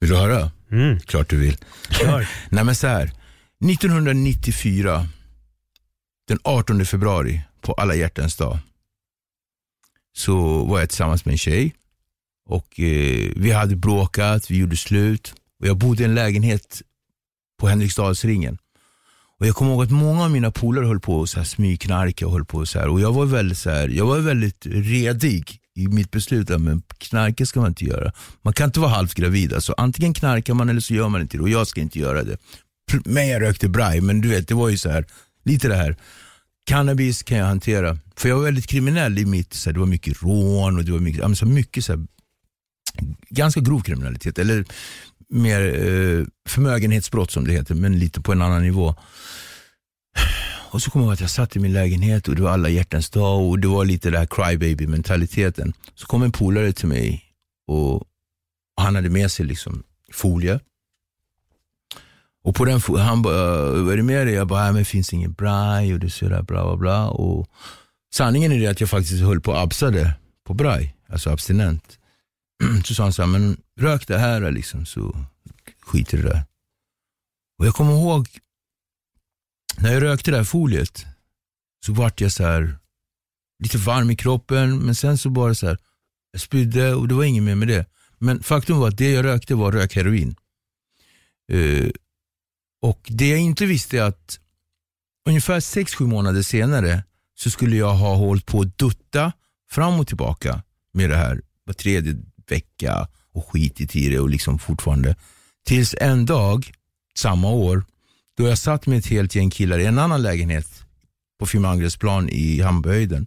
Vill 0.00 0.10
du 0.10 0.16
höra? 0.16 0.50
Mm. 0.70 1.00
Klart 1.00 1.30
du 1.30 1.36
vill. 1.36 1.56
Klar. 1.88 2.28
Nej 2.50 2.64
men 2.64 2.74
så 2.74 2.86
här. 2.86 3.12
1994, 3.70 5.08
den 6.28 6.38
18 6.42 6.84
februari, 6.86 7.40
på 7.60 7.72
alla 7.72 7.94
hjärtans 7.94 8.36
dag, 8.36 8.58
så 10.16 10.64
var 10.64 10.80
jag 10.80 10.88
tillsammans 10.88 11.24
med 11.24 11.32
en 11.32 11.38
tjej. 11.38 11.74
Och 12.48 12.80
eh, 12.80 13.32
Vi 13.36 13.50
hade 13.50 13.76
bråkat, 13.76 14.50
vi 14.50 14.58
gjorde 14.58 14.76
slut. 14.76 15.34
Och 15.62 15.68
jag 15.68 15.76
bodde 15.76 16.02
i 16.02 16.06
en 16.06 16.14
lägenhet 16.14 16.82
på 17.60 17.68
Henriksdalsringen. 17.68 18.58
Och 19.38 19.46
jag 19.46 19.54
kommer 19.54 19.72
ihåg 19.72 19.82
att 19.82 19.90
många 19.90 20.24
av 20.24 20.30
mina 20.30 20.50
polare 20.50 20.86
höll 20.86 21.00
på 21.00 21.22
att 21.22 21.48
smygknarka 21.48 22.26
och 22.26 22.32
höll 22.32 22.44
på 22.44 22.66
så 22.66 22.78
här. 22.78 22.88
Och 22.88 23.00
jag 23.00 23.12
var 23.12 23.26
väldigt, 23.26 23.58
så 23.58 23.70
här, 23.70 23.88
jag 23.88 24.06
var 24.06 24.18
väldigt 24.18 24.66
redig 24.66 25.58
i 25.74 25.88
mitt 25.88 26.10
beslut. 26.10 26.48
Men 26.48 26.82
knarka 26.98 27.46
ska 27.46 27.60
man 27.60 27.68
inte 27.68 27.84
göra. 27.84 28.12
Man 28.42 28.52
kan 28.52 28.66
inte 28.66 28.80
vara 28.80 28.90
halvt 28.90 29.14
gravid. 29.14 29.52
Alltså, 29.52 29.74
antingen 29.76 30.14
knarkar 30.14 30.54
man 30.54 30.68
eller 30.68 30.80
så 30.80 30.94
gör 30.94 31.08
man 31.08 31.20
inte 31.20 31.36
det. 31.36 31.42
Och 31.42 31.48
jag 31.48 31.66
ska 31.66 31.80
inte 31.80 31.98
göra 31.98 32.22
det. 32.22 32.36
Men 33.04 33.28
jag 33.28 33.42
rökte 33.42 33.68
braj, 33.68 34.00
men 34.00 34.20
du 34.20 34.28
vet, 34.28 34.48
det 34.48 34.54
var 34.54 34.68
ju 34.68 34.78
så 34.78 34.90
här, 34.90 35.06
lite 35.44 35.68
det 35.68 35.76
här. 35.76 35.96
Cannabis 36.66 37.22
kan 37.22 37.38
jag 37.38 37.46
hantera. 37.46 37.98
För 38.16 38.28
jag 38.28 38.36
var 38.36 38.44
väldigt 38.44 38.66
kriminell 38.66 39.18
i 39.18 39.26
mitt, 39.26 39.54
så 39.54 39.70
här, 39.70 39.74
det 39.74 39.80
var 39.80 39.86
mycket 39.86 40.22
rån 40.22 40.76
och 40.76 40.84
det 40.84 40.92
var 40.92 40.98
mycket, 40.98 41.38
så 41.38 41.46
mycket 41.46 41.84
så 41.84 41.92
här, 41.92 42.06
ganska 43.28 43.60
grov 43.60 43.80
kriminalitet. 43.80 44.38
Eller 44.38 44.64
mer 45.32 45.60
eh, 45.60 46.24
förmögenhetsbrott 46.48 47.30
som 47.30 47.46
det 47.46 47.52
heter, 47.52 47.74
men 47.74 47.98
lite 47.98 48.20
på 48.20 48.32
en 48.32 48.42
annan 48.42 48.62
nivå. 48.62 48.94
Och 50.72 50.82
så 50.82 50.90
kommer 50.90 51.04
jag 51.04 51.08
ihåg 51.08 51.14
att 51.14 51.20
jag 51.20 51.30
satt 51.30 51.56
i 51.56 51.58
min 51.58 51.72
lägenhet 51.72 52.28
och 52.28 52.36
det 52.36 52.42
var 52.42 52.50
alla 52.50 52.68
hjärtans 52.68 53.10
dag 53.10 53.42
och 53.42 53.58
det 53.58 53.68
var 53.68 53.84
lite 53.84 54.10
den 54.10 54.18
här 54.18 54.26
crybaby 54.26 54.86
mentaliteten. 54.86 55.72
Så 55.94 56.06
kom 56.06 56.22
en 56.22 56.32
polare 56.32 56.72
till 56.72 56.88
mig 56.88 57.24
och 57.66 58.04
han 58.76 58.94
hade 58.94 59.10
med 59.10 59.30
sig 59.30 59.46
liksom 59.46 59.82
folie. 60.12 60.60
Och 62.44 62.54
på 62.54 62.64
den 62.64 62.80
han 62.98 63.22
bara, 63.22 63.70
vad 63.82 63.92
är 63.92 63.96
det 63.96 64.02
med 64.02 64.26
dig? 64.26 64.34
Jag 64.34 64.46
bara, 64.46 64.72
det 64.72 64.84
finns 64.84 65.12
ingen 65.12 65.32
braj 65.32 65.94
och 65.94 66.00
det 66.00 66.10
så 66.10 66.26
bla 66.26 66.42
bla 66.42 66.76
bla. 66.76 67.08
Och 67.08 67.48
sanningen 68.14 68.52
är 68.52 68.60
det 68.60 68.66
att 68.66 68.80
jag 68.80 68.90
faktiskt 68.90 69.22
höll 69.22 69.40
på 69.40 69.52
att 69.52 69.62
absade 69.62 70.14
på 70.46 70.54
braj, 70.54 70.96
alltså 71.08 71.30
abstinent. 71.30 71.98
så 72.84 72.94
sa 72.94 73.02
han 73.02 73.12
så 73.12 73.22
här, 73.22 73.28
men 73.28 73.56
rök 73.80 74.06
det 74.06 74.18
här 74.18 74.50
liksom 74.50 74.86
så 74.86 75.16
skiter 75.80 76.18
det 76.18 76.28
där. 76.28 76.44
Och 77.58 77.66
jag 77.66 77.74
kommer 77.74 77.92
ihåg, 77.92 78.28
när 79.78 79.92
jag 79.92 80.02
rökte 80.02 80.30
det 80.30 80.36
här 80.36 80.44
foliet 80.44 81.06
så 81.86 81.92
vart 81.92 82.20
jag 82.20 82.32
så 82.32 82.44
här 82.44 82.78
lite 83.62 83.78
varm 83.78 84.10
i 84.10 84.16
kroppen, 84.16 84.78
men 84.78 84.94
sen 84.94 85.18
så 85.18 85.30
bara 85.30 85.54
så 85.54 85.66
här, 85.66 85.78
jag 86.32 86.40
spydde 86.40 86.94
och 86.94 87.08
det 87.08 87.14
var 87.14 87.24
inget 87.24 87.42
mer 87.42 87.54
med 87.54 87.68
det. 87.68 87.86
Men 88.18 88.42
faktum 88.42 88.78
var 88.78 88.88
att 88.88 88.98
det 88.98 89.10
jag 89.10 89.24
rökte 89.24 89.54
var 89.54 89.72
rökheroin. 89.72 90.36
Uh, 91.52 91.90
och 92.82 93.08
det 93.10 93.28
jag 93.28 93.40
inte 93.40 93.66
visste 93.66 93.98
är 93.98 94.02
att 94.02 94.40
ungefär 95.28 95.60
6-7 95.60 96.06
månader 96.06 96.42
senare 96.42 97.04
så 97.34 97.50
skulle 97.50 97.76
jag 97.76 97.94
ha 97.94 98.14
hållit 98.14 98.46
på 98.46 98.60
att 98.60 98.78
dutta 98.78 99.32
fram 99.70 100.00
och 100.00 100.06
tillbaka 100.06 100.62
med 100.92 101.10
det 101.10 101.16
här 101.16 101.42
var 101.64 101.74
tredje 101.74 102.16
vecka 102.50 103.08
och 103.32 103.46
skitit 103.46 103.96
i 103.96 104.08
det 104.08 104.18
och 104.18 104.30
liksom 104.30 104.58
fortfarande. 104.58 105.16
Tills 105.64 105.94
en 106.00 106.26
dag, 106.26 106.72
samma 107.14 107.50
år, 107.50 107.84
då 108.36 108.48
jag 108.48 108.58
satt 108.58 108.86
med 108.86 108.98
ett 108.98 109.06
helt 109.06 109.34
gäng 109.34 109.50
killar 109.50 109.78
i 109.78 109.86
en 109.86 109.98
annan 109.98 110.22
lägenhet 110.22 110.84
på 111.38 111.46
Fimangresplan 111.46 112.28
i 112.28 112.60
Hamburghöjden 112.60 113.26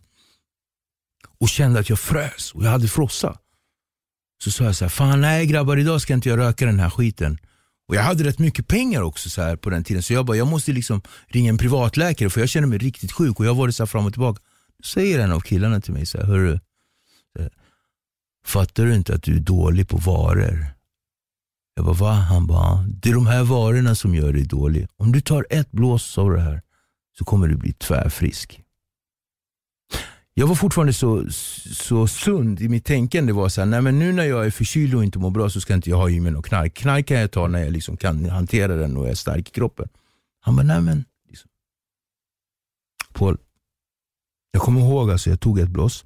och 1.39 1.49
kände 1.49 1.80
att 1.80 1.89
jag 1.89 1.99
frös 1.99 2.51
och 2.51 2.63
jag 2.63 2.70
hade 2.70 2.88
frossa. 2.88 3.38
Så 4.43 4.51
sa 4.51 4.63
jag 4.63 4.76
så 4.76 4.86
här, 4.86 4.89
fan 4.89 5.22
nej 5.22 5.45
grabbar 5.45 5.78
idag 5.78 6.01
ska 6.01 6.13
inte 6.13 6.30
jag 6.30 6.39
röka 6.39 6.66
den 6.66 6.80
här 6.80 6.89
skiten. 6.89 7.38
Och 7.88 7.95
jag 7.95 8.01
hade 8.01 8.24
rätt 8.24 8.39
mycket 8.39 8.68
pengar 8.68 9.01
också 9.01 9.30
så 9.30 9.41
här 9.41 9.55
på 9.55 9.70
den 9.70 9.84
tiden 9.84 10.03
så 10.03 10.13
jag 10.13 10.26
bara, 10.26 10.38
jag 10.38 10.47
måste 10.47 10.72
liksom 10.72 11.01
ringa 11.28 11.49
en 11.49 11.57
privatläkare 11.57 12.30
för 12.30 12.39
jag 12.39 12.49
känner 12.49 12.68
mig 12.68 12.78
riktigt 12.78 13.11
sjuk 13.11 13.39
och 13.39 13.45
jag 13.45 13.49
har 13.49 13.55
varit 13.55 13.76
så 13.76 13.84
här 13.84 13.88
fram 13.88 14.05
och 14.05 14.13
tillbaka. 14.13 14.41
Då 14.78 14.84
säger 14.84 15.20
en 15.20 15.32
av 15.32 15.39
killarna 15.39 15.82
till 15.82 15.93
mig 15.93 16.05
så 16.05 16.18
här, 16.18 16.26
hörru, 16.26 16.59
Fattar 18.45 18.85
du 18.85 18.95
inte 18.95 19.15
att 19.15 19.23
du 19.23 19.35
är 19.35 19.39
dålig 19.39 19.87
på 19.89 19.97
varor? 19.97 20.65
Jag 21.75 21.85
bara, 21.85 21.95
va? 21.95 22.11
Han 22.11 22.47
bara, 22.47 22.85
det 22.87 23.09
är 23.09 23.13
de 23.13 23.27
här 23.27 23.43
varorna 23.43 23.95
som 23.95 24.15
gör 24.15 24.33
dig 24.33 24.43
dålig. 24.43 24.87
Om 24.97 25.11
du 25.11 25.21
tar 25.21 25.47
ett 25.49 25.71
blås 25.71 26.17
av 26.17 26.31
det 26.31 26.41
här 26.41 26.61
så 27.17 27.25
kommer 27.25 27.47
du 27.47 27.55
bli 27.55 27.73
tvärfrisk. 27.73 28.61
jag 30.33 30.47
var 30.47 30.55
fortfarande 30.55 30.93
så, 30.93 31.29
så 31.73 32.07
sund 32.07 32.61
i 32.61 32.69
mitt 32.69 32.85
tänkande. 32.85 33.33
Det 33.33 33.35
var 33.35 33.49
så 33.49 33.61
här, 33.61 33.65
nej 33.65 33.81
men 33.81 33.99
nu 33.99 34.13
när 34.13 34.23
jag 34.23 34.45
är 34.45 34.51
förkyld 34.51 34.95
och 34.95 35.03
inte 35.03 35.19
mår 35.19 35.31
bra 35.31 35.49
så 35.49 35.61
ska 35.61 35.73
inte 35.73 35.89
jag 35.89 35.97
ha 35.97 36.09
i 36.09 36.19
mig 36.19 36.31
något 36.31 36.45
knark. 36.45 36.73
Knark 36.73 37.05
kan 37.05 37.19
jag 37.19 37.31
ta 37.31 37.47
när 37.47 37.63
jag 37.63 37.71
liksom 37.71 37.97
kan 37.97 38.29
hantera 38.29 38.75
den 38.75 38.97
och 38.97 39.09
är 39.09 39.15
stark 39.15 39.49
i 39.49 39.51
kroppen. 39.51 39.89
Han 40.39 40.55
bara, 40.55 40.63
nej 40.63 40.81
men. 40.81 41.05
Liksom. 41.29 41.49
Paul, 43.13 43.37
jag 44.51 44.61
kommer 44.61 44.81
ihåg 44.81 45.11
alltså, 45.11 45.29
jag 45.29 45.39
tog 45.39 45.59
ett 45.59 45.69
blås. 45.69 46.05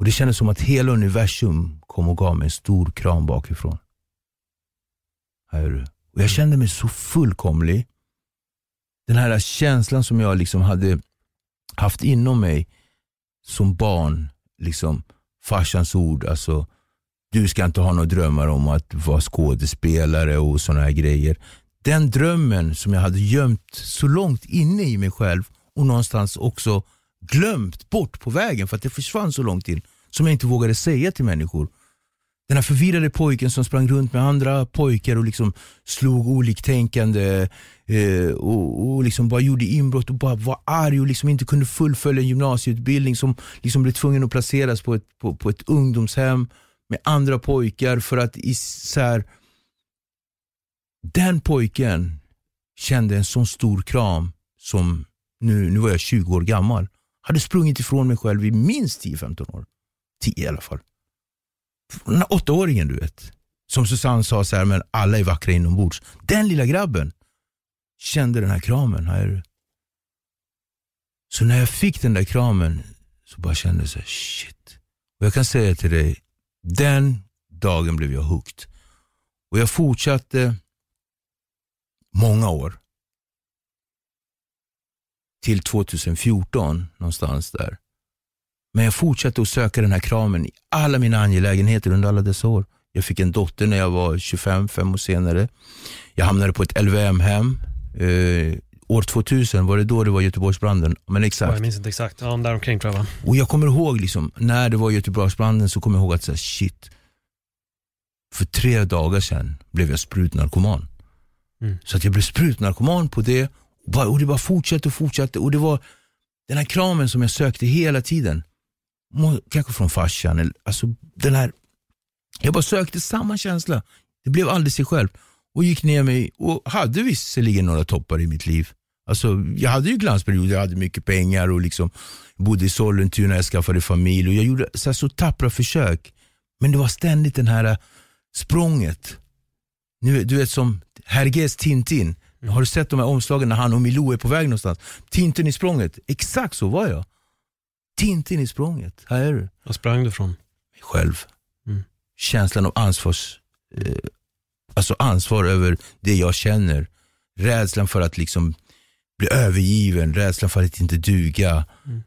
Och 0.00 0.06
Det 0.06 0.12
kändes 0.12 0.36
som 0.36 0.48
att 0.48 0.60
hela 0.60 0.92
universum 0.92 1.80
kom 1.86 2.08
och 2.08 2.16
gav 2.16 2.36
mig 2.36 2.46
en 2.46 2.50
stor 2.50 2.90
kram 2.90 3.26
bakifrån. 3.26 3.78
Hör 5.50 5.88
Och 6.14 6.22
jag 6.22 6.30
kände 6.30 6.56
mig 6.56 6.68
så 6.68 6.88
fullkomlig. 6.88 7.86
Den 9.06 9.16
här 9.16 9.38
känslan 9.38 10.04
som 10.04 10.20
jag 10.20 10.38
liksom 10.38 10.62
hade 10.62 10.98
haft 11.76 12.02
inom 12.02 12.40
mig 12.40 12.66
som 13.46 13.74
barn. 13.74 14.28
Liksom 14.58 15.02
farsans 15.44 15.94
ord, 15.94 16.24
alltså 16.24 16.66
du 17.32 17.48
ska 17.48 17.64
inte 17.64 17.80
ha 17.80 17.92
några 17.92 18.08
drömmar 18.08 18.46
om 18.46 18.68
att 18.68 18.94
vara 18.94 19.20
skådespelare 19.20 20.38
och 20.38 20.60
sådana 20.60 20.84
här 20.84 20.92
grejer. 20.92 21.36
Den 21.84 22.10
drömmen 22.10 22.74
som 22.74 22.92
jag 22.92 23.00
hade 23.00 23.20
gömt 23.20 23.74
så 23.74 24.06
långt 24.06 24.44
inne 24.44 24.82
i 24.82 24.98
mig 24.98 25.10
själv 25.10 25.42
och 25.76 25.86
någonstans 25.86 26.36
också 26.36 26.82
glömt 27.20 27.90
bort 27.90 28.20
på 28.20 28.30
vägen 28.30 28.68
för 28.68 28.76
att 28.76 28.82
det 28.82 28.90
försvann 28.90 29.32
så 29.32 29.42
långt 29.42 29.68
in 29.68 29.82
som 30.10 30.26
jag 30.26 30.32
inte 30.32 30.46
vågade 30.46 30.74
säga 30.74 31.12
till 31.12 31.24
människor. 31.24 31.68
Den 32.48 32.56
här 32.56 32.62
förvirrade 32.62 33.10
pojken 33.10 33.50
som 33.50 33.64
sprang 33.64 33.88
runt 33.88 34.12
med 34.12 34.22
andra 34.22 34.66
pojkar 34.66 35.16
och 35.16 35.24
liksom 35.24 35.52
slog 35.84 36.28
oliktänkande 36.28 37.48
eh, 37.86 38.34
och, 38.34 38.88
och 38.88 39.04
liksom 39.04 39.28
bara 39.28 39.40
gjorde 39.40 39.64
inbrott 39.64 40.10
och 40.10 40.16
bara 40.16 40.34
var 40.34 40.60
arg 40.64 41.00
och 41.00 41.06
liksom 41.06 41.28
inte 41.28 41.44
kunde 41.44 41.66
fullfölja 41.66 42.22
en 42.22 42.28
gymnasieutbildning 42.28 43.16
som 43.16 43.34
liksom 43.60 43.82
blev 43.82 43.92
tvungen 43.92 44.24
att 44.24 44.30
placeras 44.30 44.82
på 44.82 44.94
ett, 44.94 45.04
på, 45.20 45.34
på 45.34 45.50
ett 45.50 45.62
ungdomshem 45.68 46.48
med 46.88 46.98
andra 47.04 47.38
pojkar 47.38 47.98
för 47.98 48.16
att 48.16 48.36
isär 48.36 49.24
den 51.02 51.40
pojken 51.40 52.20
kände 52.76 53.16
en 53.16 53.24
sån 53.24 53.46
stor 53.46 53.82
kram 53.82 54.32
som, 54.58 55.04
nu, 55.40 55.70
nu 55.70 55.78
var 55.78 55.90
jag 55.90 56.00
20 56.00 56.34
år 56.34 56.40
gammal, 56.40 56.88
hade 57.20 57.40
sprungit 57.40 57.80
ifrån 57.80 58.08
mig 58.08 58.16
själv 58.16 58.44
i 58.44 58.50
minst 58.50 59.04
10-15 59.04 59.56
år 59.56 59.64
tio 60.20 60.44
i 60.44 60.48
alla 60.48 60.60
fall. 60.60 60.78
Den 62.04 62.16
här 62.16 62.32
åttaåringen 62.32 62.88
du 62.88 62.96
vet, 62.96 63.32
som 63.66 63.86
Susanne 63.86 64.24
sa, 64.24 64.44
så 64.44 64.56
här, 64.56 64.64
men 64.64 64.82
alla 64.90 65.18
är 65.18 65.24
vackra 65.24 65.52
inombords. 65.52 66.02
Den 66.22 66.48
lilla 66.48 66.66
grabben 66.66 67.12
kände 67.98 68.40
den 68.40 68.50
här 68.50 68.60
kramen. 68.60 69.06
Här. 69.06 69.42
Så 71.28 71.44
när 71.44 71.58
jag 71.58 71.68
fick 71.68 72.02
den 72.02 72.14
där 72.14 72.24
kramen 72.24 72.82
så 73.24 73.40
bara 73.40 73.54
kände 73.54 73.82
jag 73.82 73.88
så 73.88 73.98
här, 73.98 74.06
shit. 74.06 74.78
Och 75.20 75.26
jag 75.26 75.34
kan 75.34 75.44
säga 75.44 75.74
till 75.74 75.90
dig, 75.90 76.18
den 76.62 77.18
dagen 77.48 77.96
blev 77.96 78.12
jag 78.12 78.22
hooked. 78.22 78.64
Och 79.50 79.58
jag 79.58 79.70
fortsatte 79.70 80.54
många 82.14 82.48
år. 82.50 82.78
Till 85.42 85.62
2014 85.62 86.86
någonstans 86.96 87.50
där. 87.50 87.78
Men 88.74 88.84
jag 88.84 88.94
fortsatte 88.94 89.42
att 89.42 89.48
söka 89.48 89.82
den 89.82 89.92
här 89.92 90.00
kramen 90.00 90.46
i 90.46 90.50
alla 90.70 90.98
mina 90.98 91.18
angelägenheter 91.18 91.90
under 91.90 92.08
alla 92.08 92.22
dessa 92.22 92.48
år. 92.48 92.64
Jag 92.92 93.04
fick 93.04 93.20
en 93.20 93.32
dotter 93.32 93.66
när 93.66 93.76
jag 93.76 93.90
var 93.90 94.18
25, 94.18 94.68
fem 94.68 94.92
år 94.92 94.96
senare. 94.96 95.48
Jag 96.14 96.26
hamnade 96.26 96.52
på 96.52 96.62
ett 96.62 96.82
LVM-hem. 96.82 97.60
Eh, 97.94 98.58
år 98.88 99.02
2000, 99.02 99.66
var 99.66 99.76
det 99.76 99.84
då 99.84 100.04
det 100.04 100.10
var 100.10 100.20
Göteborgsbranden? 100.20 100.96
Men 101.06 101.24
exakt. 101.24 101.52
Jag 101.52 101.60
minns 101.60 101.76
inte 101.76 101.88
exakt, 101.88 102.20
ja, 102.20 102.36
där 102.36 102.54
omkring 102.54 102.78
tror 102.78 102.94
jag 102.94 103.00
va? 103.00 103.06
Och 103.26 103.36
jag 103.36 103.48
kommer 103.48 103.66
ihåg, 103.66 104.00
liksom, 104.00 104.32
när 104.36 104.68
det 104.68 104.76
var 104.76 104.90
Göteborgsbranden 104.90 105.68
så 105.68 105.80
kommer 105.80 105.98
jag 105.98 106.04
ihåg 106.04 106.14
att 106.14 106.22
så 106.22 106.36
shit, 106.36 106.90
för 108.34 108.44
tre 108.44 108.84
dagar 108.84 109.20
sedan 109.20 109.56
blev 109.70 109.90
jag 109.90 110.00
sprutnarkoman. 110.00 110.86
Mm. 111.62 111.78
Så 111.84 111.96
att 111.96 112.04
jag 112.04 112.12
blev 112.12 112.22
sprutnarkoman 112.22 113.08
på 113.08 113.20
det 113.22 113.48
och 114.06 114.18
det 114.18 114.26
bara 114.26 114.38
fortsatte 114.38 114.88
och 114.88 114.94
fortsatte. 114.94 115.38
Och 115.38 115.50
det 115.50 115.58
var 115.58 115.78
den 116.48 116.56
här 116.56 116.64
kramen 116.64 117.08
som 117.08 117.22
jag 117.22 117.30
sökte 117.30 117.66
hela 117.66 118.02
tiden. 118.02 118.42
Kanske 119.50 119.72
från 119.72 119.90
farsan. 119.90 120.38
Eller, 120.38 120.52
alltså, 120.62 120.86
den 121.14 121.34
här, 121.34 121.52
jag 122.40 122.54
bara 122.54 122.62
sökte 122.62 123.00
samma 123.00 123.36
känsla. 123.36 123.82
Det 124.24 124.30
blev 124.30 124.48
aldrig 124.48 124.72
sig 124.72 124.84
själv. 124.84 125.08
Och 125.54 125.64
gick 125.64 125.82
ner 125.82 126.02
mig 126.02 126.30
och 126.38 126.62
hade 126.64 127.02
visserligen 127.02 127.66
några 127.66 127.84
toppar 127.84 128.20
i 128.20 128.26
mitt 128.26 128.46
liv. 128.46 128.68
Alltså, 129.06 129.44
jag 129.56 129.70
hade 129.70 129.90
ju 129.90 129.96
glansperioder, 129.96 130.52
jag 130.52 130.60
hade 130.60 130.76
mycket 130.76 131.04
pengar 131.04 131.50
och 131.50 131.60
liksom 131.60 131.90
bodde 132.36 132.64
i 132.64 132.68
Sollentuna, 132.68 133.36
jag 133.36 133.44
skaffade 133.44 133.80
familj 133.80 134.28
och 134.28 134.34
jag 134.34 134.44
gjorde 134.44 134.68
så, 134.74 134.94
så 134.94 135.08
tappra 135.08 135.50
försök. 135.50 136.12
Men 136.60 136.72
det 136.72 136.78
var 136.78 136.88
ständigt 136.88 137.34
den 137.34 137.48
här 137.48 137.64
äh, 137.64 137.76
språnget. 138.36 139.16
Nu, 140.00 140.24
du 140.24 140.36
vet 140.36 140.50
som 140.50 140.80
Herges 141.04 141.56
Tintin. 141.56 142.16
Mm. 142.42 142.54
Har 142.54 142.60
du 142.60 142.66
sett 142.66 142.90
de 142.90 142.98
här 142.98 143.06
omslagen 143.06 143.48
när 143.48 143.56
han 143.56 143.72
och 143.74 143.82
Milou 143.82 144.12
är 144.12 144.16
på 144.16 144.28
väg 144.28 144.48
någonstans? 144.48 144.78
Tintin 145.10 145.46
i 145.46 145.52
språnget. 145.52 145.98
Exakt 146.06 146.54
så 146.54 146.68
var 146.68 146.88
jag. 146.88 147.04
Tintin 148.00 148.40
i 148.40 148.46
språnget. 148.46 149.04
Här 149.06 149.20
är 149.20 149.32
du. 149.32 149.48
Var 149.64 149.72
sprang 149.72 150.04
du 150.04 150.10
från? 150.10 150.28
Mig 150.28 150.80
själv. 150.80 151.24
Mm. 151.66 151.82
Känslan 152.16 152.66
av 152.66 152.72
ansvars, 152.74 153.40
eh, 153.76 153.94
alltså 154.74 154.96
ansvar 154.98 155.44
över 155.44 155.76
det 156.00 156.14
jag 156.14 156.34
känner. 156.34 156.86
Rädslan 157.38 157.88
för 157.88 158.00
att 158.00 158.18
liksom 158.18 158.54
bli 159.18 159.28
övergiven, 159.32 160.14
rädslan 160.14 160.50
för 160.50 160.62
att 160.62 160.80
inte 160.80 160.96
duga. 160.96 161.64
Mm. 161.86 162.02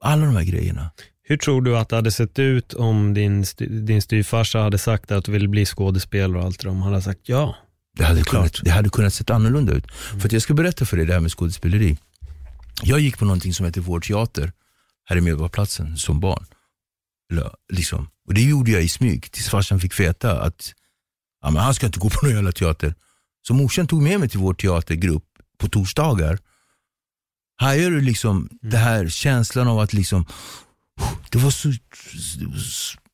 Alla 0.00 0.26
de 0.26 0.36
här 0.36 0.44
grejerna. 0.44 0.90
Hur 1.22 1.36
tror 1.36 1.62
du 1.62 1.78
att 1.78 1.88
det 1.88 1.96
hade 1.96 2.12
sett 2.12 2.38
ut 2.38 2.74
om 2.74 3.14
din, 3.14 3.44
din 3.86 4.02
styvfarsa 4.02 4.58
hade 4.58 4.78
sagt 4.78 5.10
att 5.10 5.24
du 5.24 5.32
ville 5.32 5.48
bli 5.48 5.66
skådespelare 5.66 6.38
och 6.38 6.44
allt 6.44 6.60
det? 6.60 6.68
Om 6.68 6.82
han 6.82 6.92
hade 6.92 7.04
sagt 7.04 7.20
ja. 7.24 7.56
Det 7.96 8.04
hade, 8.04 8.22
kunnat, 8.22 8.60
det 8.64 8.70
hade 8.70 8.88
kunnat 8.88 9.14
sett 9.14 9.30
annorlunda 9.30 9.72
ut. 9.72 9.86
Mm. 10.08 10.20
För 10.20 10.32
jag 10.32 10.42
ska 10.42 10.54
berätta 10.54 10.84
för 10.84 10.96
dig 10.96 11.06
det 11.06 11.12
här 11.12 11.20
med 11.20 11.30
skådespeleri. 11.30 11.98
Jag 12.82 13.00
gick 13.00 13.18
på 13.18 13.24
någonting 13.24 13.54
som 13.54 13.66
heter 13.66 13.80
Vår 13.80 14.00
Teater 14.00 14.52
här 15.04 15.16
i 15.16 15.20
Medborgarplatsen 15.20 15.96
som 15.96 16.20
barn. 16.20 16.46
Liksom. 17.72 18.08
Och 18.26 18.34
Det 18.34 18.42
gjorde 18.42 18.70
jag 18.70 18.82
i 18.82 18.88
smyg 18.88 19.32
tills 19.32 19.48
farsan 19.48 19.80
fick 19.80 20.00
veta 20.00 20.42
att 20.42 20.74
ja, 21.42 21.50
men 21.50 21.62
han 21.62 21.74
ska 21.74 21.86
inte 21.86 21.98
gå 21.98 22.10
på 22.10 22.26
någon 22.26 22.34
jävla 22.34 22.52
teater. 22.52 22.94
Så 23.46 23.54
morsan 23.54 23.86
tog 23.86 24.02
med 24.02 24.20
mig 24.20 24.28
till 24.28 24.40
vår 24.40 24.54
teatergrupp 24.54 25.24
på 25.58 25.68
torsdagar. 25.68 26.38
Här 27.56 27.74
gör 27.74 27.90
du 27.90 28.00
liksom 28.00 28.36
mm. 28.36 28.48
det 28.62 28.76
här 28.76 29.08
känslan 29.08 29.68
av 29.68 29.78
att 29.78 29.92
liksom, 29.92 30.26
det 31.30 31.38
var 31.38 31.50
så, 31.50 31.72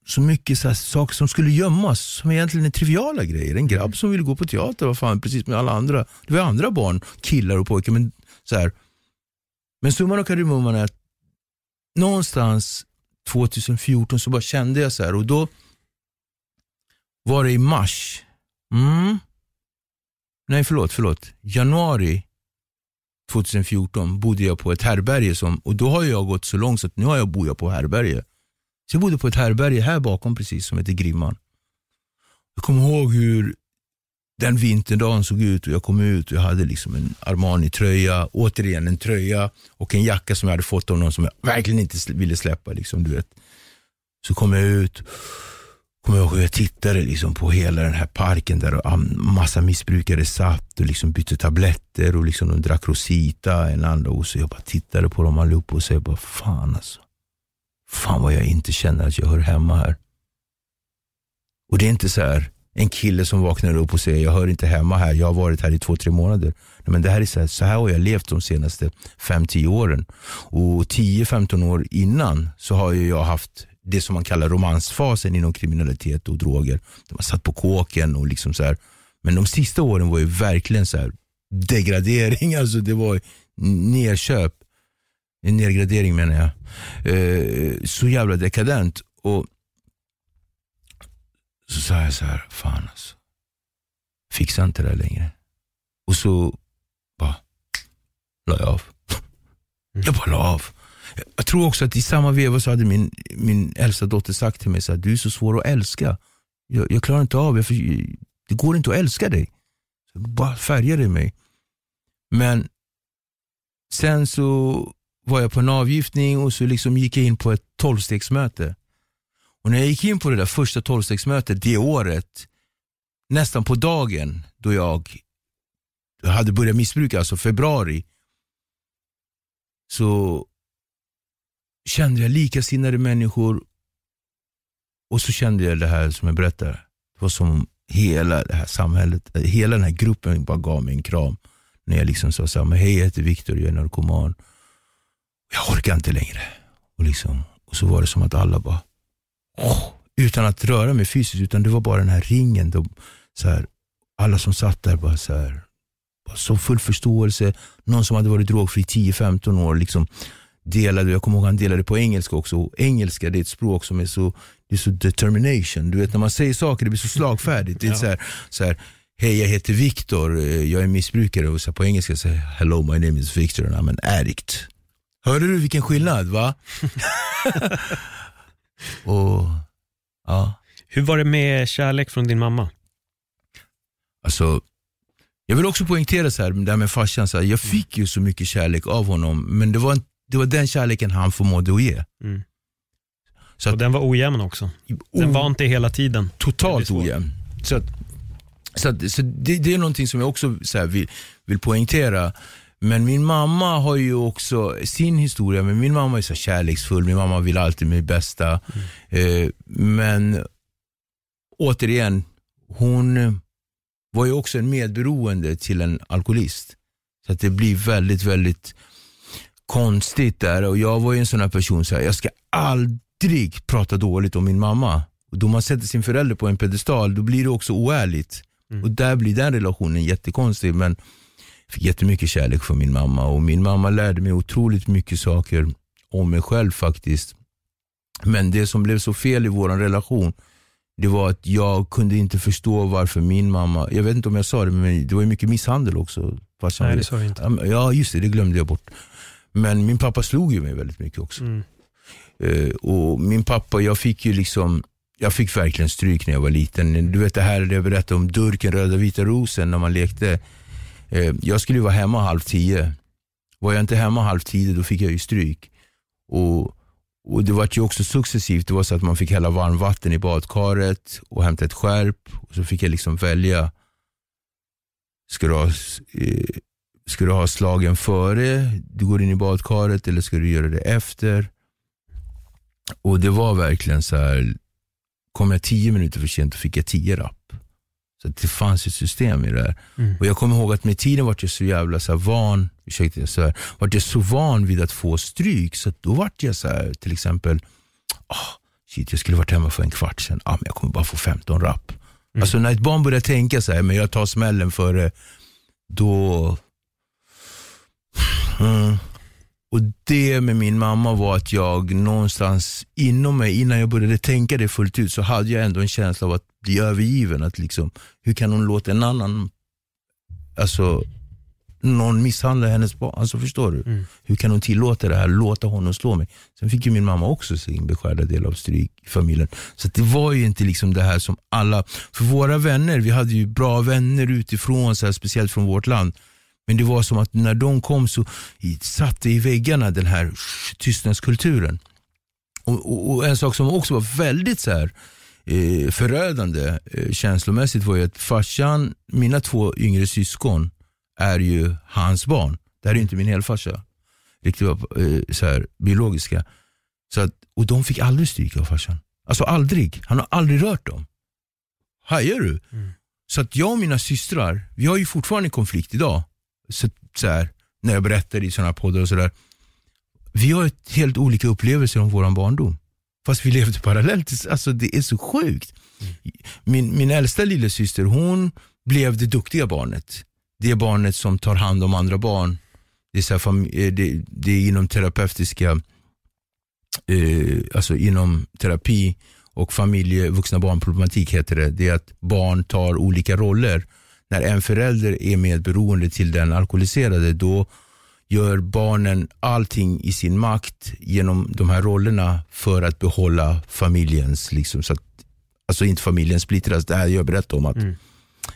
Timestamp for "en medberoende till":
214.59-215.81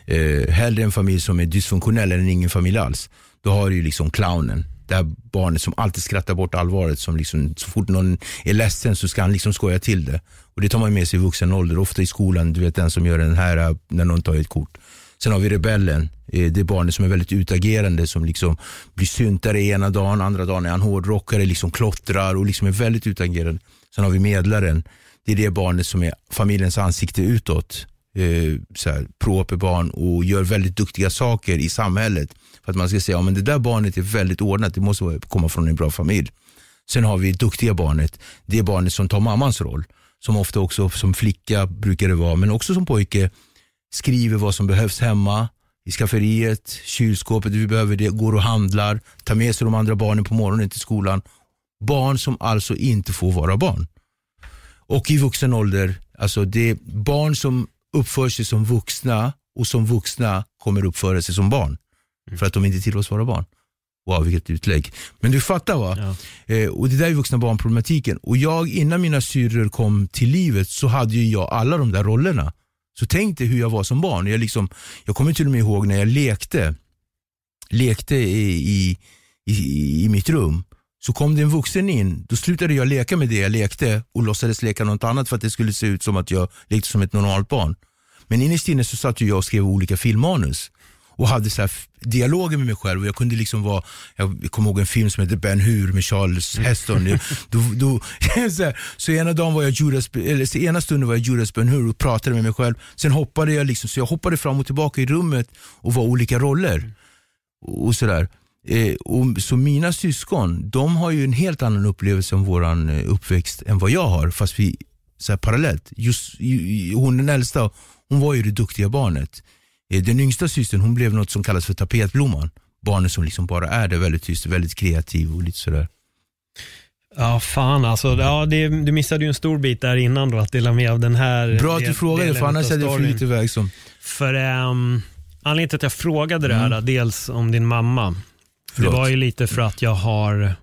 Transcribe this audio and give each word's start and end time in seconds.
eh, 0.05 0.49
hellre 0.49 0.83
en 0.83 0.91
familj 0.91 1.21
som 1.21 1.39
är 1.39 1.45
dysfunktionell 1.45 2.11
än 2.11 2.29
ingen 2.29 2.49
familj 2.49 2.77
alls. 2.77 3.09
Då 3.43 3.51
har 3.51 3.69
du 3.69 3.75
ju 3.75 3.81
liksom 3.81 4.09
clownen. 4.11 4.65
Det 4.87 4.95
här 4.95 5.03
barnet 5.31 5.61
som 5.61 5.73
alltid 5.77 6.03
skrattar 6.03 6.33
bort 6.33 6.55
allvaret. 6.55 6.99
Som 6.99 7.17
liksom, 7.17 7.53
så 7.57 7.69
fort 7.69 7.87
någon 7.87 8.17
är 8.43 8.53
ledsen 8.53 8.95
så 8.95 9.07
ska 9.07 9.21
han 9.21 9.33
liksom 9.33 9.53
skoja 9.53 9.79
till 9.79 10.05
det. 10.05 10.21
Och 10.53 10.61
Det 10.61 10.69
tar 10.69 10.79
man 10.79 10.93
med 10.93 11.07
sig 11.07 11.19
i 11.19 11.23
vuxen 11.23 11.53
ålder. 11.53 11.79
Ofta 11.79 12.01
i 12.01 12.05
skolan, 12.05 12.53
du 12.53 12.61
vet 12.61 12.75
den 12.75 12.91
som 12.91 13.05
gör 13.05 13.17
den 13.17 13.35
här 13.35 13.77
när 13.87 14.05
någon 14.05 14.21
tar 14.21 14.35
ett 14.35 14.47
kort. 14.47 14.77
Sen 15.25 15.31
har 15.31 15.39
vi 15.39 15.49
rebellen. 15.49 16.09
Eh, 16.27 16.51
det 16.51 16.63
barnet 16.63 16.95
som 16.95 17.05
är 17.05 17.09
väldigt 17.09 17.31
utagerande. 17.31 18.07
Som 18.07 18.25
liksom 18.25 18.57
blir 18.93 19.07
syntare 19.07 19.61
ena 19.61 19.89
dagen, 19.89 20.21
andra 20.21 20.45
dagen 20.45 20.65
är 20.65 20.69
han 20.69 20.81
hårdrockare, 20.81 21.45
liksom 21.45 21.71
klottrar 21.71 22.35
och 22.35 22.45
liksom 22.45 22.67
är 22.67 22.71
väldigt 22.71 23.07
utagerande. 23.07 23.59
Sen 23.95 24.03
har 24.03 24.11
vi 24.11 24.19
medlaren. 24.19 24.83
Det 25.25 25.31
är 25.31 25.35
det 25.35 25.49
barnet 25.49 25.87
som 25.87 26.03
är 26.03 26.13
familjens 26.31 26.77
ansikte 26.77 27.21
utåt 27.21 27.87
eh, 28.15 28.61
så 28.75 28.89
här, 28.89 29.07
proper 29.19 29.55
barn 29.55 29.89
och 29.89 30.25
gör 30.25 30.43
väldigt 30.43 30.77
duktiga 30.77 31.09
saker 31.09 31.57
i 31.57 31.69
samhället. 31.69 32.29
För 32.65 32.71
att 32.71 32.77
man 32.77 32.89
ska 32.89 32.99
säga, 32.99 33.17
ja, 33.17 33.21
men 33.21 33.33
det 33.33 33.41
där 33.41 33.59
barnet 33.59 33.97
är 33.97 34.01
väldigt 34.01 34.41
ordnat, 34.41 34.73
det 34.73 34.81
måste 34.81 35.19
komma 35.27 35.49
från 35.49 35.67
en 35.67 35.75
bra 35.75 35.91
familj. 35.91 36.31
Sen 36.89 37.03
har 37.03 37.17
vi 37.17 37.31
duktiga 37.31 37.73
barnet, 37.73 38.19
det 38.45 38.59
är 38.59 38.63
barnet 38.63 38.93
som 38.93 39.09
tar 39.09 39.19
mammans 39.19 39.61
roll. 39.61 39.83
Som 40.19 40.37
ofta 40.37 40.59
också 40.59 40.89
som 40.89 41.13
flicka 41.13 41.67
brukar 41.67 42.07
det 42.07 42.15
vara, 42.15 42.35
men 42.35 42.51
också 42.51 42.73
som 42.73 42.85
pojke 42.85 43.29
skriver 43.95 44.37
vad 44.37 44.55
som 44.55 44.67
behövs 44.67 44.99
hemma, 44.99 45.49
i 45.85 45.91
skafferiet, 45.91 46.79
kylskåpet, 46.83 47.51
vi 47.51 47.67
behöver 47.67 47.95
det, 47.95 48.09
går 48.09 48.35
och 48.35 48.41
handlar, 48.41 48.99
tar 49.23 49.35
med 49.35 49.55
sig 49.55 49.65
de 49.65 49.73
andra 49.73 49.95
barnen 49.95 50.23
på 50.23 50.33
morgonen 50.33 50.69
till 50.69 50.79
skolan. 50.79 51.21
Barn 51.85 52.17
som 52.17 52.37
alltså 52.39 52.75
inte 52.75 53.13
får 53.13 53.31
vara 53.31 53.57
barn. 53.57 53.87
Och 54.87 55.11
i 55.11 55.17
vuxen 55.17 55.53
ålder, 55.53 55.95
alltså 56.17 56.45
det 56.45 56.69
är 56.69 56.77
barn 56.83 57.35
som 57.35 57.67
uppför 57.97 58.29
sig 58.29 58.45
som 58.45 58.65
vuxna 58.65 59.33
och 59.59 59.67
som 59.67 59.85
vuxna 59.85 60.45
kommer 60.57 60.85
uppföra 60.85 61.21
sig 61.21 61.35
som 61.35 61.49
barn. 61.49 61.77
För 62.37 62.45
att 62.45 62.53
de 62.53 62.65
inte 62.65 62.81
tillåts 62.81 63.11
vara 63.11 63.25
barn. 63.25 63.45
Wow, 64.05 64.23
vilket 64.23 64.49
utlägg. 64.49 64.93
Men 65.19 65.31
du 65.31 65.41
fattar 65.41 65.77
va? 65.77 65.97
Ja. 65.97 66.55
Eh, 66.55 66.69
och 66.69 66.89
det 66.89 66.97
där 66.97 67.07
är 67.07 67.13
vuxna 67.13 67.37
barnproblematiken. 67.37 68.17
Och 68.17 68.37
jag, 68.37 68.69
innan 68.69 69.01
mina 69.01 69.21
syrror 69.21 69.69
kom 69.69 70.07
till 70.07 70.29
livet 70.29 70.69
så 70.69 70.87
hade 70.87 71.15
ju 71.15 71.29
jag 71.29 71.49
alla 71.51 71.77
de 71.77 71.91
där 71.91 72.03
rollerna. 72.03 72.53
Så 72.99 73.05
tänk 73.05 73.37
dig 73.37 73.47
hur 73.47 73.59
jag 73.59 73.69
var 73.69 73.83
som 73.83 74.01
barn. 74.01 74.27
Jag, 74.27 74.39
liksom, 74.39 74.69
jag 75.05 75.15
kommer 75.15 75.33
till 75.33 75.45
och 75.45 75.51
med 75.51 75.59
ihåg 75.59 75.87
när 75.87 75.97
jag 75.99 76.07
lekte, 76.07 76.75
lekte 77.69 78.15
i, 78.15 78.69
i, 78.69 78.97
i, 79.45 80.05
i 80.05 80.09
mitt 80.09 80.29
rum. 80.29 80.63
Så 80.99 81.13
kom 81.13 81.35
det 81.35 81.41
en 81.41 81.49
vuxen 81.49 81.89
in, 81.89 82.25
då 82.29 82.35
slutade 82.35 82.73
jag 82.73 82.87
leka 82.87 83.17
med 83.17 83.29
det 83.29 83.35
jag 83.35 83.51
lekte 83.51 84.03
och 84.13 84.23
låtsades 84.23 84.61
leka 84.61 84.83
något 84.83 85.03
annat 85.03 85.29
för 85.29 85.35
att 85.35 85.41
det 85.41 85.51
skulle 85.51 85.73
se 85.73 85.87
ut 85.87 86.03
som 86.03 86.17
att 86.17 86.31
jag 86.31 86.49
lekte 86.67 86.89
som 86.89 87.01
ett 87.01 87.13
normalt 87.13 87.49
barn. 87.49 87.75
Men 88.27 88.41
innerst 88.41 88.69
inne 88.69 88.83
så 88.83 88.97
satt 88.97 89.21
jag 89.21 89.37
och 89.37 89.45
skrev 89.45 89.65
olika 89.65 89.97
filmmanus 89.97 90.71
och 91.17 91.27
hade 91.27 91.49
så 91.49 91.67
dialoger 92.01 92.57
med 92.57 92.65
mig 92.65 92.75
själv. 92.75 93.01
Och 93.01 93.07
jag 93.07 93.15
kunde 93.15 93.35
liksom 93.35 93.63
vara, 93.63 93.83
jag 94.15 94.51
kommer 94.51 94.69
ihåg 94.69 94.79
en 94.79 94.85
film 94.85 95.09
som 95.09 95.23
heter 95.23 95.35
Ben 95.37 95.59
Hur 95.59 95.93
med 95.93 96.03
Charles 96.05 96.57
Heston. 96.57 97.19
då, 97.49 97.59
då, 97.75 97.99
så, 98.51 98.63
här, 98.63 98.79
så 98.97 99.11
ena 99.11 99.33
dagen 99.33 99.53
var 99.53 99.63
jag 99.63 99.71
Judas, 99.71 100.09
eller 100.13 100.45
så 100.45 100.57
ena 100.57 100.81
stunden 100.81 101.07
var 101.07 101.15
jag 101.15 101.21
Judas 101.23 101.53
Ben 101.53 101.67
Hur 101.67 101.89
och 101.89 101.97
pratade 101.97 102.33
med 102.35 102.43
mig 102.43 102.53
själv. 102.53 102.75
Sen 102.95 103.11
hoppade 103.11 103.53
jag 103.53 103.67
liksom, 103.67 103.89
så 103.89 103.99
jag 103.99 104.05
hoppade 104.05 104.37
fram 104.37 104.59
och 104.59 104.65
tillbaka 104.65 105.01
i 105.01 105.05
rummet 105.05 105.49
och 105.81 105.93
var 105.93 106.03
olika 106.03 106.39
roller. 106.39 106.91
Och 107.61 107.95
sådär. 107.95 108.27
Eh, 108.67 108.95
och, 108.95 109.25
så 109.41 109.57
mina 109.57 109.93
syskon, 109.93 110.69
de 110.69 110.95
har 110.95 111.11
ju 111.11 111.23
en 111.23 111.33
helt 111.33 111.61
annan 111.61 111.85
upplevelse 111.85 112.35
om 112.35 112.43
våran 112.43 112.89
eh, 112.89 113.13
uppväxt 113.13 113.63
än 113.65 113.77
vad 113.77 113.91
jag 113.91 114.07
har. 114.07 114.29
Fast 114.29 114.59
vi, 114.59 114.77
så 115.17 115.31
här, 115.31 115.37
parallellt. 115.37 115.89
Just, 115.97 116.39
ju- 116.39 116.67
ju- 116.67 116.95
hon 116.95 117.17
den 117.17 117.29
äldsta, 117.29 117.69
hon 118.09 118.19
var 118.19 118.33
ju 118.33 118.43
det 118.43 118.51
duktiga 118.51 118.89
barnet. 118.89 119.43
Eh, 119.93 120.01
Den 120.03 120.19
yngsta 120.19 120.47
systern 120.47 120.81
hon 120.81 120.95
blev 120.95 121.13
något 121.13 121.29
som 121.29 121.43
kallas 121.43 121.65
för 121.65 121.73
tapetblomman. 121.73 122.49
Barnet 122.81 123.11
som 123.11 123.23
liksom 123.23 123.45
bara 123.45 123.69
är 123.69 123.87
det, 123.87 123.97
väldigt 123.97 124.23
tyst, 124.23 124.45
väldigt 124.45 124.75
kreativ 124.75 125.35
och 125.35 125.43
lite 125.43 125.57
sådär. 125.57 125.87
Ja, 127.17 127.39
fan 127.39 127.85
alltså. 127.85 128.07
Ja, 128.19 128.45
det, 128.45 128.67
du 128.67 128.91
missade 128.91 129.23
ju 129.23 129.27
en 129.27 129.33
stor 129.33 129.57
bit 129.57 129.81
där 129.81 129.95
innan 129.95 130.31
då, 130.31 130.37
att 130.39 130.51
dela 130.51 130.73
med 130.73 130.91
av 130.91 130.99
den 130.99 131.15
här 131.15 131.59
Bra 131.59 131.77
att 131.77 131.85
du 131.85 131.93
frågade 131.93 132.33
för 132.35 132.45
annars 132.45 132.69
hade 132.69 132.81
jag 132.85 132.97
flugit 132.97 133.21
iväg 133.21 133.49
som... 133.51 133.69
För 134.01 134.33
um, 134.33 135.01
anledningen 135.43 135.69
till 135.69 135.75
att 135.75 135.83
jag 135.83 135.93
frågade 135.93 136.47
det 136.47 136.53
här, 136.55 136.65
Mm. 136.65 136.85
dels 136.85 137.29
om 137.29 137.51
din 137.51 137.65
mamma, 137.65 138.15
Förlåt. 138.73 138.91
det 138.91 138.97
var 138.97 139.07
ju 139.07 139.15
lite 139.15 139.47
för 139.47 139.61
att 139.61 139.81
jag 139.81 139.93
har, 139.95 140.55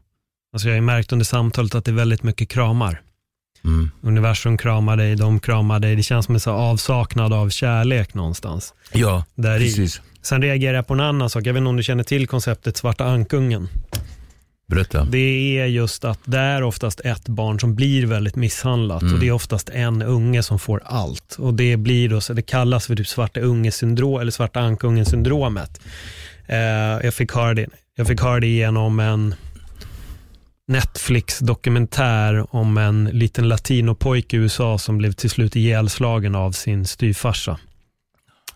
alltså 0.52 0.68
jag 0.68 0.76
har 0.76 0.80
märkt 0.80 1.12
under 1.12 1.24
samtalet 1.24 1.74
att 1.74 1.84
det 1.84 1.90
är 1.90 1.94
väldigt 1.94 2.22
mycket 2.22 2.48
kramar. 2.48 3.00
Mm. 3.64 3.90
Universum 4.02 4.58
kramar 4.58 4.96
dig, 4.96 5.16
de 5.16 5.40
kramar 5.40 5.80
dig. 5.80 5.96
Det 5.96 6.02
känns 6.02 6.26
som 6.26 6.34
en 6.34 6.40
så 6.40 6.50
avsaknad 6.50 7.32
av 7.32 7.50
kärlek 7.50 8.14
någonstans. 8.14 8.74
Ja, 8.92 9.24
Där 9.34 9.56
i. 9.56 9.64
precis. 9.64 10.00
Sen 10.22 10.42
reagerar 10.42 10.74
jag 10.74 10.86
på 10.86 10.94
en 10.94 11.00
annan 11.00 11.30
sak. 11.30 11.46
Jag 11.46 11.52
vet 11.52 11.58
inte 11.60 11.68
om 11.68 11.76
du 11.76 11.82
känner 11.82 12.04
till 12.04 12.26
konceptet 12.26 12.76
svarta 12.76 13.04
ankungen. 13.04 13.68
Berätta. 14.66 15.04
Det 15.04 15.58
är 15.58 15.66
just 15.66 16.04
att 16.04 16.18
det 16.24 16.38
är 16.38 16.62
oftast 16.62 17.00
ett 17.00 17.28
barn 17.28 17.60
som 17.60 17.74
blir 17.74 18.06
väldigt 18.06 18.36
misshandlat 18.36 19.02
Mm. 19.02 19.14
och 19.14 19.20
det 19.20 19.28
är 19.28 19.32
oftast 19.32 19.68
en 19.68 20.02
unge 20.02 20.42
som 20.42 20.58
får 20.58 20.82
allt. 20.84 21.36
Och 21.38 21.54
Det 21.54 21.76
blir 21.76 22.08
då, 22.08 22.20
så 22.20 22.32
det 22.32 22.42
kallas 22.42 22.86
för 22.86 22.96
typ 22.96 23.06
svarta 23.08 23.40
unge-syndrom 23.40 24.20
eller 24.20 24.30
svarta 24.32 24.60
ankungen-syndromet. 24.60 25.80
Eh, 26.46 26.56
jag, 27.04 27.14
fick 27.14 27.32
höra 27.32 27.54
det, 27.54 27.66
jag 27.96 28.06
fick 28.06 28.20
höra 28.20 28.40
det 28.40 28.46
genom 28.46 29.00
en 29.00 29.34
Netflix-dokumentär 30.72 32.56
om 32.56 32.78
en 32.78 33.04
liten 33.04 33.48
latinopojke 33.48 34.36
i 34.36 34.40
USA 34.40 34.78
som 34.78 34.98
blev 34.98 35.12
till 35.12 35.30
slut 35.30 35.56
ihjälslagen 35.56 36.34
av 36.34 36.52
sin 36.52 36.86
styvfarsa. 36.86 37.58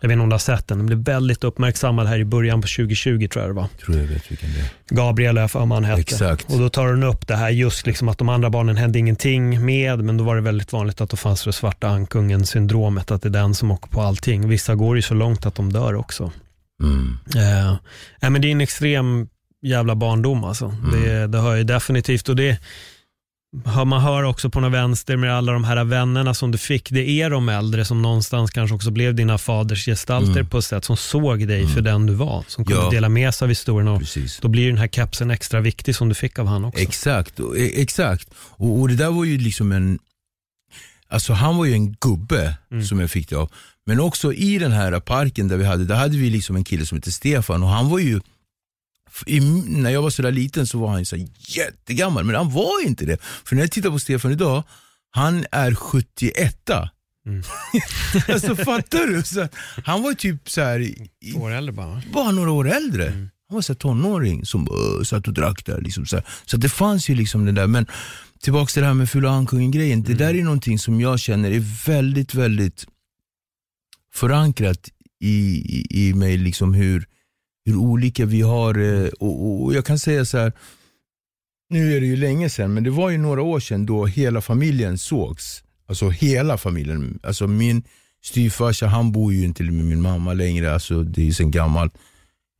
Jag 0.01 0.09
vet 0.09 0.13
inte 0.15 0.23
om 0.23 0.29
du 0.29 0.35
har 0.35 0.39
sett 0.39 0.69
den, 0.69 0.79
den 0.79 0.87
blev 0.87 0.99
väldigt 0.99 1.45
uppmärksammad 1.45 2.07
här 2.07 2.19
i 2.19 2.25
början 2.25 2.61
på 2.63 2.69
2020 2.69 3.29
tror 3.29 3.45
jag 3.45 3.51
det 3.51 3.61
var. 3.61 3.69
tror 3.85 3.97
jag 3.97 4.05
vet 4.05 4.31
vilken 4.31 4.49
det 4.53 4.61
är. 4.61 4.97
Gabriel 4.97 5.39
har 5.39 5.51
jag 5.55 5.67
han 5.67 5.85
hette. 5.85 6.01
Exakt. 6.01 6.53
Och 6.53 6.59
då 6.59 6.69
tar 6.69 6.87
hon 6.87 7.03
upp 7.03 7.27
det 7.27 7.37
här 7.37 7.51
just 7.51 7.87
liksom 7.87 8.09
att 8.09 8.19
de 8.19 8.29
andra 8.29 8.51
barnen 8.51 8.77
hände 8.77 8.99
ingenting 8.99 9.65
med, 9.65 10.05
men 10.05 10.17
då 10.17 10.25
var 10.25 10.37
det 10.37 10.43
väldigt 10.43 10.73
vanligt 10.73 11.01
att 11.01 11.11
det 11.11 11.17
fanns 11.17 11.45
det 11.45 11.53
svarta 11.53 11.89
ankungen 11.89 12.47
syndromet, 12.47 13.11
att 13.11 13.23
det 13.23 13.29
är 13.29 13.31
den 13.31 13.55
som 13.55 13.71
åker 13.71 13.91
på 13.91 14.03
allting. 14.03 14.49
Vissa 14.49 14.75
går 14.75 14.97
ju 14.97 15.03
så 15.03 15.15
långt 15.15 15.47
att 15.47 15.55
de 15.55 15.73
dör 15.73 15.95
också. 15.95 16.33
Mm. 16.83 17.19
Eh, 17.37 18.31
men 18.31 18.43
det 18.43 18.49
är 18.49 18.53
en 18.53 18.61
extrem 18.61 19.29
jävla 19.63 19.95
barndom 19.95 20.45
alltså. 20.45 20.65
Mm. 20.65 20.91
Det, 21.03 21.27
det 21.27 21.39
hör 21.39 21.57
jag 21.57 21.67
definitivt. 21.67 22.29
Och 22.29 22.37
det 22.37 22.59
man 23.87 24.01
hör 24.03 24.23
också 24.23 24.51
på 24.51 24.61
något 24.61 24.73
vänster 24.73 25.17
med 25.17 25.35
alla 25.37 25.53
de 25.53 25.65
här 25.65 25.85
vännerna 25.85 26.35
som 26.35 26.51
du 26.51 26.59
fick. 26.59 26.91
Det 26.91 27.09
är 27.11 27.31
de 27.31 27.49
äldre 27.49 27.85
som 27.85 28.03
någonstans 28.03 28.51
kanske 28.51 28.75
också 28.75 28.91
blev 28.91 29.15
dina 29.15 29.39
fadersgestalter 29.39 30.31
Mm. 30.33 30.47
på 30.49 30.59
ett 30.59 30.65
sätt 30.65 30.85
som 30.85 30.97
såg 30.97 31.49
dig 31.49 31.67
för 31.69 31.81
den 31.81 32.07
du 32.07 32.13
var. 32.15 32.45
Som 32.49 32.65
kunde 32.65 32.83
Ja. 32.83 32.91
dela 32.91 33.09
med 33.09 33.35
sig 33.35 33.45
av 33.47 33.49
historien. 33.49 33.89
Och 33.89 33.99
Precis. 34.01 34.39
då 34.43 34.49
blir 34.49 34.69
den 34.69 34.79
här 34.79 34.89
kepsen 34.89 35.31
extra 35.31 35.61
viktig 35.61 35.97
som 35.97 36.09
du 36.09 36.15
fick 36.15 36.39
av 36.39 36.47
han 36.47 36.65
också. 36.65 36.81
Exakt, 36.83 37.41
e- 37.41 37.83
exakt. 37.83 38.29
Och, 38.39 38.81
och 38.81 38.89
det 38.89 38.95
där 38.97 39.11
var 39.11 39.25
ju 39.25 39.39
liksom 39.39 39.73
en, 39.73 39.99
alltså 41.09 41.33
han 41.33 41.57
var 41.57 41.65
ju 41.65 41.73
en 41.73 41.93
gubbe 41.93 42.57
som 42.89 43.01
jag 43.01 43.11
fick 43.11 43.29
det 43.29 43.37
av. 43.37 43.51
Men 43.87 44.01
också 44.01 44.33
i 44.33 44.59
den 44.59 44.73
här 44.73 45.01
parken 45.01 45.49
där 45.49 45.57
vi 45.57 45.65
hade, 45.65 45.85
där 45.85 45.95
hade 45.97 46.17
vi 46.19 46.31
liksom 46.31 46.57
en 46.57 46.65
kille 46.65 46.87
som 46.87 46.97
hette 46.99 47.13
Stefan 47.13 47.63
och 47.63 47.69
han 47.69 47.89
var 47.89 47.99
ju, 47.99 48.21
i, 49.27 49.41
när 49.67 49.91
jag 49.91 50.03
var 50.03 50.11
sådär 50.11 50.33
liten 50.33 50.67
så 50.67 50.79
var 50.79 50.89
han 50.89 51.07
så 51.07 51.17
jättegammal, 51.39 52.25
men 52.25 52.35
han 52.37 52.51
var 52.53 52.87
inte 52.87 53.07
det. 53.07 53.19
För 53.45 53.55
när 53.57 53.63
jag 53.63 53.71
tittar 53.73 53.91
på 53.91 53.99
Stefan 53.99 54.33
idag, 54.33 54.63
han 55.11 55.45
är 55.53 55.75
71 55.75 56.71
Alltså 58.29 58.57
fattar 58.57 59.07
du? 59.07 59.23
Så, 59.23 59.49
han 59.85 60.03
var 60.03 60.15
typ 60.15 60.51
så 60.51 60.61
här, 60.61 60.81
i- 60.81 61.33
År 61.37 61.51
äldre 61.53 61.73
bara. 61.73 62.03
bara 62.13 62.31
några 62.31 62.51
år 62.51 62.71
äldre. 62.71 63.11
Han 63.49 63.55
var 63.55 63.61
så 63.63 63.73
här 63.73 63.79
tonåring 63.79 64.47
som 64.47 64.69
uh, 64.71 65.03
satt 65.05 65.29
och 65.29 65.35
drack 65.35 65.67
där. 65.67 65.81
Liksom, 65.81 66.07
så 66.07 66.23
så 66.45 66.57
det 66.57 66.69
fanns 66.69 67.09
ju 67.11 67.15
liksom 67.15 67.45
det 67.47 67.53
där. 67.53 67.67
Men 67.67 67.87
tillbaka 68.43 68.67
till 68.71 68.83
det 68.83 68.87
här 68.87 68.95
med 68.95 69.11
Fula 69.11 69.31
Ankungen 69.31 69.71
grejen. 69.71 70.03
Det 70.03 70.15
där 70.15 70.35
är 70.35 70.43
någonting 70.43 70.79
som 70.79 71.01
jag 71.01 71.21
känner 71.21 71.51
är 71.51 71.87
väldigt, 71.87 72.35
väldigt 72.35 72.87
förankrat 74.15 74.89
i, 75.21 75.57
i, 75.57 76.09
i 76.09 76.15
mig. 76.15 76.37
Liksom 76.37 76.75
hur, 76.75 77.07
hur 77.67 77.77
olika 77.77 78.27
vi 78.27 78.41
har, 78.41 78.79
eh, 78.79 79.09
och, 79.09 79.63
och, 79.65 79.75
jag 79.75 79.85
kan 79.85 79.99
säga 79.99 80.25
så 80.25 80.39
här. 80.39 80.53
Nu 81.71 81.97
är 81.97 82.01
det 82.01 82.07
ju 82.07 82.17
länge 82.17 82.51
sedan, 82.51 82.75
men 82.75 82.85
det 82.85 82.91
var 82.91 83.11
ju 83.11 83.19
några 83.19 83.43
år 83.43 83.61
sedan 83.61 83.87
då 83.87 84.07
hela 84.07 84.41
familjen 84.41 84.99
sågs. 84.99 85.63
Alltså 85.89 86.09
hela 86.09 86.59
familjen. 86.59 87.19
Alltså 87.23 87.47
min 87.47 87.83
styvfarsa, 88.25 88.87
han 88.87 89.13
bor 89.13 89.33
ju 89.33 89.45
inte 89.45 89.63
med 89.63 89.85
min 89.85 90.01
mamma 90.01 90.33
längre, 90.33 90.75
alltså 90.75 91.03
det 91.03 91.21
är 91.21 91.25
ju 91.25 91.33
sen 91.33 91.51
gammalt. 91.51 91.95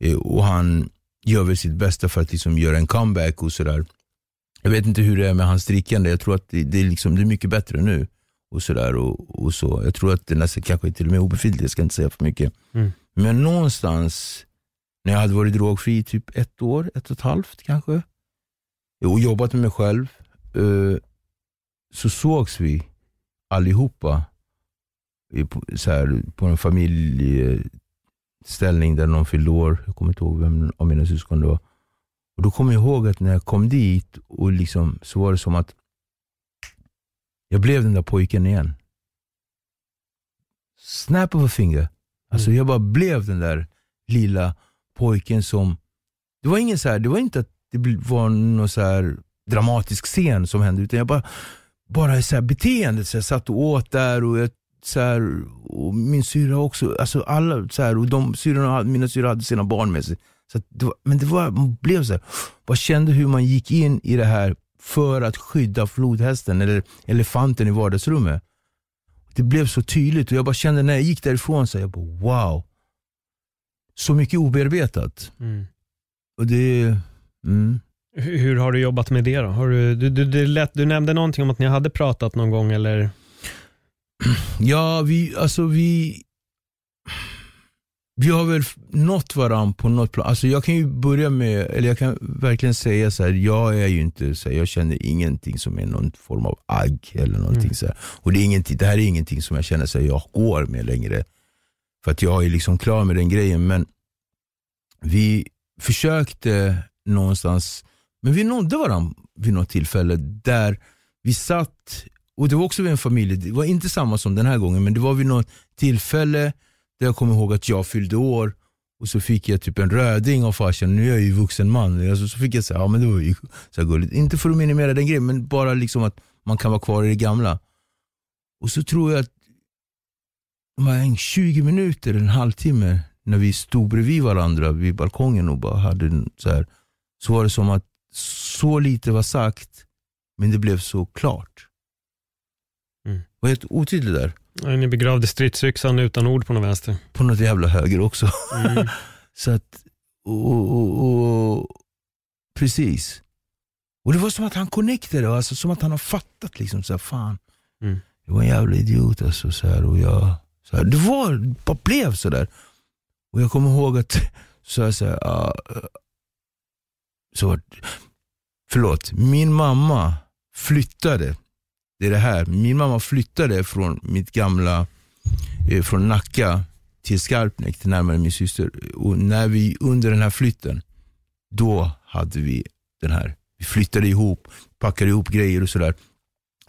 Eh, 0.03 0.15
Och 0.15 0.43
han 0.43 0.89
gör 1.25 1.43
väl 1.43 1.57
sitt 1.57 1.73
bästa 1.73 2.09
för 2.09 2.21
att 2.21 2.31
liksom 2.31 2.57
göra 2.57 2.77
en 2.77 2.87
comeback 2.87 3.43
och 3.43 3.53
sådär. 3.53 3.85
Jag 4.61 4.71
vet 4.71 4.85
inte 4.85 5.01
hur 5.01 5.17
det 5.17 5.29
är 5.29 5.33
med 5.33 5.47
hans 5.47 5.65
drickande, 5.65 6.09
jag 6.09 6.19
tror 6.19 6.35
att 6.35 6.49
det, 6.49 6.63
det, 6.63 6.79
är, 6.79 6.83
liksom, 6.83 7.15
det 7.15 7.21
är 7.21 7.25
mycket 7.25 7.49
bättre 7.49 7.81
nu. 7.81 8.07
Och 8.51 8.63
sådär 8.63 8.95
och, 8.95 9.43
och 9.43 9.53
så. 9.53 9.81
Jag 9.85 9.95
tror 9.95 10.13
att 10.13 10.27
det 10.27 10.35
nästan 10.35 10.63
kanske 10.63 10.87
är 10.87 10.91
till 10.91 11.05
och 11.05 11.11
med 11.11 11.19
obefintligt, 11.19 11.61
jag 11.61 11.71
ska 11.71 11.81
inte 11.81 11.95
säga 11.95 12.09
för 12.09 12.23
mycket. 12.23 12.53
Mm. 12.73 12.91
Men 13.15 13.43
någonstans, 13.43 14.45
när 15.07 15.13
jag 15.13 15.19
hade 15.19 15.33
varit 15.33 15.53
drogfri 15.53 15.97
i 15.97 16.03
typ 16.03 16.37
ett 16.37 16.61
år, 16.61 16.91
ett 16.95 17.05
och 17.05 17.17
ett 17.17 17.21
halvt 17.21 17.63
kanske, 17.63 18.01
och 19.05 19.19
jobbat 19.19 19.53
med 19.53 19.61
mig 19.61 19.71
själv, 19.71 20.13
eh, 20.55 20.97
så 21.93 22.09
sågs 22.09 22.59
vi 22.59 22.83
allihopa 23.49 24.25
så 25.75 25.91
här, 25.91 26.23
på 26.35 26.45
en 26.45 26.57
familjeställning 26.57 28.95
där 28.95 29.07
någon 29.07 29.25
fyllde 29.25 29.49
år. 29.49 29.83
Jag 29.85 29.95
kommer 29.95 30.11
inte 30.11 30.23
ihåg 30.23 30.39
vem 30.39 30.71
av 30.77 30.87
mina 30.87 31.05
syskon 31.05 31.41
det 31.41 31.47
var. 31.47 31.59
Och 32.37 32.43
Då 32.43 32.51
kommer 32.51 32.73
jag 32.73 32.83
ihåg 32.83 33.07
att 33.07 33.19
när 33.19 33.31
jag 33.31 33.45
kom 33.45 33.69
dit 33.69 34.17
och 34.27 34.51
liksom, 34.51 34.99
så 35.01 35.19
var 35.19 35.31
det 35.31 35.37
som 35.37 35.55
att 35.55 35.75
jag 37.47 37.61
blev 37.61 37.83
den 37.83 37.93
där 37.93 38.01
pojken 38.01 38.45
igen. 38.45 38.73
Snap 40.77 41.35
of 41.35 41.43
a 41.43 41.47
finger. 41.47 41.89
Alltså 42.29 42.51
jag 42.51 42.67
bara 42.67 42.79
blev 42.79 43.25
den 43.25 43.39
där 43.39 43.67
lilla 44.07 44.55
pojken 44.97 45.43
som, 45.43 45.77
det 46.43 46.49
var 46.49 46.57
ingen 46.57 46.79
så 46.79 46.89
här, 46.89 46.99
det 46.99 47.09
var 47.09 47.19
inte 47.19 47.39
att 47.39 47.49
det 47.71 47.97
var 48.09 48.29
någon 48.29 48.69
så 48.69 48.81
här 48.81 49.17
dramatisk 49.49 50.05
scen 50.05 50.47
som 50.47 50.61
hände, 50.61 50.81
utan 50.81 50.97
jag 50.97 51.07
bara, 51.07 51.23
bara 51.89 52.21
så 52.21 52.35
här 52.35 52.41
beteendet, 52.41 53.07
så 53.07 53.17
jag 53.17 53.23
satt 53.23 53.49
och 53.49 53.59
åt 53.59 53.91
där 53.91 54.23
och, 54.23 54.39
jag, 54.39 54.49
så 54.83 54.99
här, 54.99 55.43
och 55.63 55.95
min 55.95 56.23
syra 56.23 56.57
också, 56.57 56.95
alltså 56.99 57.21
alla 57.21 57.69
så 57.69 57.83
här, 57.83 57.97
och 57.97 58.07
de 58.07 58.35
syrorna, 58.35 58.83
mina 58.83 59.07
syror 59.07 59.27
hade 59.27 59.43
sina 59.43 59.63
barn 59.63 59.91
med 59.91 60.05
sig. 60.05 60.17
Så 60.51 60.57
att 60.57 60.63
det 60.69 60.85
var, 60.85 60.93
men 61.03 61.17
det 61.17 61.25
var, 61.25 61.51
man 61.51 61.77
blev 61.81 62.03
så 62.03 62.13
här, 62.13 62.21
man 62.67 62.77
kände 62.77 63.11
hur 63.11 63.27
man 63.27 63.45
gick 63.45 63.71
in 63.71 63.99
i 64.03 64.15
det 64.15 64.25
här 64.25 64.55
för 64.79 65.21
att 65.21 65.37
skydda 65.37 65.87
flodhästen 65.87 66.61
eller 66.61 66.83
elefanten 67.05 67.67
i 67.67 67.71
vardagsrummet. 67.71 68.43
Det 69.35 69.43
blev 69.43 69.67
så 69.67 69.81
tydligt 69.81 70.31
och 70.31 70.37
jag 70.37 70.45
bara 70.45 70.53
kände 70.53 70.83
när 70.83 70.93
jag 70.93 71.01
gick 71.01 71.23
därifrån, 71.23 71.67
så 71.67 71.77
här, 71.77 71.83
jag 71.83 71.89
bara 71.89 72.05
wow. 72.05 72.63
Så 73.99 74.13
mycket 74.13 74.39
obearbetat. 74.39 75.31
Mm. 75.39 75.65
Och 76.37 76.47
det, 76.47 76.95
mm. 77.45 77.79
Hur, 78.15 78.37
hur 78.37 78.55
har 78.55 78.71
du 78.71 78.79
jobbat 78.79 79.09
med 79.09 79.23
det 79.23 79.37
då? 79.37 79.47
Har 79.47 79.69
du, 79.69 79.95
du, 79.95 80.09
du, 80.09 80.25
det 80.25 80.47
lät, 80.47 80.73
du 80.73 80.85
nämnde 80.85 81.13
någonting 81.13 81.43
om 81.43 81.49
att 81.49 81.59
ni 81.59 81.65
hade 81.65 81.89
pratat 81.89 82.35
någon 82.35 82.51
gång 82.51 82.71
eller? 82.71 83.09
Ja, 84.59 85.01
vi, 85.01 85.35
alltså 85.37 85.65
vi, 85.65 86.21
vi 88.15 88.29
har 88.29 88.45
väl 88.45 88.61
nått 88.89 89.35
varandra 89.35 89.73
på 89.77 89.89
något 89.89 90.11
plan. 90.11 90.27
Alltså 90.27 90.47
jag 90.47 90.63
kan 90.63 90.75
ju 90.75 90.87
börja 90.87 91.29
med, 91.29 91.61
eller 91.61 91.87
jag 91.87 91.97
kan 91.97 92.17
verkligen 92.21 92.73
säga 92.73 93.11
så 93.11 93.23
här, 93.23 93.31
jag 93.31 93.81
är 93.81 93.87
ju 93.87 94.01
inte 94.01 94.35
så 94.35 94.49
här, 94.49 94.57
jag 94.57 94.67
känner 94.67 95.05
ingenting 95.05 95.59
som 95.59 95.79
är 95.79 95.85
någon 95.85 96.11
form 96.11 96.45
av 96.45 96.59
agg 96.65 97.11
eller 97.13 97.37
någonting 97.37 97.75
så 97.75 97.85
här. 97.85 97.97
Och 98.01 98.33
det, 98.33 98.39
är 98.39 98.43
ingenting, 98.43 98.77
det 98.77 98.85
här 98.85 98.97
är 98.97 99.07
ingenting 99.07 99.41
som 99.41 99.55
jag 99.55 99.65
känner 99.65 99.85
så 99.85 99.99
här, 99.99 100.05
jag 100.05 100.21
går 100.33 100.65
med 100.65 100.85
längre. 100.85 101.23
För 102.07 102.11
att 102.11 102.21
jag 102.21 102.45
är 102.45 102.49
liksom 102.49 102.77
klar 102.77 103.03
med 103.03 103.15
den 103.15 103.29
grejen. 103.29 103.67
Men 103.67 103.85
vi 105.01 105.47
försökte 105.81 106.83
någonstans, 107.05 107.85
men 108.21 108.33
vi 108.33 108.43
nådde 108.43 108.77
varandra 108.77 109.15
vid 109.39 109.53
något 109.53 109.69
tillfälle 109.69 110.15
där 110.15 110.79
vi 111.23 111.33
satt, 111.33 112.05
och 112.37 112.49
det 112.49 112.55
var 112.55 112.63
också 112.63 112.81
vid 112.81 112.91
en 112.91 112.97
familj, 112.97 113.37
det 113.37 113.51
var 113.51 113.63
inte 113.63 113.89
samma 113.89 114.17
som 114.17 114.35
den 114.35 114.45
här 114.45 114.57
gången, 114.57 114.83
men 114.83 114.93
det 114.93 114.99
var 114.99 115.13
vid 115.13 115.25
något 115.25 115.49
tillfälle 115.75 116.53
där 116.99 117.05
jag 117.07 117.15
kommer 117.15 117.33
ihåg 117.33 117.53
att 117.53 117.69
jag 117.69 117.87
fyllde 117.87 118.15
år 118.15 118.55
och 118.99 119.09
så 119.09 119.19
fick 119.19 119.49
jag 119.49 119.61
typ 119.61 119.79
en 119.79 119.89
röding 119.89 120.43
av 120.43 120.51
farsan, 120.51 120.95
nu 120.95 121.05
är 121.05 121.09
jag 121.09 121.21
ju 121.21 121.31
vuxen 121.31 121.69
man. 121.69 122.09
Alltså, 122.09 122.27
så 122.27 122.37
fick 122.37 122.55
jag 122.55 122.63
säga, 122.63 122.79
ja 122.79 122.87
men 122.87 123.01
det 123.01 123.07
var 123.07 123.19
ju 123.19 123.35
så 123.69 123.85
gulligt. 123.85 124.13
Inte 124.13 124.37
för 124.37 124.49
att 124.49 124.57
minimera 124.57 124.93
den 124.93 125.07
grejen, 125.07 125.25
men 125.25 125.47
bara 125.47 125.73
liksom 125.73 126.03
att 126.03 126.19
man 126.45 126.57
kan 126.57 126.71
vara 126.71 126.81
kvar 126.81 127.03
i 127.03 127.07
det 127.07 127.15
gamla. 127.15 127.59
Och 128.61 128.71
så 128.71 128.83
tror 128.83 129.11
jag 129.11 129.19
att 129.19 129.31
var 130.85 130.93
en 130.93 131.17
20 131.17 131.61
minuter, 131.61 132.13
en 132.13 132.29
halvtimme, 132.29 132.99
när 133.23 133.37
vi 133.37 133.53
stod 133.53 133.89
bredvid 133.89 134.23
varandra 134.23 134.71
vid 134.71 134.95
balkongen 134.95 135.49
och 135.49 135.57
bara 135.57 135.77
hade 135.77 136.05
en 136.05 136.29
så 136.37 136.49
här, 136.49 136.67
så 137.23 137.33
var 137.33 137.43
det 137.43 137.49
som 137.49 137.69
att 137.69 137.85
så 138.13 138.79
lite 138.79 139.11
var 139.11 139.21
sagt, 139.21 139.85
men 140.37 140.51
det 140.51 140.57
blev 140.57 140.77
så 140.77 141.05
klart. 141.05 141.67
Mm. 143.07 143.17
Det 143.17 143.25
var 143.39 143.49
helt 143.49 143.65
otydligt 143.69 144.13
där. 144.13 144.33
Ja, 144.53 144.69
Ni 144.69 144.87
begravde 144.87 145.27
stridsyxan 145.27 145.99
utan 145.99 146.27
ord 146.27 146.45
på 146.45 146.53
något 146.53 146.63
vänster. 146.63 146.95
På 147.13 147.23
något 147.23 147.39
jävla 147.39 147.67
höger 147.67 147.99
också. 147.99 148.31
Mm. 148.55 148.87
Så 149.33 149.51
att, 149.51 149.83
och, 150.25 150.71
och, 150.71 151.57
och, 151.59 151.67
precis. 152.59 153.23
Och 154.05 154.13
det 154.13 154.19
var 154.19 154.29
som 154.29 154.45
att 154.45 154.53
han 154.53 154.67
connectade, 154.67 155.35
alltså, 155.35 155.55
som 155.55 155.71
att 155.71 155.81
han 155.81 155.91
har 155.91 155.97
fattat 155.97 156.59
liksom 156.59 156.83
så 156.83 156.93
här, 156.93 156.97
fan. 156.97 157.37
Mm. 157.81 157.99
Jag 158.25 158.33
var 158.33 158.41
en 158.41 158.47
jävla 158.47 158.75
idiot 158.75 159.21
alltså. 159.21 159.51
Så 159.51 159.67
här, 159.67 159.85
och 159.85 159.99
jag, 159.99 160.35
så 160.69 160.77
här, 160.77 160.83
det 160.83 160.97
var, 160.97 161.55
bara 161.65 161.77
blev 161.83 162.13
sådär. 162.13 162.47
Och 163.33 163.41
jag 163.41 163.51
kommer 163.51 163.69
ihåg 163.69 163.97
att, 163.97 164.17
så 164.63 164.81
jag 164.81 164.93
så 164.93 165.05
uh, 165.05 165.53
så, 167.35 167.59
förlåt, 168.71 169.11
min 169.11 169.53
mamma 169.53 170.13
flyttade, 170.55 171.35
det 171.99 172.05
är 172.05 172.11
det 172.11 172.17
här, 172.17 172.45
min 172.45 172.77
mamma 172.77 172.99
flyttade 172.99 173.63
från 173.63 173.99
mitt 174.03 174.31
gamla, 174.31 174.87
eh, 175.69 175.83
från 175.83 176.07
Nacka 176.07 176.63
till 177.01 177.19
Skarpnäck, 177.19 177.77
till 177.77 177.89
närmare 177.89 178.17
min 178.17 178.31
syster. 178.31 178.95
Och 178.95 179.17
när 179.17 179.47
vi, 179.47 179.77
under 179.79 180.11
den 180.11 180.21
här 180.21 180.29
flytten, 180.29 180.81
då 181.51 181.91
hade 182.05 182.39
vi 182.39 182.63
den 183.01 183.11
här, 183.11 183.35
vi 183.57 183.65
flyttade 183.65 184.07
ihop, 184.07 184.47
packade 184.79 185.09
ihop 185.09 185.29
grejer 185.29 185.63
och 185.63 185.69
sådär. 185.69 185.93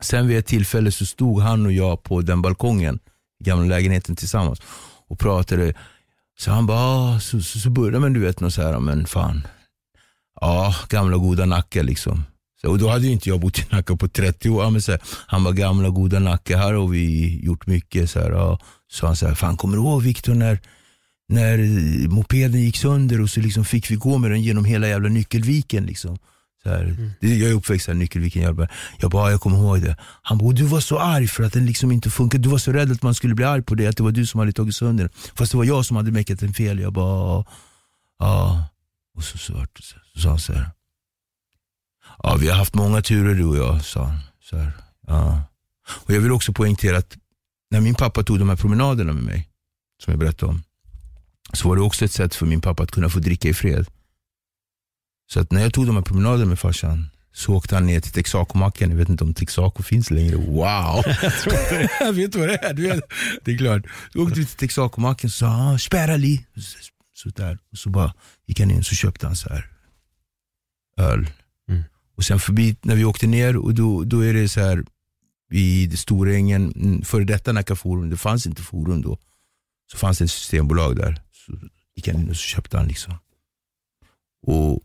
Sen 0.00 0.28
vid 0.28 0.38
ett 0.38 0.46
tillfälle 0.46 0.92
så 0.92 1.06
stod 1.06 1.40
han 1.40 1.66
och 1.66 1.72
jag 1.72 2.02
på 2.02 2.20
den 2.20 2.42
balkongen, 2.42 2.98
gamla 3.44 3.66
lägenheten 3.66 4.16
tillsammans 4.16 4.60
och 5.08 5.18
pratade. 5.18 5.74
Så 6.38 6.50
han 6.50 6.66
bara, 6.66 6.78
ah, 6.78 7.20
så, 7.20 7.40
så, 7.40 7.58
så 7.58 7.70
började 7.70 7.98
man 7.98 8.12
du 8.12 8.20
vet 8.20 8.40
något 8.40 8.54
så 8.54 8.62
här, 8.62 8.78
men 8.78 9.06
fan, 9.06 9.46
ja, 10.40 10.74
gamla 10.88 11.16
goda 11.16 11.46
Nacka 11.46 11.82
liksom. 11.82 12.24
Så, 12.60 12.70
och 12.70 12.78
då 12.78 12.88
hade 12.88 13.06
ju 13.06 13.12
inte 13.12 13.28
jag 13.28 13.40
bott 13.40 13.58
i 13.58 13.66
Nacka 13.70 13.96
på 13.96 14.08
30 14.08 14.50
år. 14.50 14.70
Men 14.70 14.82
så 14.82 14.92
här, 14.92 15.00
han 15.26 15.44
var 15.44 15.52
gamla 15.52 15.88
goda 15.88 16.18
Nacka, 16.18 16.56
här 16.56 16.72
har 16.72 16.88
vi 16.88 17.38
gjort 17.44 17.66
mycket. 17.66 18.10
Så 18.10 18.20
här, 18.20 18.30
och, 18.30 18.60
Så 18.92 19.06
han 19.06 19.16
så 19.16 19.26
här, 19.26 19.34
fan 19.34 19.56
kommer 19.56 19.76
du 19.76 19.82
ihåg 19.82 20.02
Viktor 20.02 20.34
när, 20.34 20.60
när 21.28 21.58
mopeden 22.08 22.60
gick 22.60 22.76
sönder 22.76 23.20
och 23.20 23.30
så 23.30 23.40
liksom 23.40 23.64
fick 23.64 23.90
vi 23.90 23.94
gå 23.94 24.18
med 24.18 24.30
den 24.30 24.42
genom 24.42 24.64
hela 24.64 24.88
jävla 24.88 25.08
Nyckelviken. 25.08 25.86
Liksom. 25.86 26.18
Så 26.62 26.68
här, 26.68 27.14
det, 27.20 27.36
jag 27.36 27.50
är 27.50 27.54
uppväxt 27.54 27.86
här 27.86 27.94
i 27.94 27.98
Nyckelviken. 27.98 28.42
Jag 28.42 28.56
bara, 28.56 28.68
jag, 28.98 29.10
bara, 29.10 29.26
ja, 29.26 29.30
jag 29.30 29.40
kommer 29.40 29.58
ihåg 29.58 29.82
det. 29.82 29.96
Han 30.22 30.38
bara, 30.38 30.52
du 30.52 30.64
var 30.64 30.80
så 30.80 30.98
arg 30.98 31.28
för 31.28 31.42
att 31.42 31.52
den 31.52 31.66
liksom 31.66 31.92
inte 31.92 32.10
funkade. 32.10 32.42
Du 32.42 32.48
var 32.48 32.58
så 32.58 32.72
rädd 32.72 32.92
att 32.92 33.02
man 33.02 33.14
skulle 33.14 33.34
bli 33.34 33.44
arg 33.44 33.62
på 33.62 33.74
det, 33.74 33.86
att 33.86 33.96
det 33.96 34.02
var 34.02 34.12
du 34.12 34.26
som 34.26 34.40
hade 34.40 34.52
tagit 34.52 34.74
sönder 34.74 35.04
den. 35.04 35.12
Fast 35.34 35.52
det 35.52 35.58
var 35.58 35.64
jag 35.64 35.84
som 35.84 35.96
hade 35.96 36.12
mäckat 36.12 36.40
den 36.40 36.54
fel. 36.54 36.78
Jag 36.78 36.92
bara, 36.92 37.44
ja. 38.18 38.68
Och 39.16 39.24
så, 39.24 39.38
så, 39.38 39.66
så, 39.80 39.96
så 40.14 40.20
sa 40.20 40.28
han 40.28 40.38
så 40.38 40.52
här. 40.52 40.70
Ja, 42.22 42.36
vi 42.40 42.48
har 42.48 42.56
haft 42.56 42.74
många 42.74 43.02
turer 43.02 43.34
du 43.34 43.44
och 43.44 43.56
jag, 43.56 43.84
sa 43.84 44.04
han. 44.04 44.18
Så 44.40 44.56
här, 44.56 44.72
ja. 45.06 45.42
Och 45.90 46.14
jag 46.14 46.20
vill 46.20 46.32
också 46.32 46.52
poängtera 46.52 46.98
att 46.98 47.16
när 47.70 47.80
min 47.80 47.94
pappa 47.94 48.22
tog 48.22 48.38
de 48.38 48.48
här 48.48 48.56
promenaderna 48.56 49.12
med 49.12 49.22
mig, 49.22 49.48
som 50.04 50.10
jag 50.10 50.20
berättade 50.20 50.52
om, 50.52 50.62
så 51.52 51.68
var 51.68 51.76
det 51.76 51.82
också 51.82 52.04
ett 52.04 52.12
sätt 52.12 52.34
för 52.34 52.46
min 52.46 52.60
pappa 52.60 52.82
att 52.82 52.90
kunna 52.90 53.08
få 53.08 53.18
dricka 53.18 53.48
i 53.48 53.54
fred. 53.54 53.86
Så 55.30 55.40
att 55.40 55.52
när 55.52 55.62
jag 55.62 55.74
tog 55.74 55.86
de 55.86 55.96
här 55.96 56.02
promenaderna 56.02 56.46
med 56.46 56.58
farsan 56.58 57.06
så 57.32 57.54
åkte 57.54 57.74
han 57.74 57.86
ner 57.86 58.00
till 58.00 58.12
Texaco-macken. 58.12 58.90
Jag 58.90 58.96
vet 58.96 59.08
inte 59.08 59.24
om 59.24 59.34
Texaco 59.34 59.82
finns 59.82 60.10
längre. 60.10 60.36
Wow! 60.36 61.04
jag 62.00 62.12
vet 62.12 62.34
vad 62.34 62.48
det 62.48 62.64
är. 62.64 62.74
Du 62.74 62.82
vet. 62.82 63.00
Det 63.44 63.52
är 63.52 63.58
klart. 63.58 63.82
Så 64.12 64.22
åkte 64.22 64.40
vi 64.40 64.46
till 64.46 64.56
Texaco-macken 64.56 65.28
och 65.28 65.32
sa 65.32 65.46
ah, 65.46 65.78
spärrali. 65.78 66.46
Så, 66.56 66.78
så 67.14 67.28
där. 67.28 67.58
Och 67.72 67.78
så 67.78 67.90
bara 67.90 68.14
gick 68.46 68.60
han 68.60 68.70
in 68.70 68.78
och 68.78 68.86
så 68.86 68.94
köpte 68.94 69.26
han 69.26 69.36
så 69.36 69.48
här 69.48 69.66
öl. 70.96 71.30
Mm. 71.68 71.82
Och 72.16 72.24
sen 72.24 72.40
förbi, 72.40 72.76
när 72.82 72.96
vi 72.96 73.04
åkte 73.04 73.26
ner, 73.26 73.56
och 73.56 73.74
då, 73.74 74.04
då 74.04 74.20
är 74.20 74.34
det 74.34 74.48
så 74.48 74.60
här 74.60 74.84
vid 75.48 75.98
Storängen, 75.98 76.72
mm, 76.76 77.02
före 77.02 77.24
detta 77.24 77.52
Nacka 77.52 77.76
Forum, 77.76 78.10
det 78.10 78.16
fanns 78.16 78.46
inte 78.46 78.62
Forum 78.62 79.02
då. 79.02 79.18
Så 79.90 79.98
fanns 79.98 80.18
det 80.18 80.24
ett 80.24 80.30
systembolag 80.30 80.96
där. 80.96 81.22
Så 81.32 81.52
gick 81.96 82.08
han 82.08 82.16
in 82.16 82.30
och 82.30 82.36
så 82.36 82.42
köpte 82.42 82.76
han 82.76 82.88
liksom. 82.88 83.14
Och, 84.46 84.82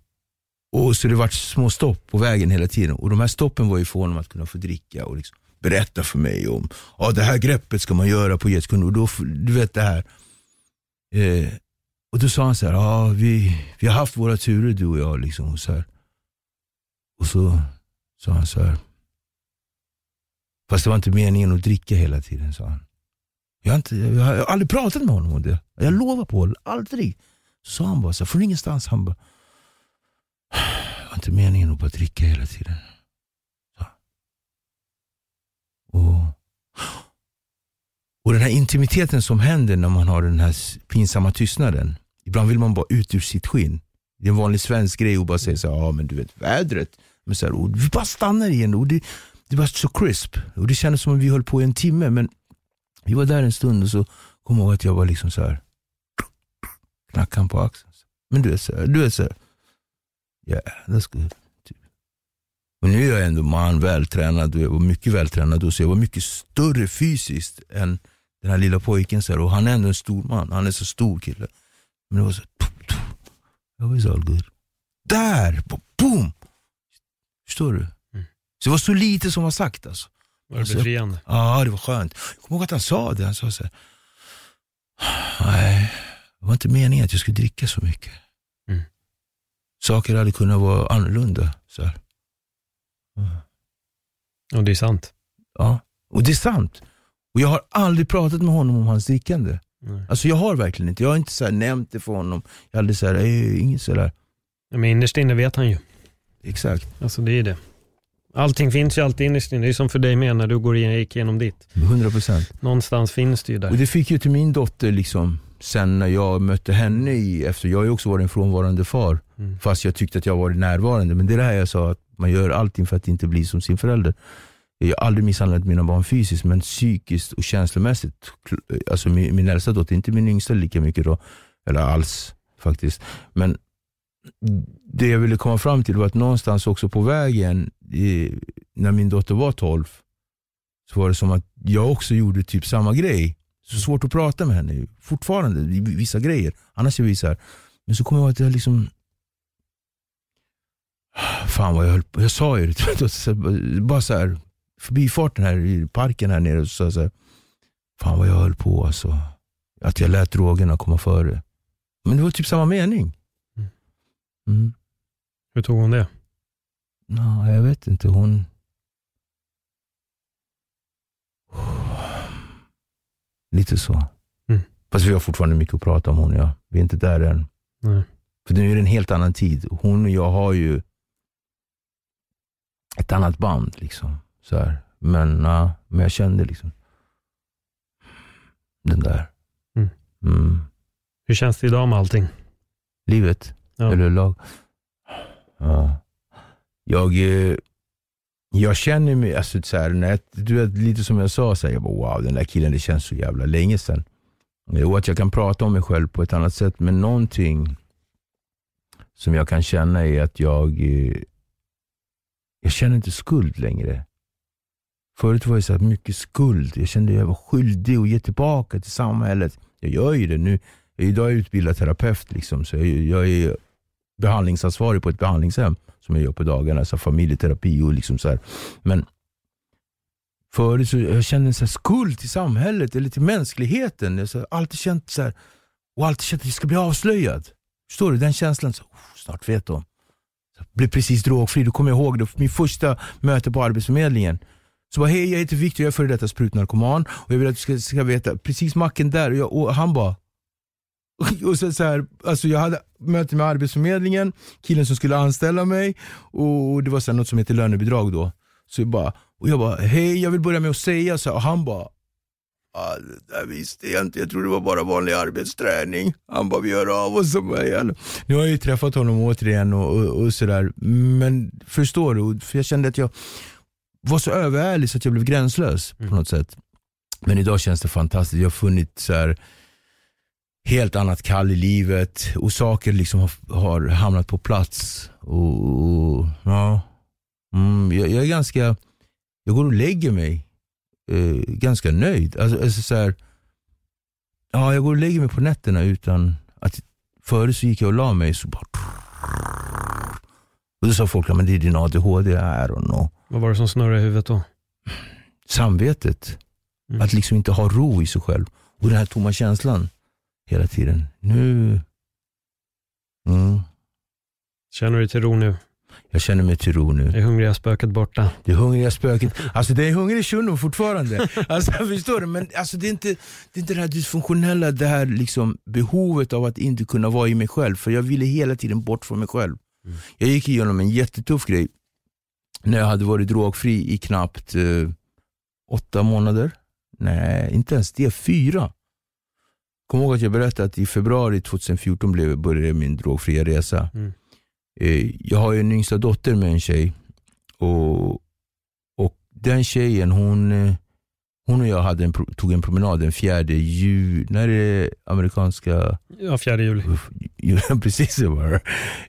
och 0.73 0.97
så 0.97 1.07
det 1.07 1.15
vart 1.15 1.33
små 1.33 1.69
stopp 1.69 2.07
på 2.07 2.17
vägen 2.17 2.51
hela 2.51 2.67
tiden. 2.67 2.95
Och 2.95 3.09
de 3.09 3.19
här 3.19 3.27
stoppen 3.27 3.69
var 3.69 3.77
ju 3.77 3.85
för 3.85 3.99
honom 3.99 4.17
att 4.17 4.29
kunna 4.29 4.45
få 4.45 4.57
dricka 4.57 5.05
och 5.05 5.17
liksom 5.17 5.37
berätta 5.59 6.03
för 6.03 6.17
mig 6.17 6.47
om, 6.47 6.69
ja 6.97 7.11
det 7.11 7.23
här 7.23 7.37
greppet 7.37 7.81
ska 7.81 7.93
man 7.93 8.07
göra 8.07 8.37
på 8.37 8.49
jetskund. 8.49 8.83
Och 8.83 8.93
då, 8.93 9.07
du 9.19 9.53
vet 9.53 9.73
det 9.73 9.81
här. 9.81 10.03
Eh, 11.15 11.53
och 12.11 12.19
då 12.19 12.29
sa 12.29 12.43
han 12.45 12.55
så 12.55 12.65
här, 12.65 12.73
ja 12.73 13.07
vi, 13.07 13.61
vi 13.79 13.87
har 13.87 13.93
haft 13.93 14.17
våra 14.17 14.37
turer 14.37 14.73
du 14.73 14.85
och 14.85 14.99
jag. 14.99 15.19
Liksom, 15.19 15.53
och, 15.53 15.59
så 15.59 15.71
här. 15.71 15.83
och 17.19 17.27
så 17.27 17.61
sa 18.17 18.31
han 18.31 18.47
så 18.47 18.63
här, 18.63 18.77
fast 20.69 20.83
det 20.83 20.89
var 20.89 20.95
inte 20.95 21.11
meningen 21.11 21.51
att 21.51 21.63
dricka 21.63 21.95
hela 21.95 22.21
tiden, 22.21 22.53
sa 22.53 22.65
han. 22.65 22.85
Jag 23.63 23.71
har, 23.71 23.75
inte, 23.77 23.95
jag 23.95 24.23
har 24.23 24.35
aldrig 24.35 24.69
pratat 24.69 25.01
med 25.01 25.15
honom 25.15 25.33
om 25.33 25.41
det. 25.41 25.59
Jag 25.75 25.93
lovar 25.93 26.25
på 26.25 26.45
det, 26.45 26.55
aldrig. 26.63 27.17
Så 27.63 27.71
sa 27.71 27.85
han 27.85 28.01
bara 28.01 28.13
så 28.13 28.23
här, 28.23 28.27
från 28.29 28.41
ingenstans, 28.41 28.87
han 28.87 29.05
bara, 29.05 29.15
det 30.53 31.07
var 31.09 31.15
inte 31.15 31.31
meningen 31.31 31.71
att 31.71 31.79
bara 31.79 31.89
dricka 31.89 32.25
hela 32.25 32.45
tiden. 32.45 32.75
Så. 33.77 33.85
Och, 35.97 36.25
och 38.25 38.33
den 38.33 38.41
här 38.41 38.49
intimiteten 38.49 39.21
som 39.21 39.39
händer 39.39 39.75
när 39.77 39.89
man 39.89 40.07
har 40.07 40.21
den 40.21 40.39
här 40.39 40.55
pinsamma 40.87 41.31
tystnaden. 41.31 41.95
Ibland 42.25 42.49
vill 42.49 42.59
man 42.59 42.73
bara 42.73 42.85
ut 42.89 43.15
ur 43.15 43.19
sitt 43.19 43.47
skinn. 43.47 43.81
Det 44.19 44.27
är 44.27 44.29
en 44.29 44.37
vanlig 44.37 44.61
svensk 44.61 44.99
grej 44.99 45.17
att 45.17 45.25
bara 45.25 45.39
säga 45.39 45.57
så 45.57 45.67
ja 45.67 45.91
men 45.91 46.07
du 46.07 46.15
vet 46.15 46.41
vädret. 46.41 46.89
Men 47.25 47.35
så 47.35 47.45
här, 47.45 47.53
och 47.53 47.75
vi 47.75 47.89
bara 47.89 48.05
stannar 48.05 48.49
igen 48.49 48.75
och 48.75 48.87
det, 48.87 49.03
det 49.49 49.55
var 49.55 49.65
så 49.65 49.87
crisp. 49.87 50.37
Och 50.55 50.67
det 50.67 50.75
kändes 50.75 51.01
som 51.01 51.13
att 51.13 51.19
vi 51.19 51.29
höll 51.29 51.43
på 51.43 51.61
i 51.61 51.63
en 51.63 51.73
timme. 51.73 52.09
Men 52.09 52.29
vi 53.05 53.13
var 53.13 53.25
där 53.25 53.43
en 53.43 53.51
stund 53.51 53.83
och 53.83 53.89
så 53.89 54.05
kom 54.43 54.57
jag 54.57 54.63
ihåg 54.63 54.73
att 54.73 54.83
jag 54.83 54.93
var 54.93 55.05
liksom 55.05 55.31
så 55.31 55.41
här 55.41 55.61
knackade 57.13 57.39
han 57.39 57.49
på 57.49 57.59
axeln. 57.59 57.93
Men 58.29 58.41
du 58.41 58.49
vet 58.49 58.61
så 58.61 58.75
här, 58.75 58.87
du 58.87 59.05
är 59.05 59.09
så 59.09 59.23
här, 59.23 59.35
yeah, 60.47 60.61
that's 60.85 61.07
good. 61.11 61.33
Typ. 61.67 61.77
Och 62.81 62.89
nu 62.89 63.03
är 63.09 63.11
jag 63.19 63.27
ändå 63.27 63.43
man, 63.43 63.79
vältränad, 63.79 64.55
och 64.55 64.81
mycket 64.81 65.13
vältränad. 65.13 65.73
Så 65.73 65.83
jag 65.83 65.87
var 65.87 65.95
mycket 65.95 66.23
större 66.23 66.87
fysiskt 66.87 67.61
än 67.69 67.99
den 68.41 68.51
här 68.51 68.57
lilla 68.57 68.79
pojken. 68.79 69.23
Så 69.23 69.33
här, 69.33 69.39
och 69.39 69.51
han 69.51 69.67
är 69.67 69.73
ändå 69.73 69.87
en 69.87 69.95
stor 69.95 70.23
man, 70.23 70.51
han 70.51 70.67
är 70.67 70.71
så 70.71 70.85
stor 70.85 71.19
kille. 71.19 71.47
Men 72.09 72.19
det 72.19 72.25
var 72.25 72.31
så, 72.31 72.43
jag 73.77 73.87
was 73.87 74.05
all 74.05 74.23
good. 74.25 74.45
Där, 75.09 75.63
boom! 75.97 76.31
Förstår 77.47 77.73
du? 77.73 77.79
Mm. 77.79 78.25
Så 78.63 78.69
det 78.69 78.69
var 78.69 78.77
så 78.77 78.93
lite 78.93 79.31
som 79.31 79.43
var 79.43 79.51
sagt 79.51 79.87
alltså. 79.87 80.09
Var 80.47 80.57
det 80.57 80.61
Alltså, 80.61 80.77
befriande? 80.77 81.21
Ja, 81.25 81.63
det 81.63 81.69
var 81.69 81.77
skönt. 81.77 82.13
Jag 82.13 82.43
kommer 82.43 82.57
ihåg 82.57 82.63
att 82.63 82.71
han 82.71 82.79
sa 82.79 83.13
det. 83.13 83.25
Han 83.25 83.35
sa 83.35 83.51
så 83.51 83.63
här, 83.63 83.71
nej, 85.45 85.91
det 86.39 86.45
var 86.45 86.53
inte 86.53 86.69
meningen 86.69 87.05
att 87.05 87.11
jag 87.13 87.19
skulle 87.19 87.35
dricka 87.35 87.67
så 87.67 87.81
mycket. 87.81 88.13
Mm. 88.69 88.81
Saker 89.83 90.15
hade 90.15 90.31
kunnat 90.31 90.59
vara 90.61 90.87
annorlunda. 90.87 91.53
Så 91.67 91.83
här. 91.83 91.93
Och 94.55 94.63
det 94.63 94.71
är 94.71 94.75
sant. 94.75 95.13
Ja, 95.59 95.79
och 96.13 96.23
det 96.23 96.31
är 96.31 96.35
sant. 96.35 96.81
Och 97.33 97.41
jag 97.41 97.47
har 97.47 97.61
aldrig 97.69 98.07
pratat 98.09 98.41
med 98.41 98.53
honom 98.53 98.75
om 98.77 98.87
hans 98.87 99.05
drickande. 99.05 99.59
Nej. 99.81 100.01
Alltså 100.09 100.27
jag 100.27 100.35
har 100.35 100.55
verkligen 100.55 100.89
inte. 100.89 101.03
Jag 101.03 101.09
har 101.09 101.17
inte 101.17 101.31
så 101.31 101.49
nämnt 101.51 101.91
det 101.91 101.99
för 101.99 102.13
honom. 102.13 102.41
Jag 102.71 102.77
har 102.77 102.79
aldrig 102.79 102.97
så 102.97 103.07
här, 103.07 103.15
"Ey, 103.15 103.57
inget 103.59 103.81
sådär. 103.81 104.11
Ja, 104.69 104.77
Men 104.77 104.89
innerst 104.89 105.17
inne 105.17 105.33
vet 105.33 105.55
han 105.55 105.69
ju. 105.69 105.77
Exakt, 106.43 106.87
Alltså 107.01 107.21
det 107.21 107.31
är 107.31 107.43
det. 107.43 107.57
Allting 108.33 108.71
finns 108.71 108.97
ju 108.97 109.01
alltid 109.01 109.25
innerst 109.27 109.51
inne. 109.51 109.65
Det 109.65 109.69
är 109.71 109.73
som 109.73 109.89
för 109.89 109.99
dig 109.99 110.15
med 110.15 110.35
när 110.35 110.47
du 110.47 110.59
går 110.59 110.77
in, 110.77 110.91
gick 110.91 111.15
igenom 111.15 111.39
ditt. 111.39 111.67
100 111.73 112.09
procent. 112.09 112.61
Någonstans 112.61 113.11
finns 113.11 113.43
det 113.43 113.51
ju 113.53 113.57
Och 113.57 113.61
där. 113.61 113.71
det 113.77 113.87
fick 113.87 114.11
ju 114.11 114.19
till 114.19 114.31
min 114.31 114.53
dotter 114.53 114.91
liksom, 114.91 115.39
sen 115.59 115.99
när 115.99 116.07
jag 116.07 116.41
mötte 116.41 116.73
henne 116.73 117.11
i, 117.11 117.45
efter, 117.45 117.69
jag 117.69 117.77
har 117.77 117.83
ju 117.83 117.89
också 117.89 118.09
varit 118.09 118.23
en 118.23 118.29
frånvarande 118.29 118.85
far. 118.85 119.19
Mm. 119.37 119.59
Fast 119.59 119.85
jag 119.85 119.95
tyckte 119.95 120.17
att 120.17 120.25
jag 120.25 120.37
var 120.37 120.49
närvarande. 120.49 121.15
Men 121.15 121.25
det 121.25 121.33
är 121.33 121.37
det 121.37 121.43
här 121.43 121.53
jag 121.53 121.67
sa, 121.67 121.91
att 121.91 121.99
man 122.17 122.31
gör 122.31 122.49
allting 122.49 122.85
för 122.85 122.97
att 122.97 123.07
inte 123.07 123.27
bli 123.27 123.45
som 123.45 123.61
sin 123.61 123.77
förälder. 123.77 124.13
Jag 124.77 124.87
har 124.97 125.07
aldrig 125.07 125.23
misshandlat 125.23 125.65
mina 125.65 125.83
barn 125.83 126.03
fysiskt, 126.03 126.43
men 126.43 126.59
psykiskt 126.59 127.33
och 127.33 127.43
känslomässigt. 127.43 128.31
Alltså 128.91 129.09
min, 129.09 129.35
min 129.35 129.47
äldsta 129.47 129.71
dotter, 129.71 129.95
inte 129.95 130.11
min 130.11 130.27
yngsta 130.27 130.53
lika 130.53 130.81
mycket 130.81 131.03
då. 131.03 131.17
Eller 131.69 131.79
alls 131.79 132.35
faktiskt. 132.59 133.01
Men 133.33 133.57
det 134.93 135.07
jag 135.07 135.19
ville 135.19 135.37
komma 135.37 135.57
fram 135.57 135.83
till 135.83 135.97
var 135.97 136.05
att 136.05 136.13
någonstans 136.13 136.67
också 136.67 136.89
på 136.89 137.01
vägen, 137.01 137.71
i, 137.91 138.31
när 138.75 138.91
min 138.91 139.09
dotter 139.09 139.35
var 139.35 139.51
12, 139.51 139.83
så 140.91 140.99
var 140.99 141.09
det 141.09 141.15
som 141.15 141.31
att 141.31 141.45
jag 141.63 141.91
också 141.91 142.15
gjorde 142.15 142.43
typ 142.43 142.65
samma 142.65 142.93
grej. 142.93 143.37
Så 143.65 143.79
svårt 143.79 144.03
att 144.03 144.11
prata 144.11 144.45
med 144.45 144.55
henne 144.55 144.87
fortfarande, 145.01 145.81
vissa 145.81 146.19
grejer. 146.19 146.53
Annars 146.73 146.99
är 146.99 147.03
vi 147.03 147.15
så 147.15 147.27
här. 147.27 147.37
Men 147.85 147.95
så 147.95 148.03
kommer 148.03 148.21
jag 148.21 148.25
ihåg 148.25 148.31
att 148.31 148.39
jag 148.39 148.51
liksom 148.51 148.89
Fan 151.47 151.75
vad 151.75 151.85
jag 151.85 151.91
höll 151.91 152.03
på. 152.03 152.21
Jag 152.21 152.31
sa 152.31 152.59
ju 152.59 152.73
det. 152.73 153.81
Bara 153.81 154.01
så 154.01 154.17
här, 154.17 154.39
förbifarten 154.81 155.45
här 155.45 155.57
i 155.57 155.87
parken 155.87 156.31
här 156.31 156.39
nere. 156.39 156.65
Så 156.65 156.83
här, 156.83 157.11
Fan 158.01 158.19
vad 158.19 158.27
jag 158.27 158.35
höll 158.35 158.55
på 158.55 158.85
alltså. 158.85 159.17
Att 159.81 159.99
jag 159.99 160.09
lät 160.09 160.31
drogerna 160.31 160.77
komma 160.77 160.97
före. 160.97 161.43
Men 162.05 162.17
det 162.17 162.23
var 162.23 162.31
typ 162.31 162.47
samma 162.47 162.65
mening. 162.65 163.17
Mm. 163.57 163.69
Mm. 164.47 164.73
Hur 165.53 165.61
tog 165.61 165.77
hon 165.77 165.91
det? 165.91 166.07
Nå, 167.07 167.47
jag 167.47 167.61
vet 167.61 167.87
inte. 167.87 168.07
Hon... 168.07 168.45
Lite 173.51 173.77
så. 173.77 173.93
Mm. 174.49 174.61
Fast 174.91 175.05
vi 175.05 175.13
har 175.13 175.19
fortfarande 175.19 175.55
mycket 175.55 175.75
att 175.75 175.81
prata 175.81 176.11
om 176.11 176.17
hon 176.17 176.31
och 176.31 176.37
jag. 176.37 176.49
Vi 176.69 176.79
är 176.79 176.83
inte 176.83 176.97
där 176.97 177.19
än. 177.19 177.47
Nej. 177.81 178.03
För 178.47 178.53
nu 178.53 178.71
är 178.71 178.75
det 178.75 178.81
en 178.81 178.85
helt 178.85 179.11
annan 179.11 179.33
tid. 179.33 179.67
Hon 179.71 180.05
och 180.05 180.11
jag 180.11 180.31
har 180.31 180.53
ju 180.53 180.81
ett 182.97 183.11
annat 183.11 183.37
band. 183.37 183.75
liksom. 183.77 184.17
Så 184.41 184.57
här. 184.57 184.77
Men, 184.99 185.33
na, 185.33 185.71
men 185.87 185.99
jag 185.99 186.11
kände 186.11 186.45
liksom 186.45 186.71
den 188.83 188.99
där. 188.99 189.29
Mm. 189.75 189.89
Mm. 190.23 190.59
Hur 191.25 191.35
känns 191.35 191.57
det 191.57 191.67
idag 191.67 191.87
med 191.87 191.99
allting? 191.99 192.27
Livet. 193.05 193.53
Ja. 193.75 193.91
Eller 193.93 194.09
lag. 194.09 194.35
Ja. 195.57 195.97
Jag, 196.83 197.13
eh, 197.13 197.55
jag 198.49 198.75
känner 198.75 199.15
mig, 199.15 199.35
alltså, 199.35 199.61
så 199.61 199.77
här, 199.77 199.89
när 199.89 200.09
jag, 200.09 200.19
du 200.31 200.55
vet, 200.55 200.77
lite 200.77 201.03
som 201.03 201.19
jag 201.19 201.31
sa, 201.31 201.55
så 201.55 201.67
här, 201.67 201.73
jag 201.73 201.83
bara, 201.83 201.93
wow 201.93 202.23
den 202.23 202.33
där 202.33 202.43
killen, 202.43 202.71
det 202.71 202.79
känns 202.79 203.05
så 203.05 203.15
jävla 203.15 203.45
länge 203.45 203.77
sedan. 203.77 204.03
Och 204.85 204.97
att 204.97 205.07
jag 205.07 205.17
kan 205.17 205.31
prata 205.31 205.65
om 205.65 205.73
mig 205.73 205.81
själv 205.81 206.07
på 206.07 206.23
ett 206.23 206.33
annat 206.33 206.53
sätt, 206.53 206.79
men 206.79 207.01
någonting 207.01 207.77
som 209.13 209.33
jag 209.33 209.47
kan 209.47 209.63
känna 209.63 210.05
är 210.05 210.21
att 210.21 210.39
jag, 210.39 210.81
eh, 210.81 211.17
jag 212.63 212.71
känner 212.71 212.95
inte 212.95 213.11
skuld 213.11 213.59
längre. 213.59 214.05
Förut 215.17 215.45
var 215.45 215.55
det 215.55 215.61
så 215.61 215.73
här 215.73 215.79
mycket 215.79 216.15
skuld. 216.15 216.71
Jag 216.75 216.87
kände 216.87 217.11
att 217.11 217.19
jag 217.19 217.25
var 217.25 217.35
skyldig 217.35 217.97
att 217.97 218.09
ge 218.09 218.19
tillbaka 218.19 218.79
till 218.79 218.91
samhället. 218.91 219.59
Jag 219.79 219.91
gör 219.91 220.13
ju 220.13 220.27
det 220.27 220.37
nu. 220.37 220.59
Idag 220.97 221.25
är 221.25 221.29
jag 221.29 221.39
utbildad 221.39 221.77
terapeut, 221.77 222.31
liksom, 222.31 222.65
så 222.65 222.77
jag, 222.77 222.85
jag 222.87 223.29
är 223.29 223.57
behandlingsansvarig 224.21 225.01
på 225.01 225.09
ett 225.09 225.19
behandlingshem 225.19 225.75
som 225.99 226.15
jag 226.15 226.23
gör 226.23 226.31
på 226.31 226.43
dagarna, 226.43 226.85
så 226.85 226.97
familjeterapi 226.97 227.81
och 227.81 227.93
liksom 227.93 228.17
så 228.17 228.29
här. 228.29 228.39
Men 228.81 229.05
förut 230.53 230.89
så 230.89 230.99
jag 230.99 231.23
kände 231.23 231.47
en 231.49 231.53
så 231.53 231.67
skuld 231.67 232.19
till 232.19 232.29
samhället 232.29 232.95
eller 232.95 233.09
till 233.09 233.21
mänskligheten. 233.21 234.17
Jag 234.17 234.27
har 234.33 234.47
alltid 234.51 234.79
känt 234.79 235.09
så 235.09 235.21
här, 235.21 235.33
och 235.95 236.07
alltid 236.07 236.21
känt 236.21 236.41
att 236.41 236.45
jag 236.45 236.53
ska 236.53 236.67
bli 236.67 236.77
avslöjad. 236.77 237.49
Förstår 237.89 238.11
du? 238.11 238.17
Den 238.17 238.33
känslan, 238.33 238.73
så, 238.73 238.83
oh, 238.83 238.97
snart 239.15 239.49
vet 239.49 239.65
de. 239.65 239.83
Blev 240.73 240.87
precis 240.87 241.23
drogfri, 241.23 241.63
då 241.63 241.71
kommer 241.71 241.91
jag 241.91 241.99
ihåg 241.99 242.19
det, 242.19 242.37
min 242.37 242.49
första 242.49 242.97
möte 243.19 243.51
på 243.51 243.63
Arbetsförmedlingen. 243.63 244.39
Så 244.93 244.99
bara, 244.99 245.09
hej 245.09 245.31
jag 245.31 245.39
heter 245.39 245.55
Viktor, 245.55 245.83
jag 245.83 245.87
är 245.87 245.91
före 245.91 246.07
detta 246.07 246.27
sprutnarkoman 246.27 247.05
och 247.09 247.33
jag 247.33 247.37
vill 247.37 247.47
att 247.47 247.55
du 247.55 247.61
ska, 247.61 247.77
ska 247.77 248.03
veta, 248.03 248.37
precis 248.37 248.75
macken 248.75 249.09
där, 249.09 249.31
och, 249.31 249.37
jag, 249.37 249.53
och 249.53 249.75
han 249.75 249.93
bara 249.93 250.15
och 251.45 251.59
så, 251.59 251.71
så 251.71 251.83
här, 251.83 252.05
alltså 252.25 252.47
jag 252.47 252.59
hade 252.59 252.79
möte 252.99 253.35
med 253.35 253.45
Arbetsförmedlingen, 253.45 254.33
killen 254.61 254.85
som 254.85 254.95
skulle 254.95 255.17
anställa 255.17 255.65
mig 255.65 255.95
och 256.31 256.83
det 256.83 256.91
var 256.91 256.99
så 256.99 257.13
något 257.13 257.27
som 257.27 257.37
heter 257.37 257.53
lönebidrag 257.53 258.11
då. 258.11 258.31
Så 258.69 258.81
jag 258.81 258.87
bara, 258.87 259.13
och 259.39 259.49
jag 259.49 259.59
bara, 259.59 259.75
hej 259.75 260.21
jag 260.21 260.31
vill 260.31 260.41
börja 260.41 260.59
med 260.59 260.69
att 260.69 260.77
säga 260.77 261.17
så 261.17 261.29
här, 261.29 261.35
och 261.35 261.41
han 261.41 261.65
bara, 261.65 261.87
ah, 262.73 262.95
det 262.95 263.33
där 263.33 263.45
visste 263.45 263.87
jag 263.87 264.01
inte, 264.01 264.19
jag 264.19 264.29
trodde 264.29 264.45
det 264.45 264.51
var 264.51 264.61
bara 264.61 264.83
vanlig 264.83 265.13
arbetsträning. 265.13 266.13
Han 266.31 266.49
bara, 266.49 266.61
vi 266.61 266.69
gör 266.69 267.05
av 267.05 267.15
oss. 267.15 267.31
som 267.31 267.55
igen. 267.55 267.95
Nu 268.25 268.35
har 268.35 268.41
jag 268.41 268.51
ju 268.51 268.57
träffat 268.57 268.95
honom 268.95 269.21
återigen 269.21 269.73
och, 269.73 269.97
och, 269.97 270.21
och 270.21 270.33
sådär, 270.33 270.71
men 271.19 271.51
förstår 271.67 272.15
du? 272.15 272.39
För 272.39 272.57
jag 272.57 272.65
kände 272.65 272.89
att 272.89 272.97
jag 272.97 273.09
var 274.01 274.19
så 274.19 274.31
överärlig 274.31 274.89
så 274.89 274.97
att 274.97 275.05
jag 275.05 275.13
blev 275.13 275.25
gränslös 275.25 275.93
på 275.93 276.15
något 276.15 276.27
sätt. 276.27 276.57
Men 277.19 277.37
idag 277.37 277.59
känns 277.59 277.81
det 277.81 277.87
fantastiskt, 277.87 278.39
jag 278.39 278.45
har 278.45 278.51
funnit 278.51 278.99
så 278.99 279.13
här, 279.13 279.37
helt 280.65 280.95
annat 280.95 281.21
kall 281.21 281.51
i 281.51 281.55
livet 281.55 282.33
och 282.35 282.53
saker 282.53 282.93
liksom 282.93 283.19
har, 283.19 283.31
har 283.49 283.87
hamnat 283.87 284.27
på 284.27 284.37
plats. 284.37 285.09
Och, 285.19 285.69
och 285.69 286.25
ja, 286.43 286.81
mm, 287.55 287.91
jag, 287.99 288.09
jag, 288.09 288.23
är 288.23 288.27
ganska, 288.27 288.75
jag 289.43 289.55
går 289.55 289.65
och 289.65 289.73
lägger 289.73 290.11
mig 290.11 290.42
eh, 291.11 291.35
ganska 291.47 291.91
nöjd. 291.91 292.37
Alltså, 292.37 292.63
alltså 292.63 292.81
så 292.81 292.95
här, 292.95 293.15
ja, 294.51 294.73
jag 294.73 294.83
går 294.83 294.91
och 294.91 294.97
lägger 294.97 295.19
mig 295.19 295.29
på 295.29 295.41
nätterna 295.41 295.81
utan 295.81 296.35
att, 296.59 296.79
förut 297.21 297.57
så 297.57 297.65
gick 297.65 297.81
jag 297.81 297.87
och 297.87 297.93
la 297.93 298.13
mig 298.13 298.33
så 298.33 298.47
bara 298.47 298.65
och 300.83 300.87
då 300.87 300.93
sa 300.93 301.07
folk, 301.07 301.29
ja, 301.29 301.33
men 301.33 301.45
det 301.45 301.55
är 301.55 301.59
din 301.59 301.75
ADHD, 301.75 302.31
I 302.31 302.35
don't 302.35 302.85
know. 302.85 303.09
Vad 303.27 303.41
var 303.41 303.49
det 303.49 303.55
som 303.55 303.67
snurrade 303.67 303.99
i 303.99 304.01
huvudet 304.01 304.25
då? 304.25 304.41
Samvetet. 305.45 306.37
Mm. 306.89 307.01
Att 307.01 307.13
liksom 307.13 307.37
inte 307.37 307.51
ha 307.51 307.69
ro 307.69 308.01
i 308.01 308.05
sig 308.05 308.21
själv. 308.21 308.45
Och 308.79 308.89
den 308.89 308.97
här 308.97 309.05
tomma 309.05 309.31
känslan 309.31 309.89
hela 310.45 310.67
tiden. 310.67 311.05
Nu... 311.19 311.81
Mm. 313.29 313.61
Känner 314.71 314.91
du 314.91 314.99
dig 314.99 315.09
till 315.09 315.21
ro 315.21 315.35
nu? 315.35 315.55
Jag 316.11 316.21
känner 316.21 316.43
mig 316.43 316.57
till 316.57 316.73
ro 316.73 316.91
nu. 316.91 317.07
Är 317.07 317.21
hungriga 317.21 317.53
spöket 317.53 317.89
borta? 317.89 318.29
Det 318.43 318.53
hungriga 318.53 318.91
spöket. 318.91 319.33
Alltså 319.53 319.73
det 319.73 319.83
är 319.89 319.91
hungrig 319.91 320.25
shuno 320.25 320.57
fortfarande. 320.57 321.27
Alltså 321.49 321.71
förstår 321.71 322.19
du? 322.19 322.27
Men 322.27 322.47
alltså, 322.55 322.77
det, 322.77 322.87
är 322.87 322.91
inte, 322.91 323.07
det 323.53 323.59
är 323.59 323.59
inte 323.59 323.73
det 323.73 323.81
här 323.81 323.87
dysfunktionella, 323.87 324.71
det 324.71 324.87
här 324.87 325.05
liksom 325.05 325.57
behovet 325.65 326.33
av 326.33 326.45
att 326.45 326.57
inte 326.57 326.85
kunna 326.85 327.09
vara 327.09 327.27
i 327.27 327.35
mig 327.35 327.47
själv. 327.47 327.75
För 327.75 327.91
jag 327.91 328.01
ville 328.01 328.25
hela 328.25 328.55
tiden 328.55 328.83
bort 328.83 329.05
från 329.05 329.19
mig 329.19 329.27
själv. 329.27 329.57
Jag 330.17 330.29
gick 330.29 330.49
igenom 330.49 330.79
en 330.79 330.89
jättetuff 330.89 331.45
grej 331.45 331.67
när 332.63 332.77
jag 332.77 332.85
hade 332.85 333.05
varit 333.05 333.27
drogfri 333.27 333.93
i 333.93 333.97
knappt 333.97 334.55
eh, 334.55 334.89
åtta 335.71 336.03
månader. 336.03 336.51
Nej, 336.99 337.53
inte 337.53 337.75
ens 337.75 337.91
det. 337.91 338.11
Fyra. 338.11 338.73
Kom 339.87 340.01
ihåg 340.01 340.15
att 340.15 340.21
jag 340.21 340.31
berättade 340.31 340.67
att 340.67 340.77
i 340.77 340.85
februari 340.85 341.41
2014 341.41 342.11
blev, 342.11 342.37
började 342.37 342.73
min 342.73 342.97
drogfria 342.97 343.43
resa. 343.43 343.89
Mm. 343.93 344.13
Eh, 344.79 345.11
jag 345.19 345.39
har 345.39 345.53
en 345.53 345.71
yngsta 345.71 345.97
dotter 345.97 346.35
med 346.35 346.51
en 346.51 346.59
tjej. 346.59 346.93
Och, 347.57 348.11
och 348.97 349.15
den 349.29 349.63
tjejen, 349.63 350.11
hon, 350.11 350.51
eh, 350.51 350.73
hon 351.47 351.61
och 351.61 351.67
jag 351.67 351.81
hade 351.81 352.03
en, 352.03 352.13
tog 352.13 352.53
en 352.53 352.61
promenad 352.61 352.99
den 352.99 353.11
fjärde 353.11 353.53
juli, 353.53 354.25
när 354.29 354.47
är 354.47 354.81
det 354.81 354.89
amerikanska 355.05 355.97
Ja, 356.19 356.37
fjärde 356.37 356.63
juli. 356.63 356.83
Precis 357.81 358.15
så 358.15 358.35
var 358.35 358.61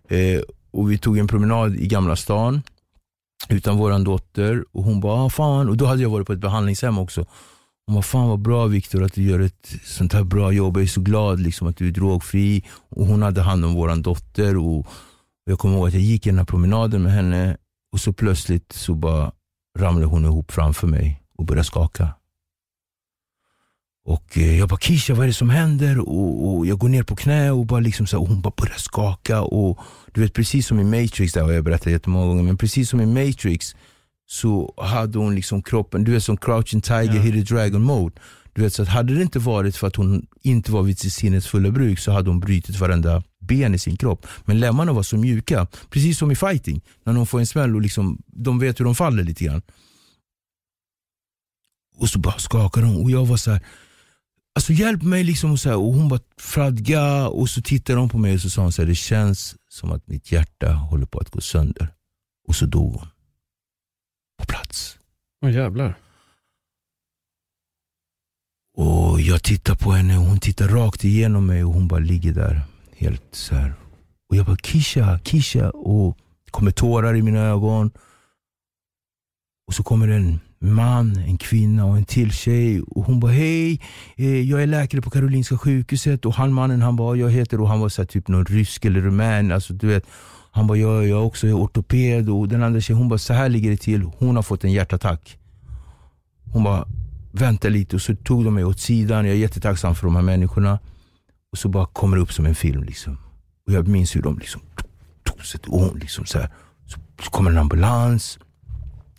det. 0.09 0.35
Eh, 0.35 0.43
och 0.71 0.91
vi 0.91 0.99
tog 0.99 1.19
en 1.19 1.29
promenad 1.29 1.77
i 1.77 1.87
Gamla 1.87 2.17
stan 2.17 2.63
utan 3.49 3.77
våran 3.77 4.05
dotter 4.05 4.65
och 4.73 4.83
hon 4.83 5.01
bara, 5.01 5.23
ah, 5.23 5.31
fan, 5.31 5.69
och 5.69 5.77
då 5.77 5.87
hade 5.87 6.03
jag 6.03 6.11
varit 6.11 6.27
på 6.27 6.33
ett 6.33 6.39
behandlingshem 6.39 6.99
också. 6.99 7.27
Hon 7.87 7.95
bara, 7.95 8.03
fan 8.03 8.29
vad 8.29 8.39
bra 8.39 8.67
Viktor 8.67 9.03
att 9.03 9.15
du 9.15 9.23
gör 9.23 9.41
ett 9.41 9.73
sånt 9.85 10.13
här 10.13 10.25
bra 10.25 10.53
jobb, 10.53 10.77
jag 10.77 10.83
är 10.83 10.87
så 10.87 11.01
glad 11.01 11.41
liksom, 11.41 11.69
att 11.69 11.77
du 11.77 11.89
är 11.89 11.93
drogfri. 11.93 12.65
Och 12.89 13.07
hon 13.07 13.23
hade 13.23 13.43
hand 13.43 13.65
om 13.65 13.75
våran 13.75 14.03
dotter 14.03 14.57
och 14.57 14.87
jag 15.45 15.59
kommer 15.59 15.77
ihåg 15.77 15.89
att 15.89 15.95
jag 15.95 16.03
gick 16.03 16.25
den 16.25 16.39
här 16.39 16.45
promenaden 16.45 17.03
med 17.03 17.13
henne 17.13 17.57
och 17.93 18.01
så 18.01 18.13
plötsligt 18.13 18.73
så 18.73 18.95
bara 18.95 19.33
ramlade 19.79 20.07
hon 20.07 20.25
ihop 20.25 20.53
framför 20.53 20.87
mig 20.87 21.23
och 21.39 21.45
började 21.45 21.65
skaka. 21.65 22.09
Och 24.07 24.39
eh, 24.39 24.59
jag 24.59 24.69
bara, 24.69 24.79
Kisha 24.81 25.15
vad 25.15 25.23
är 25.23 25.27
det 25.27 25.33
som 25.35 25.51
händer? 25.51 25.99
Och, 25.99 26.49
och 26.57 26.67
jag 26.67 26.79
går 26.79 26.89
ner 26.89 27.03
på 27.03 27.17
knä 27.17 27.51
och, 27.51 27.67
bara 27.67 27.81
liksom 27.81 28.07
så 28.07 28.17
här, 28.17 28.23
och 28.23 28.29
hon 28.29 28.41
bara 28.41 28.53
börjar 28.57 28.77
skaka. 28.79 29.43
Och 29.43 29.79
du 30.13 30.21
vet 30.21 30.33
precis 30.33 30.67
som 30.67 30.81
i 30.81 30.85
Matrix, 30.85 31.33
det 31.33 31.41
har 31.41 31.53
jag 31.53 31.65
berättat 31.65 31.93
jättemånga 31.93 32.27
gånger, 32.27 32.43
men 32.43 32.57
precis 32.57 32.91
som 32.91 33.01
i 33.01 33.07
Matrix 33.07 33.77
så 34.27 34.75
hade 34.77 35.19
hon 35.19 35.35
liksom 35.35 35.63
kroppen, 35.63 36.05
du 36.05 36.13
vet 36.13 36.25
som 36.25 36.37
crouching 36.37 36.81
tiger, 36.81 37.15
Ja. 37.15 37.21
hidden 37.23 37.45
dragon 37.45 37.83
mode. 37.83 38.15
Du 38.53 38.63
vet, 38.63 38.75
så 38.75 38.83
att 38.83 38.89
hade 38.89 39.15
det 39.15 39.23
inte 39.23 39.39
varit 39.39 39.77
för 39.77 39.87
att 39.87 39.97
hon 39.97 40.27
inte 40.43 40.73
var 40.73 40.83
vid 40.83 40.99
sitt 40.99 41.13
sinnes 41.13 41.47
fulla 41.47 41.71
bruk 41.71 41.99
så 41.99 42.13
hade 42.13 42.31
hon 42.31 42.41
brutit 42.41 42.79
varenda 42.79 43.23
ben 43.47 43.75
i 43.75 43.79
sin 43.79 43.97
kropp. 43.97 44.27
Men 44.45 44.61
lemmarna 44.61 44.93
var 44.93 45.03
så 45.03 45.17
mjuka, 45.17 45.67
precis 45.91 46.19
som 46.19 46.31
i 46.31 46.37
fighting. 46.37 46.81
När 47.05 47.13
någon 47.13 47.27
får 47.27 47.41
en 47.41 47.47
smäll 47.47 47.75
och 47.75 47.81
liksom, 47.81 48.23
de 48.27 48.59
vet 48.59 48.81
hur 48.81 48.85
de 48.85 48.95
faller 48.95 49.25
lite 49.25 49.45
grann. 49.45 49.63
Och 51.97 52.09
så 52.09 52.19
bara 52.19 52.39
skakade 52.39 52.87
hon 52.87 53.05
och 53.05 53.11
jag 53.11 53.27
var 53.27 53.37
så 53.37 53.51
här. 53.51 53.67
Alltså 54.55 54.73
hjälp 54.73 55.03
mig 55.03 55.25
liksom 55.25 55.53
och, 55.53 55.61
så 55.61 55.69
här, 55.69 55.77
och 55.77 55.93
hon 55.95 56.09
bara 56.09 56.21
fradga 56.39 57.29
och 57.29 57.51
så 57.51 57.63
tittade 57.63 57.99
hon 57.99 58.09
på 58.09 58.19
mig 58.19 58.35
och 58.35 58.41
så 58.41 58.51
sa 58.51 58.63
hon 58.63 58.73
så 58.73 58.83
här, 58.83 58.89
det 58.89 58.95
känns 58.95 59.57
som 59.69 59.93
att 59.93 60.07
mitt 60.07 60.33
hjärta 60.33 60.73
håller 60.73 61.07
på 61.07 61.19
att 61.19 61.31
gå 61.31 61.41
sönder. 61.41 61.89
Och 62.49 62.57
så 62.57 62.67
dog 62.67 62.93
hon. 62.93 63.09
På 64.39 64.45
plats. 64.45 64.99
Åh 65.43 65.53
jävlar. 65.53 65.99
Och 68.77 69.21
jag 69.21 69.43
tittar 69.43 69.75
på 69.75 69.93
henne 69.93 70.19
och 70.19 70.25
hon 70.25 70.41
tittar 70.41 70.69
rakt 70.69 71.05
igenom 71.05 71.47
mig 71.47 71.65
och 71.65 71.73
hon 71.73 71.89
bara 71.89 72.01
ligger 72.01 72.33
där 72.33 72.63
helt 72.97 73.29
så 73.33 73.55
här. 73.55 73.75
Och 74.31 74.37
jag 74.37 74.47
bara 74.47 74.57
Kisha, 74.57 75.19
Kisha 75.19 75.71
och 75.71 76.19
det 76.45 76.51
kommer 76.51 76.71
tårar 76.71 77.17
i 77.17 77.23
mina 77.23 77.41
ögon. 77.41 77.91
Och 79.67 79.75
så 79.75 79.83
kommer 79.83 80.09
en 80.09 80.41
man, 80.59 81.17
en 81.17 81.39
kvinna 81.39 81.85
och 81.85 81.97
en 81.97 82.05
till 82.05 82.33
tjej 82.33 82.81
och 82.81 83.05
hon 83.05 83.21
bara 83.21 83.33
hej, 83.33 83.81
eh, 84.17 84.41
jag 84.41 84.63
är 84.63 84.67
läkare 84.67 85.03
på 85.03 85.11
Karolinska 85.11 85.59
sjukhuset 85.59 86.27
och 86.27 86.35
han 86.35 86.53
mannen 86.53 86.83
han 86.83 86.97
bara 86.97 87.17
jag 87.17 87.31
heter 87.31 87.61
och 87.61 87.69
han 87.69 87.81
var 87.81 87.89
så 87.89 88.03
här, 88.03 88.07
typ 88.07 88.29
någon 88.29 88.45
rysk 88.45 88.85
eller 88.85 89.01
rumän, 89.01 89.53
alltså 89.53 89.73
du 89.73 89.87
vet. 89.87 90.07
Han 90.51 90.67
bara 90.67 90.79
jag, 90.79 91.09
jag 91.09 91.27
också 91.27 91.47
är 91.47 91.53
ortoped 91.53 92.29
och 92.29 92.49
den 92.49 92.63
andra 92.63 92.81
tjejen 92.81 92.99
hon 92.99 93.09
bara 93.09 93.19
så 93.19 93.33
här 93.33 93.49
ligger 93.49 93.71
det 93.71 93.77
till, 93.77 94.03
hon 94.03 94.37
har 94.37 94.43
fått 94.43 94.65
en 94.65 94.73
hjärtattack. 94.73 95.39
Hon 96.53 96.65
bara 96.65 96.89
vänta 97.33 97.69
lite 97.69 97.97
och 97.97 98.03
så 98.03 98.15
tog 98.15 98.45
de 98.45 98.55
mig 98.55 98.65
åt 98.65 98.81
sidan. 98.81 99.25
Jag 99.25 99.35
är 99.35 99.39
jättetacksam 99.39 99.95
för 99.95 100.07
de 100.07 100.17
här 100.17 100.23
människorna. 100.23 100.79
Och 101.55 101.59
så 101.59 101.69
bara 101.69 101.87
kommer 101.87 102.17
det 102.17 102.23
upp 102.23 102.33
som 102.33 102.47
en 102.47 102.55
film. 102.55 102.85
Liksom. 102.85 103.19
Och 103.67 103.73
jag 103.73 103.89
minns 103.89 104.17
hur 104.17 104.23
de 104.23 104.39
liksom 104.39 104.61
tog 105.23 105.45
sig 105.45 105.61
hon 105.67 105.99
liksom 105.99 106.27
så, 106.27 106.39
här, 106.39 106.51
så, 106.87 107.01
så 107.25 107.31
kommer 107.31 107.51
en 107.51 107.59
ambulans. 107.59 108.39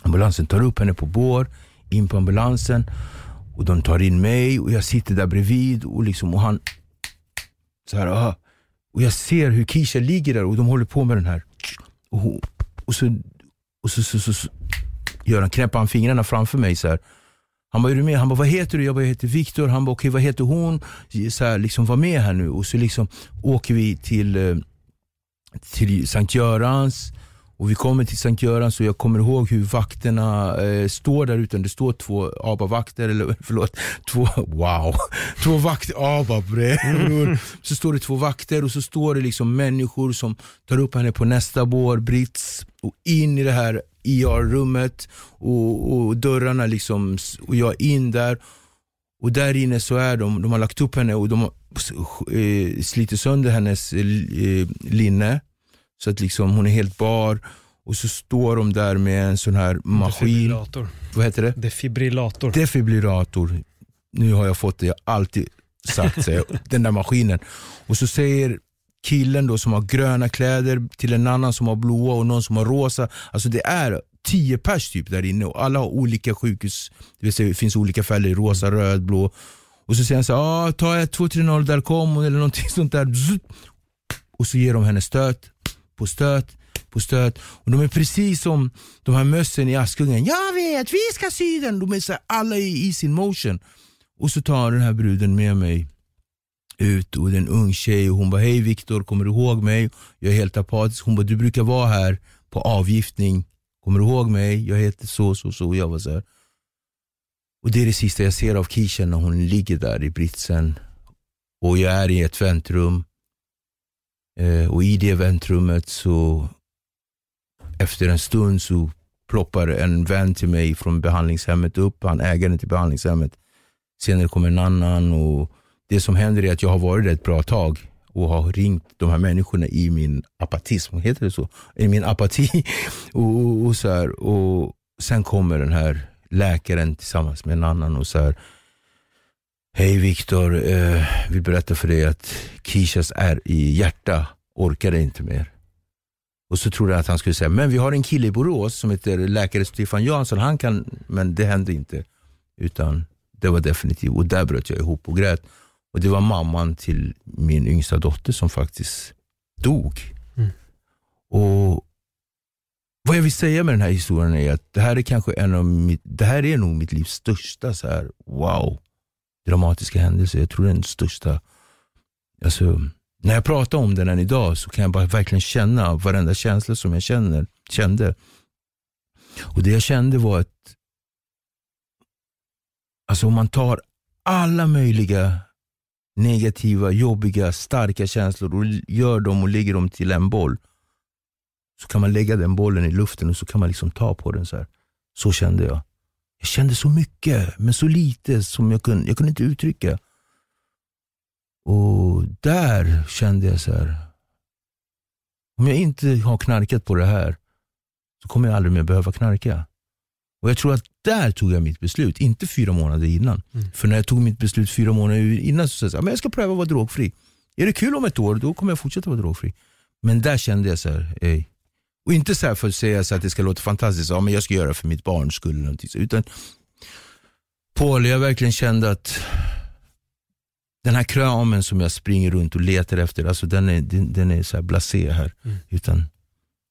Ambulansen 0.03 0.45
tar 0.45 0.63
upp 0.63 0.79
henne 0.79 0.93
på 0.93 1.05
bår, 1.05 1.47
in 1.89 2.07
på 2.07 2.17
ambulansen. 2.17 2.89
Och 3.55 3.65
de 3.65 3.81
tar 3.81 4.01
in 4.01 4.21
mig 4.21 4.59
och 4.59 4.71
jag 4.71 4.83
sitter 4.83 5.15
där 5.15 5.27
bredvid 5.27 5.85
och, 5.85 6.03
liksom, 6.03 6.33
och 6.33 6.41
han 6.41 6.59
så 7.91 7.97
här, 7.97 8.07
aha. 8.07 8.35
Och 8.93 9.01
jag 9.01 9.13
ser 9.13 9.51
hur 9.51 9.65
Kisha 9.65 9.99
ligger 9.99 10.33
där 10.33 10.43
och 10.43 10.55
de 10.55 10.65
håller 10.65 10.85
på 10.85 11.03
med 11.03 11.17
den 11.17 11.25
här. 11.25 11.43
Och, 12.11 12.41
och 12.85 12.95
så, 12.95 13.17
och 13.83 13.91
så, 13.91 14.03
så, 14.03 14.19
så, 14.19 14.33
så 14.33 14.49
gör 15.23 15.41
han, 15.41 15.49
knäpper 15.49 15.79
han 15.79 15.87
fingrarna 15.87 16.23
framför 16.23 16.57
mig 16.57 16.75
så 16.75 16.87
här. 16.87 16.99
Han 17.75 17.81
bara, 17.81 17.91
är 17.91 17.95
du 17.95 18.03
med? 18.03 18.17
Han 18.19 18.29
bara, 18.29 18.35
vad 18.35 18.47
heter 18.47 18.77
du? 18.77 18.83
Jag 18.83 18.95
bara, 18.95 19.01
jag 19.01 19.09
heter 19.09 19.27
Viktor. 19.27 19.67
Han 19.67 19.85
bara, 19.85 19.91
okej 19.91 20.09
vad 20.11 20.21
heter 20.21 20.43
hon? 20.43 20.81
Så 21.29 21.45
här, 21.45 21.57
liksom, 21.57 21.85
var 21.85 21.95
med 21.95 22.21
här 22.21 22.33
nu. 22.33 22.49
Och 22.49 22.65
så 22.65 22.77
liksom 22.77 23.07
åker 23.43 23.73
vi 23.73 23.97
till, 23.97 24.35
eh, 24.35 24.55
till 25.73 26.07
Sankt 26.07 26.35
Görans. 26.35 27.11
Och 27.57 27.69
vi 27.69 27.75
kommer 27.75 28.05
till 28.05 28.17
Sankt 28.17 28.43
Görans 28.43 28.79
och 28.79 28.85
jag 28.85 28.97
kommer 28.97 29.19
ihåg 29.19 29.49
hur 29.49 29.63
vakterna 29.63 30.57
eh, 30.63 30.87
står 30.87 31.25
där 31.25 31.37
ute. 31.37 31.57
Det 31.57 31.69
står 31.69 31.93
två 31.93 32.31
ABBA-vakter, 32.43 33.09
eller 33.09 33.35
förlåt, 33.43 33.77
två, 34.11 34.27
wow, 34.37 34.95
två 35.43 35.57
vakter, 35.57 36.19
ABBA 36.19 36.41
bror. 36.41 37.37
Så 37.61 37.75
står 37.75 37.93
det 37.93 37.99
två 37.99 38.15
vakter 38.15 38.63
och 38.63 38.71
så 38.71 38.81
står 38.81 39.15
det 39.15 39.21
liksom 39.21 39.55
människor 39.55 40.11
som 40.11 40.35
tar 40.69 40.79
upp 40.79 40.95
henne 40.95 41.11
på 41.11 41.25
nästa 41.25 41.65
bår, 41.65 41.97
brits, 41.97 42.65
och 42.81 42.93
in 43.05 43.37
i 43.37 43.43
det 43.43 43.51
här 43.51 43.81
IR-rummet 44.05 45.09
och, 45.37 45.97
och 45.97 46.17
dörrarna 46.17 46.65
liksom, 46.65 47.17
och 47.41 47.55
jag 47.55 47.81
in 47.81 48.11
där. 48.11 48.37
Och 49.21 49.31
där 49.31 49.55
inne 49.55 49.79
så 49.79 49.95
är 49.95 50.17
de, 50.17 50.41
de 50.41 50.51
har 50.51 50.59
lagt 50.59 50.81
upp 50.81 50.95
henne 50.95 51.15
och 51.15 51.29
de 51.29 51.39
har 51.39 51.51
eh, 52.37 52.81
slitit 52.81 53.19
sönder 53.19 53.51
hennes 53.51 53.93
eh, 53.93 54.67
linne. 54.79 55.41
Så 56.03 56.09
att 56.09 56.19
liksom 56.19 56.51
hon 56.51 56.67
är 56.67 56.71
helt 56.71 56.97
bar. 56.97 57.39
Och 57.85 57.95
så 57.97 58.07
står 58.07 58.55
de 58.55 58.73
där 58.73 58.97
med 58.97 59.25
en 59.25 59.37
sån 59.37 59.55
här 59.55 59.79
maskin. 59.83 60.27
Defibrillator. 60.27 60.87
Vad 61.15 61.25
heter 61.25 61.41
det? 61.41 61.53
Defibrillator. 61.57 62.51
Defibrillator. 62.51 63.63
Nu 64.11 64.33
har 64.33 64.45
jag 64.45 64.57
fått 64.57 64.77
det, 64.77 64.85
jag 64.85 64.95
har 65.05 65.13
alltid 65.13 65.47
sagt 65.87 66.25
så, 66.25 66.43
den 66.69 66.83
där 66.83 66.91
maskinen. 66.91 67.39
Och 67.87 67.97
så 67.97 68.07
säger 68.07 68.59
killen 69.05 69.47
då 69.47 69.57
som 69.57 69.73
har 69.73 69.81
gröna 69.81 70.29
kläder 70.29 70.89
till 70.97 71.13
en 71.13 71.27
annan 71.27 71.53
som 71.53 71.67
har 71.67 71.75
blåa 71.75 72.13
och 72.15 72.25
någon 72.25 72.43
som 72.43 72.57
har 72.57 72.65
rosa. 72.65 73.07
Alltså 73.31 73.49
det 73.49 73.65
är 73.65 74.01
tio 74.27 74.57
pers 74.57 74.91
typ 74.91 75.09
där 75.09 75.25
inne 75.25 75.45
och 75.45 75.63
alla 75.63 75.79
har 75.79 75.87
olika 75.87 76.35
sjukhus. 76.35 76.91
Det 77.19 77.25
vill 77.25 77.33
säga, 77.33 77.49
det 77.49 77.55
finns 77.55 77.75
olika 77.75 78.03
färger, 78.03 78.35
rosa, 78.35 78.71
röd, 78.71 79.05
blå. 79.05 79.31
Och 79.87 79.95
så 79.95 80.03
säger 80.03 80.17
han 80.17 80.23
så 80.23 80.33
här, 80.33 80.67
ah, 80.67 80.71
ta 80.71 80.99
ett 80.99 81.11
230 81.11 81.75
där 81.75 81.81
kom 81.81 82.17
eller 82.17 82.37
någonting 82.37 82.69
sånt 82.69 82.91
där. 82.91 83.07
Och 84.37 84.47
så 84.47 84.57
ger 84.57 84.73
de 84.73 84.83
henne 84.83 85.01
stöt 85.01 85.45
på 85.97 86.07
stöt 86.07 86.57
på 86.89 86.99
stöt. 86.99 87.37
Och 87.37 87.71
de 87.71 87.81
är 87.81 87.87
precis 87.87 88.41
som 88.41 88.71
de 89.03 89.15
här 89.15 89.23
mössen 89.23 89.69
i 89.69 89.75
Askungen. 89.75 90.25
Jag 90.25 90.53
vet, 90.53 90.93
vi 90.93 90.99
ska 91.13 91.31
sy 91.31 91.59
den. 91.59 91.79
De 91.79 91.93
är 91.93 91.99
så 91.99 92.11
här, 92.11 92.21
alla 92.27 92.57
i, 92.57 92.87
i 92.87 92.93
sin 92.93 93.13
motion. 93.13 93.59
Och 94.19 94.31
så 94.31 94.41
tar 94.41 94.71
den 94.71 94.81
här 94.81 94.93
bruden 94.93 95.35
med 95.35 95.57
mig 95.57 95.87
ut 96.77 97.15
och 97.15 97.31
det 97.31 97.37
är 97.37 97.41
en 97.41 97.47
ung 97.47 97.73
tjej 97.73 98.09
och 98.09 98.17
hon 98.17 98.29
bara, 98.29 98.41
hej 98.41 98.61
Viktor, 98.61 99.03
kommer 99.03 99.25
du 99.25 99.31
ihåg 99.31 99.63
mig? 99.63 99.89
Jag 100.19 100.33
är 100.33 100.37
helt 100.37 100.57
apatisk. 100.57 101.05
Hon 101.05 101.15
bara, 101.15 101.23
du 101.23 101.35
brukar 101.35 101.63
vara 101.63 101.87
här 101.87 102.19
på 102.49 102.61
avgiftning. 102.61 103.45
Kommer 103.83 103.99
du 103.99 104.05
ihåg 104.05 104.29
mig? 104.29 104.67
Jag 104.67 104.77
heter 104.77 105.07
så, 105.07 105.35
så, 105.35 105.51
så. 105.51 105.67
Och 105.67 105.75
jag 105.75 105.87
var 105.87 105.99
så 105.99 106.09
här. 106.09 106.23
Och 107.63 107.71
det 107.71 107.81
är 107.81 107.85
det 107.85 107.93
sista 107.93 108.23
jag 108.23 108.33
ser 108.33 108.55
av 108.55 108.63
Kisha 108.63 109.05
när 109.05 109.17
hon 109.17 109.47
ligger 109.47 109.77
där 109.77 110.03
i 110.03 110.09
britsen. 110.09 110.79
Och 111.61 111.77
jag 111.77 111.93
är 111.93 112.11
i 112.11 112.21
ett 112.21 112.41
väntrum. 112.41 113.03
Eh, 114.39 114.71
och 114.71 114.83
i 114.83 114.97
det 114.97 115.13
väntrummet 115.13 115.89
så 115.89 116.49
efter 117.79 118.09
en 118.09 118.19
stund 118.19 118.61
så 118.61 118.91
ploppar 119.29 119.67
en 119.67 120.03
vän 120.03 120.35
till 120.35 120.49
mig 120.49 120.75
från 120.75 121.01
behandlingshemmet 121.01 121.77
upp, 121.77 122.03
han 122.03 122.21
ägaren 122.21 122.57
till 122.57 122.67
behandlingshemmet. 122.67 123.31
Senare 124.01 124.27
kommer 124.27 124.47
en 124.47 124.59
annan 124.59 125.11
och 125.11 125.51
det 125.89 126.01
som 126.01 126.15
händer 126.15 126.45
är 126.45 126.53
att 126.53 126.63
jag 126.63 126.69
har 126.69 126.79
varit 126.79 127.05
där 127.05 127.11
ett 127.11 127.23
bra 127.23 127.43
tag 127.43 127.79
och 128.13 128.29
har 128.29 128.51
ringt 128.51 128.83
de 128.97 129.09
här 129.09 129.17
människorna 129.17 129.67
i 129.67 129.89
min 129.89 130.23
apatism, 130.39 130.97
heter 130.97 131.25
det 131.25 131.31
så? 131.31 131.49
I 131.75 131.87
min 131.87 132.03
apati. 132.03 132.65
och, 133.13 133.35
och, 133.35 133.65
och, 133.65 133.75
så 133.75 133.89
här, 133.89 134.23
och 134.23 134.75
Sen 134.99 135.23
kommer 135.23 135.59
den 135.59 135.71
här 135.71 136.07
läkaren 136.29 136.95
tillsammans 136.95 137.45
med 137.45 137.53
en 137.53 137.63
annan 137.63 137.95
och 137.95 138.07
så 138.07 138.19
här, 138.19 138.35
Hej 139.73 139.97
Viktor, 139.97 140.67
eh, 140.67 141.03
vill 141.29 141.41
berätta 141.41 141.75
för 141.75 141.87
dig 141.87 142.05
att 142.05 142.35
Kishas 142.63 143.11
är 143.15 143.41
i 143.45 143.71
hjärta 143.71 144.27
orkade 144.55 145.01
inte 145.01 145.23
mer. 145.23 145.51
Och 146.49 146.59
så 146.59 146.71
trodde 146.71 146.91
jag 146.91 146.99
att 146.99 147.07
han 147.07 147.19
skulle 147.19 147.33
säga, 147.33 147.49
men 147.49 147.69
vi 147.69 147.77
har 147.77 147.91
en 147.91 148.03
kille 148.03 148.27
i 148.27 148.31
Borås 148.31 148.75
som 148.75 148.91
heter 148.91 149.17
läkare 149.17 149.65
Stefan 149.65 150.03
Jansson, 150.03 150.39
han 150.39 150.57
kan, 150.57 150.85
men 151.07 151.35
det 151.35 151.45
hände 151.45 151.73
inte. 151.73 152.03
Utan 152.57 153.05
det 153.31 153.47
var 153.47 153.59
definitivt, 153.59 154.11
och 154.11 154.25
där 154.25 154.45
bröt 154.45 154.69
jag 154.69 154.79
ihop 154.79 155.09
och 155.09 155.17
grät. 155.17 155.41
Och 155.95 156.01
det 156.01 156.09
var 156.09 156.21
mamman 156.21 156.75
till 156.75 157.15
min 157.23 157.67
yngsta 157.67 157.97
dotter 157.97 158.33
som 158.33 158.49
faktiskt 158.49 159.13
dog. 159.63 159.93
Mm. 160.35 160.49
Och 161.29 161.85
Vad 163.07 163.17
jag 163.17 163.21
vill 163.21 163.31
säga 163.31 163.63
med 163.63 163.73
den 163.73 163.81
här 163.81 163.89
historien 163.89 164.35
är 164.35 164.53
att 164.53 164.73
det 164.73 164.81
här 164.81 164.95
är 164.95 165.01
kanske 165.01 165.33
en 165.33 165.53
av 165.53 165.65
mitt, 165.65 166.01
det 166.03 166.25
här 166.25 166.45
är 166.45 166.57
nog 166.57 166.75
mitt 166.75 166.91
livs 166.91 167.11
största 167.11 167.73
så 167.73 167.87
här, 167.87 168.11
wow, 168.25 168.79
dramatiska 169.47 169.99
händelse. 169.99 170.39
Jag 170.39 170.49
tror 170.49 170.65
den 170.65 170.83
största, 170.83 171.41
alltså 172.45 172.81
när 173.23 173.33
jag 173.33 173.45
pratar 173.45 173.77
om 173.77 173.95
den 173.95 174.09
än 174.09 174.19
idag 174.19 174.57
så 174.57 174.69
kan 174.69 174.81
jag 174.81 174.91
bara 174.91 175.05
verkligen 175.05 175.41
känna 175.41 175.95
varenda 175.95 176.33
känsla 176.33 176.75
som 176.75 176.93
jag 176.93 177.03
känner, 177.03 177.47
kände. 177.69 178.15
Och 179.43 179.63
det 179.63 179.69
jag 179.69 179.81
kände 179.81 180.17
var 180.17 180.39
att 180.39 180.75
alltså 183.07 183.27
om 183.27 183.33
man 183.33 183.47
tar 183.47 183.81
alla 184.23 184.67
möjliga 184.67 185.44
negativa, 186.15 186.91
jobbiga, 186.91 187.51
starka 187.51 188.07
känslor 188.07 188.55
och 188.55 188.65
gör 188.87 189.19
dem 189.19 189.41
och 189.43 189.49
lägger 189.49 189.73
dem 189.73 189.89
till 189.89 190.11
en 190.11 190.29
boll. 190.29 190.57
Så 191.81 191.87
kan 191.87 192.01
man 192.01 192.13
lägga 192.13 192.35
den 192.35 192.55
bollen 192.55 192.85
i 192.85 192.91
luften 192.91 193.29
och 193.29 193.37
så 193.37 193.45
kan 193.45 193.59
man 193.59 193.69
liksom 193.69 193.91
ta 193.91 194.15
på 194.15 194.31
den 194.31 194.45
så 194.45 194.57
här. 194.57 194.67
Så 195.13 195.31
kände 195.31 195.63
jag. 195.63 195.81
Jag 196.39 196.47
kände 196.47 196.75
så 196.75 196.89
mycket, 196.89 197.59
men 197.59 197.73
så 197.73 197.87
lite 197.87 198.43
som 198.43 198.71
jag 198.71 198.83
kunde, 198.83 199.07
jag 199.07 199.17
kunde 199.17 199.29
inte 199.29 199.43
uttrycka. 199.43 199.97
Och 201.65 202.23
där 202.41 203.03
kände 203.07 203.45
jag 203.47 203.61
så 203.61 203.73
här, 203.73 203.95
om 205.57 205.67
jag 205.67 205.77
inte 205.77 206.07
har 206.07 206.37
knarkat 206.37 206.85
på 206.85 206.95
det 206.95 207.05
här 207.05 207.37
så 208.21 208.27
kommer 208.27 208.47
jag 208.47 208.55
aldrig 208.55 208.73
mer 208.73 208.83
behöva 208.83 209.11
knarka. 209.11 209.65
Och 210.41 210.49
Jag 210.49 210.57
tror 210.57 210.73
att 210.73 210.83
där 211.05 211.31
tog 211.31 211.53
jag 211.53 211.63
mitt 211.63 211.79
beslut, 211.79 212.17
inte 212.19 212.47
fyra 212.47 212.73
månader 212.73 213.07
innan. 213.07 213.41
Mm. 213.53 213.71
För 213.71 213.87
när 213.87 213.95
jag 213.95 214.07
tog 214.07 214.21
mitt 214.21 214.39
beslut 214.39 214.69
fyra 214.69 214.93
månader 214.93 215.39
innan 215.39 215.69
så 215.69 215.89
sa 215.89 215.97
jag 215.97 216.05
att 216.05 216.09
jag 216.09 216.17
ska 216.17 216.29
pröva 216.29 216.51
att 216.51 216.57
vara 216.57 216.67
drogfri. 216.67 217.11
Är 217.55 217.65
det 217.65 217.73
kul 217.73 217.95
om 217.95 218.05
ett 218.05 218.19
år, 218.19 218.35
då 218.35 218.53
kommer 218.53 218.71
jag 218.71 218.79
fortsätta 218.79 219.09
vara 219.09 219.19
drogfri. 219.19 219.53
Men 220.03 220.21
där 220.21 220.37
kände 220.37 220.69
jag 220.69 220.79
så 220.79 220.89
här, 220.89 221.17
ey. 221.21 221.45
Och 222.05 222.13
inte 222.13 222.35
så 222.35 222.55
för 222.55 222.67
att 222.67 222.75
säga 222.75 223.03
så 223.03 223.15
att 223.15 223.21
det 223.21 223.29
ska 223.29 223.43
låta 223.43 223.61
fantastiskt, 223.61 224.09
ja, 224.09 224.19
men 224.19 224.33
jag 224.33 224.43
ska 224.43 224.53
göra 224.53 224.67
det 224.67 224.73
för 224.73 224.87
mitt 224.87 225.03
barns 225.03 225.35
skull. 225.35 225.77
Utan 225.95 226.23
Paul, 227.75 228.05
jag 228.05 228.19
verkligen 228.19 228.51
kände 228.51 228.91
att 228.91 229.19
den 230.83 230.95
här 230.95 231.03
kramen 231.03 231.63
som 231.63 231.81
jag 231.81 231.91
springer 231.91 232.31
runt 232.31 232.55
och 232.55 232.61
letar 232.61 232.97
efter, 232.97 233.25
alltså 233.25 233.45
den 233.45 233.69
är, 233.69 233.81
den, 233.81 234.13
den 234.13 234.31
är 234.31 234.43
så 234.43 234.57
här 234.57 234.61
blasé 234.61 235.11
här. 235.11 235.33
Mm. 235.43 235.57
Utan 235.69 236.03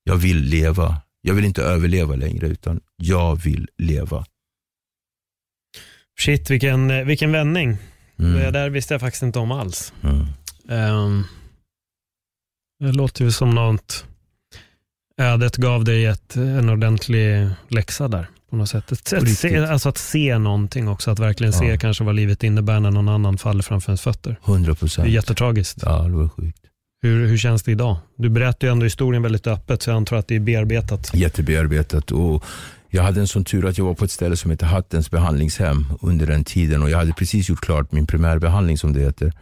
jag 0.05 0.16
vill 0.16 0.39
leva. 0.39 1.04
Jag 1.27 1.35
vill 1.35 1.45
inte 1.45 1.63
överleva 1.63 2.15
längre, 2.15 2.47
utan 2.47 2.81
jag 2.97 3.37
vill 3.37 3.69
leva. 3.79 4.25
Shit, 6.21 6.51
vilken, 6.51 7.07
vilken 7.07 7.33
vändning. 7.33 7.77
Mm. 8.19 8.33
Det 8.33 8.51
där 8.51 8.71
visste 8.71 8.95
jag 8.95 9.01
faktiskt 9.01 9.23
inte 9.23 9.39
om 9.39 9.53
alls. 9.53 9.93
Mm. 10.03 10.27
Um, 10.95 11.25
det 12.81 12.93
låter 12.93 13.25
ju 13.25 13.33
som 13.33 13.51
något, 13.51 14.05
ödet 15.21 15.57
gav 15.57 15.85
dig 15.85 16.07
ett, 16.07 16.37
en 16.37 16.69
ordentlig 16.69 17.49
läxa 17.69 18.09
där 18.09 18.27
på 18.51 18.57
något 18.57 18.69
sätt. 18.69 18.93
Ett, 18.93 19.13
ett, 19.13 19.39
se, 19.39 19.59
alltså 19.59 19.89
att 19.89 19.99
se 19.99 20.39
någonting 20.39 20.89
också, 20.89 21.11
att 21.11 21.19
verkligen 21.19 21.53
ja. 21.53 21.59
se 21.59 21.79
kanske 21.79 22.05
vad 22.05 22.15
livet 22.15 22.43
innebär 22.43 22.81
när 22.81 22.91
någon 22.91 23.09
annan 23.09 23.39
faller 23.39 23.63
framför 23.63 23.91
ens 23.91 24.01
fötter. 24.01 24.41
100 24.47 24.75
procent. 24.75 25.07
Det 25.07 25.11
är 25.11 25.15
jättetragiskt. 25.15 25.79
Ja, 25.83 26.03
det 26.03 26.15
var 26.15 26.29
sjukt. 26.29 26.67
Hur, 27.05 27.27
hur 27.27 27.37
känns 27.37 27.63
det 27.63 27.73
idag? 27.73 27.97
Du 28.17 28.29
berättar 28.29 28.67
ju 28.67 28.73
ändå 28.73 28.85
historien 28.85 29.23
väldigt 29.23 29.47
öppet, 29.47 29.83
så 29.83 29.91
jag 29.91 29.97
antar 29.97 30.17
att 30.17 30.29
det 30.29 30.37
är 30.37 30.41
bearbetat. 30.41 31.11
Jättebearbetat. 31.15 32.11
Och 32.11 32.45
jag 32.91 33.03
hade 33.03 33.21
en 33.21 33.29
sån 33.29 33.45
tur 33.45 33.67
att 33.67 33.79
jag 33.79 33.85
var 33.85 33.95
på 33.95 34.05
ett 34.05 34.11
ställe 34.11 34.37
som 34.37 34.51
heter 34.51 34.67
Hattens 34.67 35.11
behandlingshem 35.11 35.85
under 36.01 36.27
den 36.27 36.45
tiden 36.45 36.83
och 36.83 36.91
jag 36.91 36.99
hade 36.99 37.13
precis 37.13 37.49
gjort 37.49 37.61
klart 37.61 37.93
min 37.93 38.07
primärbehandling 38.07 38.79
som 38.79 38.93
det 38.93 39.01
heter. 39.01 39.33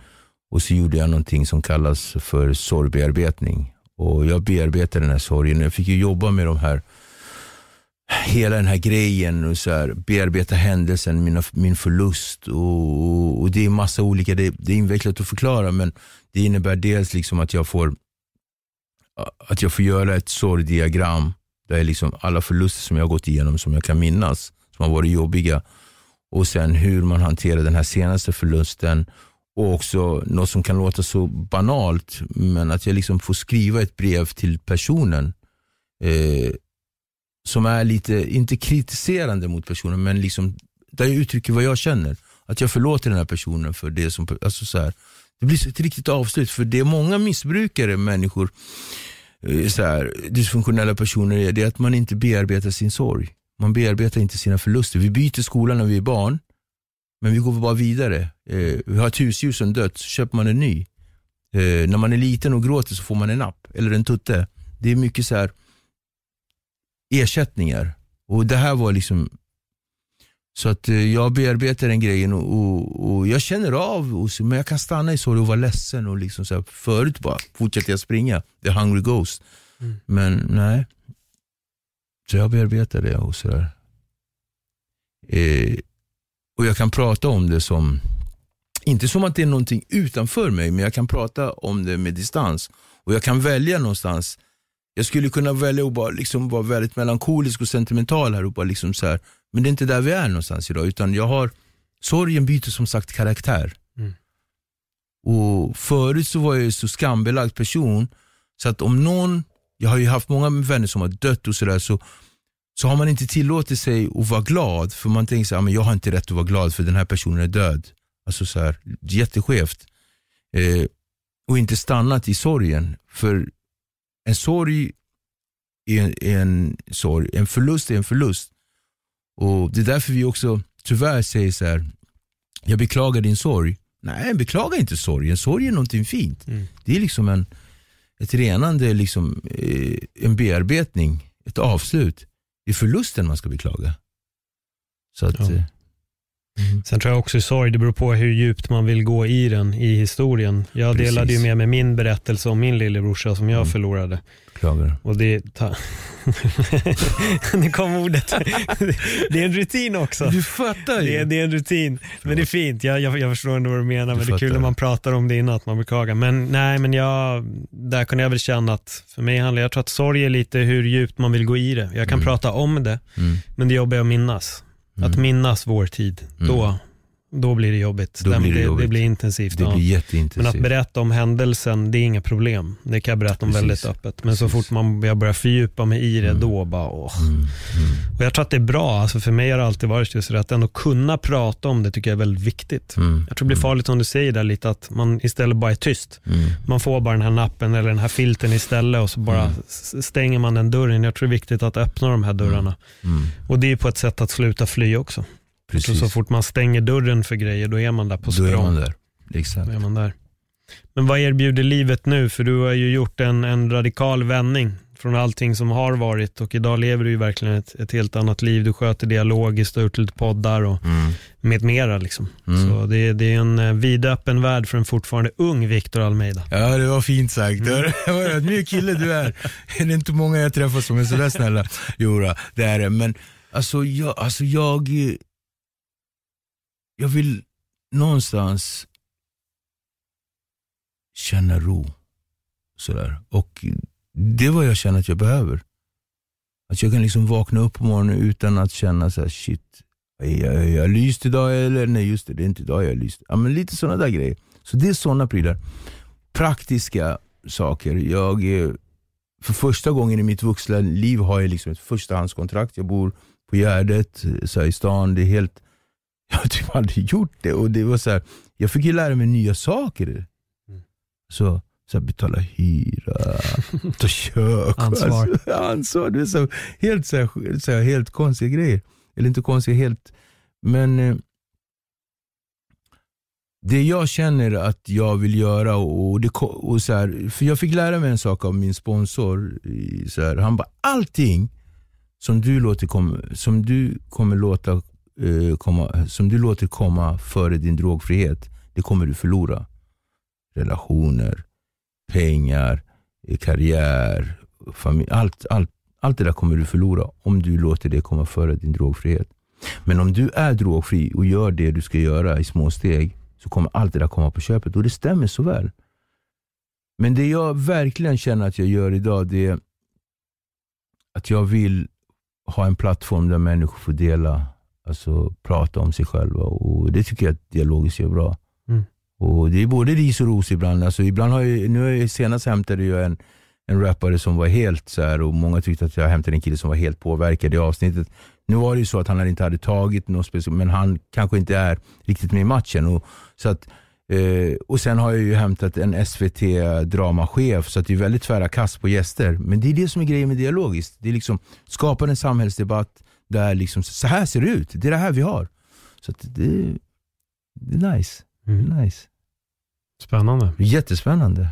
Och 0.51 0.63
så 0.63 0.75
gjorde 0.75 0.97
jag 0.97 1.11
någonting 1.11 1.47
som 1.47 1.63
kallas 1.63 2.17
för 2.21 2.53
sorgbearbetning. 2.53 3.73
Och 3.99 4.27
jag 4.27 4.43
bearbetade 4.43 5.05
den 5.05 5.11
här 5.11 5.19
sorgen. 5.19 5.61
Jag 5.61 5.73
fick 5.73 5.89
ju 5.89 5.99
jobba 5.99 6.31
med 6.31 6.47
de 6.47 6.57
här 6.57 6.83
hela 8.13 8.57
den 8.57 8.67
här 8.67 8.77
grejen 8.77 9.45
och 9.45 9.59
så 9.59 9.71
här, 9.71 9.95
bearbeta 9.95 10.55
händelsen, 10.55 11.25
mina, 11.25 11.43
min 11.53 11.77
förlust 11.77 12.49
och, 12.49 13.41
och, 13.41 13.51
det 13.51 13.65
är 13.65 13.69
massa 13.69 14.03
olika, 14.03 14.35
det, 14.35 14.55
det, 14.59 14.73
är 14.73 14.77
invecklat 14.77 15.21
att 15.21 15.29
förklara 15.29 15.73
men 15.73 15.93
det 16.33 16.41
innebär 16.41 16.77
dels 16.77 17.15
liksom 17.15 17.41
att 17.41 17.55
jag 17.55 17.69
får 17.69 17.95
att 19.49 19.63
jag 19.63 19.73
får 19.73 19.85
göra 19.85 20.17
ett 20.17 20.29
sorgdiagram 20.29 21.33
där 21.69 21.77
är 21.77 21.85
liksom 21.85 22.13
alla 22.21 22.41
förluster 22.41 22.83
som 22.83 22.97
jag 22.97 23.05
har 23.05 23.09
gått 23.09 23.29
igenom 23.29 23.59
som 23.59 23.73
jag 23.73 23.85
kan 23.85 23.99
minnas, 23.99 24.53
som 24.77 24.85
har 24.85 24.93
varit 24.93 25.11
jobbiga 25.11 25.63
och 26.31 26.49
sen 26.49 26.75
hur 26.75 27.03
man 27.03 27.21
hanterar 27.21 27.63
den 27.63 27.75
här 27.75 27.83
senaste 27.83 28.33
förlusten 28.33 29.07
och 29.57 29.75
också 29.75 30.23
något 30.27 30.51
som 30.51 30.63
kan 30.63 30.79
låta 30.79 31.03
så 31.03 31.27
banalt 31.27 32.21
men 32.29 32.71
att 32.71 32.87
jag 32.87 32.95
liksom 32.95 33.19
får 33.19 33.35
skriva 33.35 33.83
ett 33.83 33.97
brev 33.97 34.27
till 34.27 34.59
personen 34.59 35.33
eh, 36.05 36.53
som 37.45 37.67
är 37.67 37.85
lite, 37.85 38.35
inte 38.37 38.57
kritiserande 38.57 39.49
mot 39.49 39.67
personen, 39.67 40.03
men 40.03 40.21
liksom, 40.21 40.57
där 40.93 41.05
jag 41.05 41.15
uttrycker 41.15 41.53
vad 41.53 41.65
jag 41.65 41.79
känner. 41.79 42.17
Att 42.47 42.61
jag 42.61 42.71
förlåter 42.71 43.11
den 43.11 43.19
här 43.19 43.25
personen 43.25 43.75
för 43.75 43.91
det 43.91 44.11
som, 44.11 44.27
alltså 44.43 44.67
så 44.67 44.79
här, 44.79 44.93
det 45.41 45.47
blir 45.47 45.69
ett 45.69 45.81
riktigt 45.81 46.09
avslut, 46.09 46.51
för 46.51 46.65
det 46.65 46.79
är 46.79 46.85
många 46.85 47.19
missbrukare, 47.19 47.97
människor, 47.97 48.51
eh, 49.47 49.69
så 49.69 49.83
här, 49.83 50.15
dysfunktionella 50.31 50.95
personer, 50.95 51.53
det 51.53 51.63
är 51.63 51.67
att 51.67 51.79
man 51.79 51.95
inte 51.95 52.17
bearbetar 52.17 52.71
sin 52.71 52.91
sorg. 52.91 53.29
Man 53.61 53.73
bearbetar 53.73 54.21
inte 54.21 54.39
sina 54.39 54.59
förluster. 54.59 54.99
Vi 54.99 55.11
byter 55.11 55.43
skola 55.43 55.75
när 55.75 55.85
vi 55.85 55.97
är 55.97 56.01
barn, 56.01 56.39
men 57.21 57.33
vi 57.33 57.39
går 57.39 57.53
bara 57.53 57.75
vidare. 57.75 58.29
Eh, 58.51 58.81
vi 58.87 58.99
har 58.99 59.09
ett 59.09 59.21
husdjur 59.21 59.53
som 59.53 59.73
dött, 59.73 59.99
så 59.99 60.05
köper 60.05 60.37
man 60.37 60.47
en 60.47 60.59
ny. 60.59 60.87
Eh, 61.55 61.89
när 61.89 61.97
man 61.97 62.13
är 62.13 62.17
liten 62.17 62.55
och 62.55 62.63
gråter 62.63 62.95
så 62.95 63.03
får 63.03 63.15
man 63.15 63.31
en 63.31 63.43
app 63.43 63.67
eller 63.75 63.91
en 63.91 64.05
tutte. 64.05 64.47
Det 64.79 64.91
är 64.91 64.97
mycket 64.97 65.27
så 65.27 65.37
här 65.37 65.51
ersättningar. 67.13 67.93
Och 68.29 68.47
det 68.47 68.57
här 68.57 68.75
var 68.75 68.93
liksom 68.93 69.31
så 70.55 70.69
att 70.69 70.89
eh, 70.89 71.13
jag 71.13 71.33
bearbetar 71.33 71.89
den 71.89 72.01
grejen 72.01 72.33
och, 72.33 72.57
och, 72.57 73.17
och 73.17 73.29
jag 73.29 73.43
känner 73.43 73.73
av, 73.73 74.17
och, 74.17 74.31
men 74.41 74.57
jag 74.57 74.67
kan 74.67 74.79
stanna 74.79 75.13
i 75.13 75.19
sorg 75.19 75.41
och 75.41 75.47
vara 75.47 75.57
ledsen. 75.57 76.07
Och 76.07 76.19
liksom 76.19 76.45
så 76.45 76.55
här, 76.55 76.65
förut 76.69 77.21
bara 77.21 77.39
fortsätter 77.55 77.91
jag 77.91 78.01
springa, 78.01 78.43
the 78.63 78.71
hungry 78.71 79.01
ghost. 79.01 79.43
Mm. 79.81 79.97
Men 80.07 80.47
nej. 80.51 80.87
Så 82.31 82.37
jag 82.37 82.51
bearbetar 82.51 83.03
det 83.03 83.17
och 83.17 83.37
sådär. 83.37 83.67
Eh, 85.29 85.77
och 86.59 86.67
jag 86.67 86.77
kan 86.77 86.91
prata 86.91 87.29
om 87.29 87.51
det 87.51 87.61
som, 87.61 88.01
inte 88.85 89.09
som 89.09 89.25
att 89.25 89.37
det 89.37 89.43
är 89.43 89.47
någonting 89.47 89.85
utanför 89.89 90.51
mig, 90.51 90.71
men 90.71 90.85
jag 90.85 90.95
kan 90.95 91.07
prata 91.07 91.53
om 91.53 91.85
det 91.85 91.99
med 91.99 92.15
distans. 92.15 92.71
Och 93.05 93.15
jag 93.15 93.23
kan 93.23 93.41
välja 93.41 93.79
någonstans 93.79 94.39
jag 94.95 95.07
skulle 95.07 95.31
kunna 95.31 95.53
välja 95.53 95.87
att 95.87 95.93
bara 95.93 96.11
liksom 96.11 96.49
vara 96.49 96.63
väldigt 96.63 96.97
melankolisk 96.97 97.61
och 97.61 97.69
sentimental 97.69 98.35
här 98.35 98.45
och 98.45 98.53
bara 98.53 98.65
liksom 98.65 98.95
så 98.95 99.07
här, 99.07 99.21
men 99.53 99.63
det 99.63 99.69
är 99.69 99.71
inte 99.71 99.85
där 99.85 100.01
vi 100.01 100.13
är 100.13 100.29
någonstans 100.29 100.71
idag. 100.71 100.87
Utan 100.87 101.15
jag 101.15 101.27
har 101.27 101.51
sorgen 102.01 102.47
byter 102.47 102.71
som 102.71 102.87
sagt 102.87 103.13
karaktär. 103.13 103.73
Mm. 103.99 104.15
Och 105.27 105.77
Förut 105.77 106.29
så 106.29 106.39
var 106.41 106.55
jag 106.55 106.65
ju 106.65 106.73
så 106.73 106.89
skambelagd 106.89 107.55
person, 107.55 108.09
så 108.63 108.69
att 108.69 108.83
om 108.83 109.05
någon, 109.05 109.45
jag 109.77 109.91
har 109.91 109.97
ju 109.97 110.09
haft 110.09 110.29
många 110.29 110.51
vänner 110.51 110.87
som 110.87 111.01
har 111.01 111.09
dött 111.09 111.49
och 111.49 111.57
sådär, 111.57 111.79
så, 111.79 111.99
så 112.75 112.89
har 112.89 112.97
man 112.97 113.09
inte 113.09 113.27
tillåtit 113.27 113.81
sig 113.81 114.09
att 114.15 114.29
vara 114.29 114.41
glad, 114.41 114.93
för 114.93 115.09
man 115.09 115.27
tänker 115.27 115.45
så 115.45 115.55
här, 115.55 115.63
men 115.63 115.73
jag 115.73 115.83
har 115.83 115.93
inte 115.93 116.11
rätt 116.11 116.25
att 116.25 116.31
vara 116.31 116.45
glad 116.45 116.75
för 116.75 116.83
den 116.83 116.97
här 116.97 117.05
personen 117.05 117.41
är 117.41 117.49
död. 117.49 117.89
Alltså 118.27 118.47
så 118.47 118.61
här, 118.61 118.79
jätteskevt. 119.01 119.87
Eh, 120.57 120.87
och 121.49 121.59
inte 121.59 121.77
stannat 121.77 122.29
i 122.29 122.35
sorgen. 122.35 122.97
För 123.11 123.49
en 124.25 124.35
sorg 124.35 124.93
är 125.91 126.03
en, 126.03 126.15
är 126.21 126.39
en 126.39 126.77
sorg, 126.91 127.31
en 127.33 127.47
förlust 127.47 127.91
är 127.91 127.97
en 127.97 128.05
förlust. 128.05 128.51
Och 129.37 129.73
Det 129.73 129.81
är 129.81 129.85
därför 129.85 130.13
vi 130.13 130.25
också 130.25 130.61
tyvärr 130.85 131.23
säger 131.23 131.53
så 131.53 131.65
här, 131.65 131.85
jag 132.65 132.79
beklagar 132.79 133.21
din 133.21 133.37
sorg. 133.37 133.77
Nej, 134.03 134.35
beklaga 134.35 134.77
inte 134.77 134.97
sorgen. 134.97 135.37
Sorg 135.37 135.67
är 135.67 135.73
någonting 135.73 136.05
fint. 136.05 136.47
Mm. 136.47 136.67
Det 136.85 136.97
är 136.97 137.01
liksom 137.01 137.29
en, 137.29 137.47
ett 138.21 138.35
renande, 138.35 138.95
liksom, 138.95 139.43
eh, 139.51 139.99
en 140.15 140.37
bearbetning, 140.37 141.31
ett 141.45 141.59
avslut. 141.59 142.27
Det 142.65 142.71
är 142.71 142.75
förlusten 142.75 143.27
man 143.27 143.37
ska 143.37 143.49
beklaga. 143.49 143.95
Så 145.19 145.27
att, 145.27 145.39
Ja. 145.39 145.65
Eh, 146.59 146.83
Sen 146.85 147.01
tror 147.01 147.13
jag 147.13 147.19
också 147.19 147.41
sorg, 147.41 147.71
det 147.71 147.79
beror 147.79 147.93
på 147.93 148.13
hur 148.15 148.33
djupt 148.33 148.71
man 148.71 148.87
vill 148.87 149.05
gå 149.05 149.27
i 149.27 149.49
den, 149.49 149.75
i 149.75 149.97
historien. 149.97 150.65
Jag 150.73 150.97
Precis. 150.97 151.15
delade 151.15 151.33
ju 151.33 151.39
med 151.39 151.57
mig 151.57 151.67
min 151.67 151.97
berättelse 151.97 152.49
om 152.49 152.61
min 152.61 152.79
lillebrorsa 152.79 153.35
som 153.35 153.49
jag 153.51 153.57
Mm. 153.61 153.69
förlorade. 153.73 154.19
beklagar. 154.55 154.97
Och 155.03 155.17
det, 155.17 155.55
ta... 155.55 155.75
nu 157.55 157.71
kom 157.71 157.97
ordet. 157.97 158.35
det 159.31 159.41
är 159.41 159.45
en 159.45 159.53
rutin 159.53 159.97
också. 159.97 160.25
Du 160.27 160.43
fattar 160.43 161.01
ju. 161.01 161.07
Det 161.07 161.17
är, 161.17 161.25
det 161.25 161.41
är 161.41 161.45
en 161.45 161.51
rutin. 161.53 161.99
Men 162.23 162.37
det 162.37 162.43
är 162.43 162.47
fint, 162.47 162.85
jag, 162.85 163.01
jag, 163.01 163.19
jag 163.19 163.31
förstår 163.33 163.57
ändå 163.57 163.71
vad 163.71 163.79
du 163.79 163.85
menar. 163.85 164.15
Men 164.15 164.27
det 164.27 164.33
är 164.33 164.39
kul 164.39 164.53
när 164.53 164.61
man 164.61 164.75
pratar 164.75 165.13
om 165.13 165.29
det 165.29 165.37
innan, 165.37 165.55
att 165.55 165.67
man 165.67 165.79
beklagar. 165.79 166.15
Men 166.15 166.45
nej, 166.47 166.79
men 166.79 166.93
jag, 166.93 167.45
där 167.71 168.05
kunde 168.05 168.23
jag 168.25 168.31
väl 168.31 168.39
känna 168.39 168.75
att 168.75 169.05
för 169.15 169.23
mig 169.23 169.39
handlar 169.39 169.63
jag 169.63 169.73
tror 169.73 169.81
att 169.81 169.89
sorg 169.89 170.25
är 170.25 170.31
lite 170.31 170.59
hur 170.59 170.83
djupt 170.83 171.19
man 171.19 171.33
vill 171.33 171.45
gå 171.45 171.57
i 171.57 171.75
det. 171.75 171.91
Jag 171.95 172.09
kan 172.09 172.21
prata 172.21 172.53
om 172.53 172.83
det, 172.83 172.99
Mm. 173.19 173.37
men 173.57 173.69
det 173.69 173.75
jobbar 173.75 173.97
jag 173.97 174.05
att 174.05 174.09
minnas. 174.09 174.63
Att 174.97 175.17
minnas 175.17 175.67
vår 175.67 175.87
tid, 175.87 176.21
då, 176.39 176.75
då 177.35 177.55
blir 177.55 177.71
det 177.73 177.79
jobbigt. 177.79 178.21
Då 178.25 178.31
det, 178.31 178.39
blir 178.41 178.53
det 178.53 178.59
det, 178.59 178.65
jobbigt. 178.65 178.91
blir 178.91 179.01
intensivt. 179.01 179.59
Det 179.59 179.65
ja. 179.65 179.71
blir 179.71 179.79
Men 179.83 179.87
jätteintensivt. 179.89 180.55
att 180.55 180.63
berätta 180.63 181.01
om 181.01 181.11
händelsen, 181.11 181.91
det 181.91 181.99
är 181.99 182.03
inga 182.03 182.21
problem. 182.21 182.77
Det 182.83 183.01
kan 183.01 183.13
jag 183.13 183.19
berätta 183.19 183.47
om 183.47 183.53
Precis. 183.53 183.63
väldigt 183.63 183.85
öppet. 183.85 184.25
Men 184.25 184.37
så 184.37 184.45
Precis. 184.45 184.67
fort 184.67 184.71
man, 184.71 185.03
jag 185.03 185.17
börjar 185.17 185.35
fördjupa 185.35 185.85
mig 185.85 186.01
i 186.17 186.21
det, 186.21 186.29
Mm. 186.29 186.41
då 186.41 186.65
bara 186.65 186.89
åh. 186.89 187.13
Och 188.19 188.25
jag 188.25 188.35
tror 188.35 188.43
att 188.43 188.51
det 188.51 188.57
är 188.57 188.61
bra, 188.61 189.01
alltså 189.01 189.21
för 189.21 189.33
mig 189.33 189.51
har 189.51 189.59
det 189.59 189.67
alltid 189.67 189.89
varit 189.89 190.15
just 190.15 190.31
det, 190.33 190.41
att 190.41 190.53
ändå 190.53 190.69
kunna 190.69 191.19
prata 191.19 191.69
om 191.69 191.83
det 191.83 191.91
tycker 191.91 192.11
jag 192.11 192.17
är 192.17 192.19
väldigt 192.19 192.45
viktigt. 192.45 192.97
Mm. 192.97 193.25
Jag 193.29 193.37
tror 193.37 193.45
det 193.49 193.55
blir 193.55 193.63
farligt 193.63 193.89
om 193.89 193.99
du 193.99 194.05
säger 194.05 194.33
där 194.33 194.45
lite, 194.45 194.71
att 194.71 194.91
man 194.91 195.21
istället 195.23 195.57
bara 195.57 195.71
är 195.71 195.75
tyst. 195.75 196.21
Mm. 196.27 196.51
Man 196.67 196.81
får 196.81 197.01
bara 197.01 197.13
den 197.15 197.23
här 197.23 197.31
nappen 197.31 197.75
eller 197.75 197.89
den 197.89 197.99
här 197.99 198.09
filten 198.09 198.53
istället 198.53 199.01
och 199.03 199.11
så 199.11 199.21
bara 199.21 199.43
Mm. 199.43 200.03
stänger 200.03 200.39
man 200.39 200.55
den 200.55 200.71
dörren. 200.71 201.05
Jag 201.05 201.15
tror 201.15 201.29
det 201.29 201.31
är 201.31 201.37
viktigt 201.37 201.63
att 201.63 201.77
öppna 201.77 202.09
de 202.09 202.25
här 202.25 202.33
dörrarna. 202.33 202.75
Mm. 203.05 203.23
Och 203.49 203.59
det 203.59 203.73
är 203.73 203.77
på 203.77 203.89
ett 203.89 203.99
sätt 203.99 204.21
att 204.21 204.31
sluta 204.31 204.67
fly 204.67 204.97
också. 204.97 205.25
Så, 205.73 205.77
Precis. 205.77 206.01
så 206.01 206.09
fort 206.09 206.29
man 206.31 206.43
stänger 206.43 206.81
dörren 206.81 207.25
för 207.25 207.35
grejer, 207.37 207.69
då 207.69 207.81
är 207.81 207.91
man 207.91 208.09
där 208.09 208.17
på 208.17 208.31
Då 208.31 208.45
är 208.45 208.49
språng. 208.49 208.65
man 208.65 208.75
där. 208.75 208.95
Exakt. 209.35 209.67
Då 209.67 209.73
är 209.73 209.79
man 209.79 209.95
där. 209.95 210.13
Men 210.95 211.07
vad 211.07 211.19
erbjuder 211.21 211.63
livet 211.63 212.07
nu? 212.07 212.29
För 212.29 212.45
du 212.45 212.59
har 212.61 212.73
ju 212.73 212.91
gjort 212.93 213.21
en, 213.21 213.45
en 213.45 213.71
radikal 213.71 214.25
vändning 214.25 214.73
från 214.99 215.15
allting 215.15 215.57
som 215.57 215.71
har 215.71 215.93
varit 215.97 216.41
och 216.41 216.55
idag 216.55 216.79
lever 216.79 217.05
du 217.05 217.11
ju 217.11 217.17
verkligen 217.17 217.55
ett, 217.55 217.75
ett 217.75 217.93
helt 217.93 218.17
annat 218.17 218.43
liv. 218.43 218.65
Du 218.65 218.73
sköter 218.73 219.07
dialogiskt 219.07 219.77
och 219.77 219.83
gjort 219.83 219.99
lite 219.99 220.13
poddar 220.13 220.63
och 220.63 220.85
Mm. 220.85 221.13
med 221.41 221.63
mera. 221.63 221.99
Liksom. 221.99 222.29
Mm. 222.47 222.69
Så 222.71 222.87
det, 222.87 222.97
är- 222.97 223.15
det 223.15 223.25
är 223.35 223.39
en 223.39 223.59
eh, 223.59 223.73
vidöppen 223.73 224.43
värld 224.43 224.67
för 224.69 224.79
en 224.79 224.85
fortfarande 224.85 225.31
ung 225.39 225.69
Victor 225.69 226.01
Almeida. 226.01 226.43
Ja, 226.51 226.79
det 226.79 226.87
var 226.87 227.01
fint 227.01 227.33
sagt. 227.33 227.61
Mm. 227.61 227.93
En 228.07 228.15
ödmjuk 228.15 228.69
kille 228.69 228.95
du 228.95 229.13
är. 229.13 229.35
Det 229.79 229.83
är 229.85 229.91
inte 229.91 230.13
många 230.13 230.39
jag 230.39 230.55
träffar 230.55 230.81
som 230.81 230.99
är 230.99 231.05
sådär 231.05 231.29
snälla. 231.29 231.65
Jo, 231.99 232.21
det 232.55 232.65
är 232.65 232.79
det. 232.79 232.91
Men 232.91 233.15
alltså 233.53 233.85
jag, 233.85 234.15
alltså 234.19 234.45
jag, 234.45 234.89
jag 237.03 237.09
vill 237.09 237.45
någonstans 237.93 238.87
känna 241.15 241.59
ro. 241.59 241.87
Sådär. 242.77 243.21
Och 243.29 243.65
det 244.13 244.47
är 244.47 244.51
vad 244.51 244.67
jag 244.67 244.77
känner 244.77 244.99
att 244.99 245.09
jag 245.09 245.17
behöver. 245.17 245.63
Att 246.69 246.83
jag 246.83 246.93
kan 246.93 247.03
liksom 247.03 247.27
vakna 247.27 247.61
upp 247.61 247.75
på 247.75 247.85
morgonen 247.85 248.19
utan 248.19 248.59
att 248.59 248.73
känna 248.73 249.11
så 249.11 249.21
här, 249.21 249.29
shit, 249.29 249.83
är 250.23 250.45
jag, 250.45 250.55
är 250.55 250.77
jag 250.77 250.91
lyst 250.91 251.27
idag 251.27 251.67
eller 251.67 251.87
nej 251.87 252.09
just 252.09 252.27
det, 252.27 252.35
det 252.35 252.43
är 252.43 252.47
inte 252.47 252.63
idag 252.63 252.85
jag 252.85 252.91
är 252.91 252.97
lyst. 252.97 253.23
Ja, 253.29 253.37
men 253.37 253.55
lite 253.55 253.77
sådana 253.77 253.97
där 253.97 254.09
grejer. 254.09 254.37
Så 254.63 254.77
det 254.77 254.89
är 254.89 254.95
sådana 254.95 255.27
prylar. 255.27 255.57
Praktiska 256.33 257.19
saker. 257.49 257.97
Jag, 257.97 258.45
är, 258.45 258.77
för 259.43 259.53
första 259.53 259.91
gången 259.91 260.19
i 260.19 260.23
mitt 260.23 260.43
vuxna 260.43 260.79
liv 260.79 261.19
har 261.19 261.41
jag 261.41 261.51
liksom 261.51 261.73
ett 261.73 261.79
förstahandskontrakt. 261.79 262.77
Jag 262.77 262.87
bor 262.87 263.13
på 263.51 263.57
Gärdet 263.57 264.25
så 264.45 264.61
här, 264.61 264.67
i 264.67 264.73
stan. 264.73 265.15
Det 265.15 265.23
är 265.23 265.27
helt, 265.27 265.63
jag 266.33 266.39
har 266.39 266.49
typ 266.49 266.77
aldrig 266.77 267.13
gjort 267.13 267.33
det. 267.41 267.53
Och 267.53 267.71
det 267.71 267.85
var 267.85 267.97
så 267.97 268.11
här, 268.11 268.23
jag 268.57 268.71
fick 268.71 268.85
ju 268.85 268.93
lära 268.93 269.15
mig 269.15 269.27
nya 269.27 269.55
saker. 269.55 270.27
Så, 271.33 271.61
så 271.91 271.99
här, 271.99 272.05
betala 272.05 272.39
hyra, 272.39 273.15
ta 273.99 274.09
kök. 274.09 274.75
Ansvar. 274.79 275.29
Alltså, 275.29 275.53
ansvar. 275.53 276.11
Det 276.11 276.21
är 276.21 276.27
så, 276.27 276.49
helt, 276.79 277.07
så 277.07 277.17
här, 277.17 277.59
så 277.59 277.73
här, 277.73 277.83
helt 277.83 278.11
konstiga 278.11 278.49
grejer. 278.49 278.81
Eller 279.17 279.29
inte 279.29 279.43
konstiga, 279.43 279.77
helt... 279.77 280.13
Men 280.63 280.99
eh, 280.99 281.17
det 283.67 283.83
jag 283.83 284.09
känner 284.09 284.53
att 284.53 284.89
jag 284.89 285.17
vill 285.17 285.35
göra, 285.35 285.77
och 285.77 286.21
det, 286.21 286.29
och 286.41 286.83
så 286.83 286.93
här, 286.93 287.29
för 287.31 287.45
jag 287.45 287.59
fick 287.59 287.75
lära 287.75 287.99
mig 287.99 288.11
en 288.11 288.19
sak 288.19 288.45
av 288.45 288.55
min 288.55 288.75
sponsor. 288.75 289.59
Så 290.09 290.23
här, 290.23 290.37
han 290.37 290.57
bara, 290.57 290.69
allting 290.81 291.51
som 292.19 292.41
du, 292.41 292.61
låter 292.61 292.87
kom, 292.87 293.23
som 293.33 293.67
du 293.67 293.99
kommer 294.09 294.37
låta 294.37 294.83
eh, 295.21 295.57
komma, 295.57 296.07
som 296.09 296.29
du 296.29 296.39
låter 296.39 296.67
komma 296.67 297.19
före 297.19 297.59
din 297.59 297.77
drogfrihet, 297.77 298.51
det 298.75 298.83
kommer 298.83 299.07
du 299.07 299.15
förlora. 299.15 299.67
Relationer, 300.55 301.45
pengar, 302.13 302.83
eh, 303.29 303.37
karriär, 303.37 304.35
familj, 304.75 305.11
allt, 305.11 305.47
allt, 305.51 305.71
allt 306.01 306.19
det 306.19 306.25
där 306.25 306.33
kommer 306.33 306.57
du 306.57 306.65
förlora 306.65 307.11
om 307.23 307.43
du 307.43 307.59
låter 307.59 307.89
det 307.89 308.01
komma 308.01 308.27
före 308.27 308.55
din 308.55 308.73
drogfrihet. 308.73 309.29
Men 309.85 310.01
om 310.01 310.13
du 310.13 310.31
är 310.35 310.55
drogfri 310.55 311.13
och 311.15 311.27
gör 311.27 311.51
det 311.51 311.71
du 311.71 311.81
ska 311.81 311.99
göra 311.99 312.39
i 312.39 312.45
små 312.45 312.71
steg 312.71 313.17
så 313.39 313.49
kommer 313.49 313.71
allt 313.73 313.93
det 313.93 313.99
där 313.99 314.09
komma 314.09 314.31
på 314.31 314.41
köpet 314.41 314.77
och 314.77 314.83
det 314.83 314.91
stämmer 314.91 315.27
så 315.27 315.43
väl. 315.43 315.71
Men 316.99 317.15
det 317.15 317.27
jag 317.27 317.57
verkligen 317.57 318.19
känner 318.19 318.49
att 318.49 318.59
jag 318.59 318.69
gör 318.69 318.93
idag 318.93 319.27
det 319.27 319.47
är 319.47 319.59
att 321.15 321.31
jag 321.31 321.45
vill 321.45 321.89
ha 322.47 322.67
en 322.67 322.77
plattform 322.77 323.29
där 323.29 323.39
människor 323.39 323.79
får 323.79 323.93
dela, 323.93 324.47
alltså 324.87 325.35
prata 325.43 325.81
om 325.81 325.93
sig 325.93 326.05
själva 326.05 326.43
och 326.43 326.93
det 326.93 327.03
tycker 327.03 327.27
jag 327.27 327.33
att 327.33 327.51
dialogiskt 327.51 327.99
gör 327.99 328.09
bra. 328.09 328.37
Mm. 328.69 328.85
Och 329.19 329.51
Det 329.51 329.63
är 329.63 329.67
både 329.67 329.95
ris 329.95 330.21
och 330.21 330.27
ros 330.27 330.53
ibland. 330.53 330.85
Alltså 330.85 331.03
ibland 331.03 331.33
har 331.33 331.41
jag, 331.41 331.71
nu 331.71 332.09
senast 332.09 332.47
hämtade 332.47 332.85
jag 332.85 333.05
en, 333.05 333.17
en 333.67 333.81
rappare 333.81 334.19
som 334.19 334.37
var 334.37 334.47
helt 334.47 334.89
så 334.89 335.03
här 335.03 335.21
och 335.21 335.35
många 335.35 335.61
tyckte 335.61 335.85
att 335.85 335.97
jag 335.97 336.09
hämtade 336.09 336.37
en 336.37 336.41
kille 336.41 336.57
som 336.57 336.69
var 336.69 336.77
helt 336.77 337.01
påverkad 337.01 337.55
i 337.55 337.59
avsnittet. 337.59 338.09
Nu 338.49 338.57
var 338.57 338.75
det 338.75 338.79
ju 338.79 338.87
så 338.87 339.01
att 339.01 339.09
han 339.09 339.29
inte 339.29 339.43
hade 339.43 339.59
tagit 339.59 340.09
något 340.09 340.27
speciellt, 340.27 340.57
men 340.57 340.71
han 340.71 340.99
kanske 341.11 341.39
inte 341.39 341.57
är 341.57 341.79
riktigt 342.05 342.33
med 342.33 342.41
i 342.41 342.45
matchen. 342.45 342.87
Och, 342.87 343.07
så 343.37 343.49
att, 343.49 343.69
eh, 344.13 344.57
och 344.69 344.81
sen 344.81 344.99
har 344.99 345.11
jag 345.11 345.21
ju 345.21 345.35
hämtat 345.35 345.77
en 345.77 346.07
SVT-dramachef, 346.07 347.69
så 347.69 347.81
att 347.81 347.87
det 347.87 347.93
är 347.93 347.97
väldigt 347.97 348.23
tvära 348.23 348.49
kast 348.49 348.81
på 348.81 348.89
gäster. 348.89 349.33
Men 349.33 349.61
det 349.61 349.69
är 349.71 349.75
det 349.75 349.89
som 349.89 350.03
är 350.03 350.07
grejen 350.07 350.29
med 350.29 350.37
dialogiskt. 350.37 350.97
Det 350.99 351.09
är 351.09 351.13
liksom 351.13 351.39
skapar 351.69 352.09
en 352.09 352.17
samhällsdebatt 352.17 353.03
där 353.33 353.55
liksom, 353.55 353.83
så 353.83 354.07
här 354.07 354.27
ser 354.27 354.41
det 354.41 354.47
ut, 354.51 354.71
det 354.75 354.89
är 354.89 354.91
det 354.93 354.97
här 354.97 355.13
vi 355.13 355.21
har. 355.23 355.49
Så 356.01 356.13
det, 356.21 356.41
det 357.61 357.87
är 357.87 357.97
nice. 357.97 358.23
Det 358.45 358.53
Mm. 358.53 358.73
är 358.73 358.83
nice. 358.85 359.07
Spännande. 360.03 360.53
Jättespännande. 360.59 361.49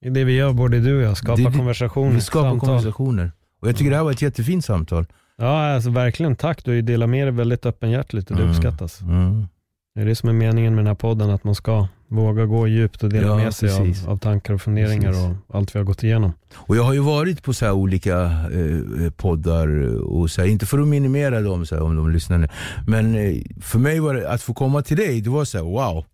Det 0.00 0.06
är 0.06 0.10
det 0.10 0.24
vi 0.24 0.32
gör, 0.32 0.52
både 0.52 0.80
du 0.80 0.96
och 0.96 1.02
jag. 1.02 1.16
Skapa 1.16 1.36
Det- 1.36 1.50
det- 1.50 1.56
konversationer, 1.58 2.12
Vi 2.14 2.20
skapar 2.20 2.50
samtal. 2.50 2.68
konversationer. 2.68 3.32
Och 3.60 3.68
jag 3.68 3.76
tycker 3.76 3.90
det 3.90 3.96
här 3.96 4.04
var 4.04 4.10
ett 4.12 4.22
jättefint 4.22 4.64
samtal. 4.64 5.06
Ja, 5.36 5.74
alltså 5.74 5.90
verkligen. 5.90 6.36
Tack. 6.36 6.64
Du 6.64 6.82
delat 6.82 7.08
med 7.08 7.26
dig 7.26 7.32
väldigt 7.34 7.66
öppenhjärtligt 7.66 8.30
och 8.30 8.36
det 8.36 8.42
Mm. 8.42 8.54
uppskattas. 8.54 9.00
Mm. 9.00 9.46
Det 9.94 10.00
är 10.00 10.04
det 10.06 10.14
som 10.14 10.28
är 10.28 10.32
meningen 10.32 10.74
med 10.74 10.84
den 10.84 10.86
här 10.88 10.94
podden, 10.94 11.30
att 11.30 11.44
man 11.44 11.54
ska 11.54 11.88
våga 12.12 12.46
gå 12.46 12.66
djupt 12.66 13.02
och 13.02 13.10
dela 13.10 13.26
Ja, 13.26 13.36
med 13.36 13.54
sig 13.54 13.70
av, 13.70 14.10
av 14.12 14.16
tankar 14.18 14.54
och 14.54 14.62
funderingar 14.62 15.12
Precis. 15.12 15.24
och 15.48 15.56
allt 15.56 15.74
vi 15.74 15.78
har 15.78 15.84
gått 15.84 16.02
igenom. 16.02 16.32
Och 16.54 16.76
jag 16.76 16.82
har 16.82 16.92
ju 16.92 17.00
varit 17.00 17.42
på 17.42 17.52
så 17.52 17.64
här 17.64 17.72
olika 17.72 18.22
eh, 18.22 19.10
poddar, 19.16 19.96
och 20.02 20.30
så 20.30 20.40
här, 20.40 20.48
inte 20.48 20.66
för 20.66 20.78
att 20.78 20.88
minimera 20.88 21.40
dem 21.40 21.66
så 21.66 21.74
här, 21.74 21.82
om 21.82 21.96
de 21.96 22.10
lyssnar 22.10 22.38
nu. 22.38 22.48
Men 22.86 23.14
eh, 23.14 23.42
för 23.60 23.78
mig 23.78 24.00
var 24.00 24.14
det, 24.14 24.30
att 24.30 24.42
få 24.42 24.54
komma 24.54 24.82
till 24.82 24.96
dig, 24.96 25.20
det 25.20 25.30
var 25.30 25.44
så 25.44 25.58
här, 25.58 25.64
wow. 25.64 26.04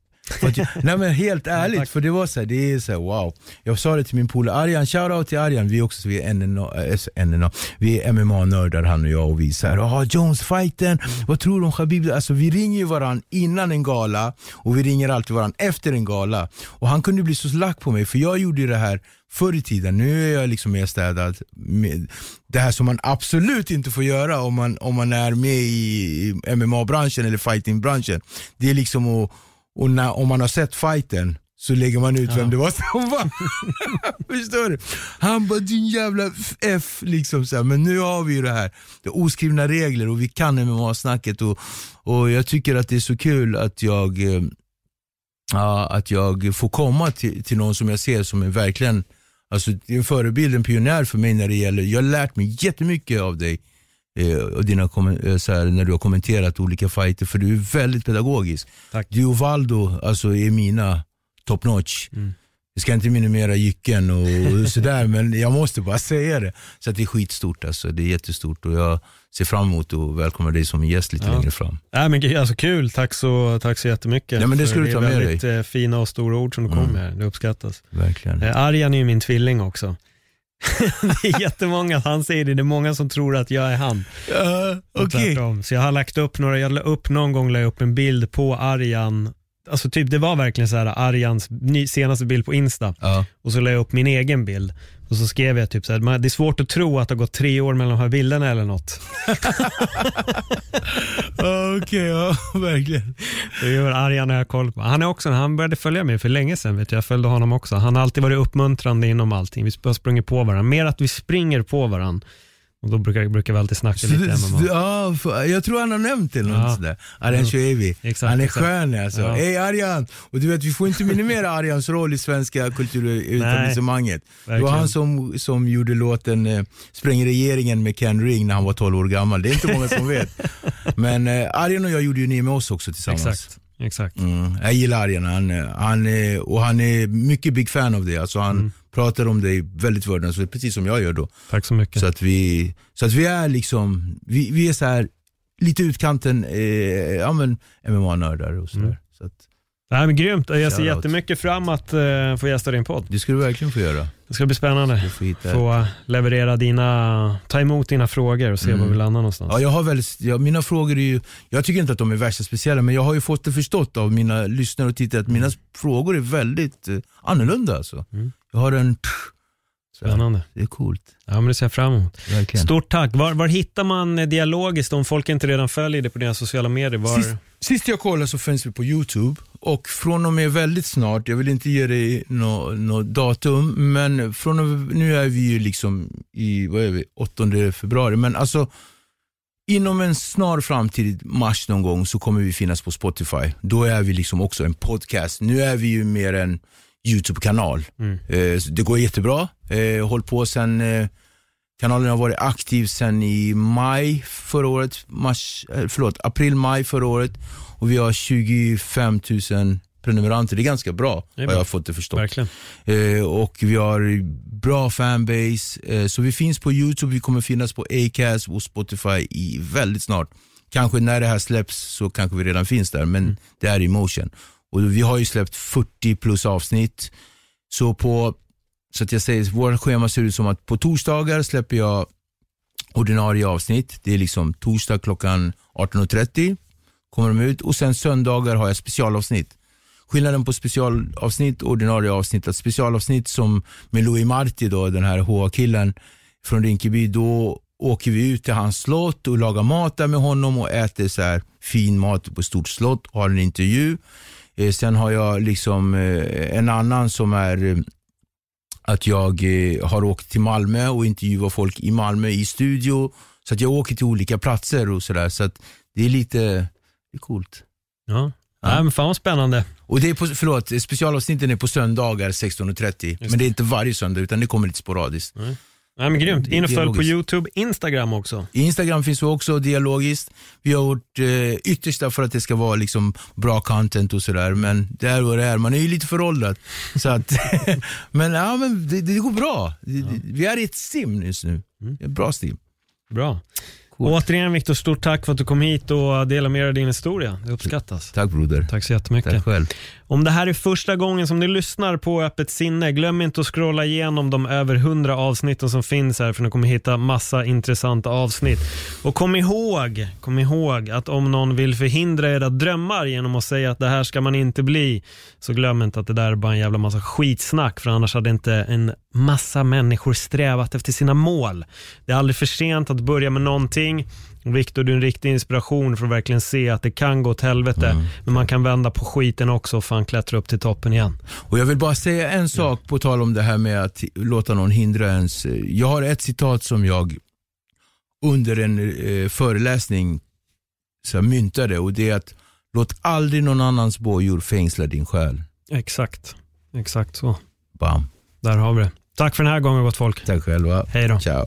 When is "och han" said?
16.66-17.02, 136.40-136.80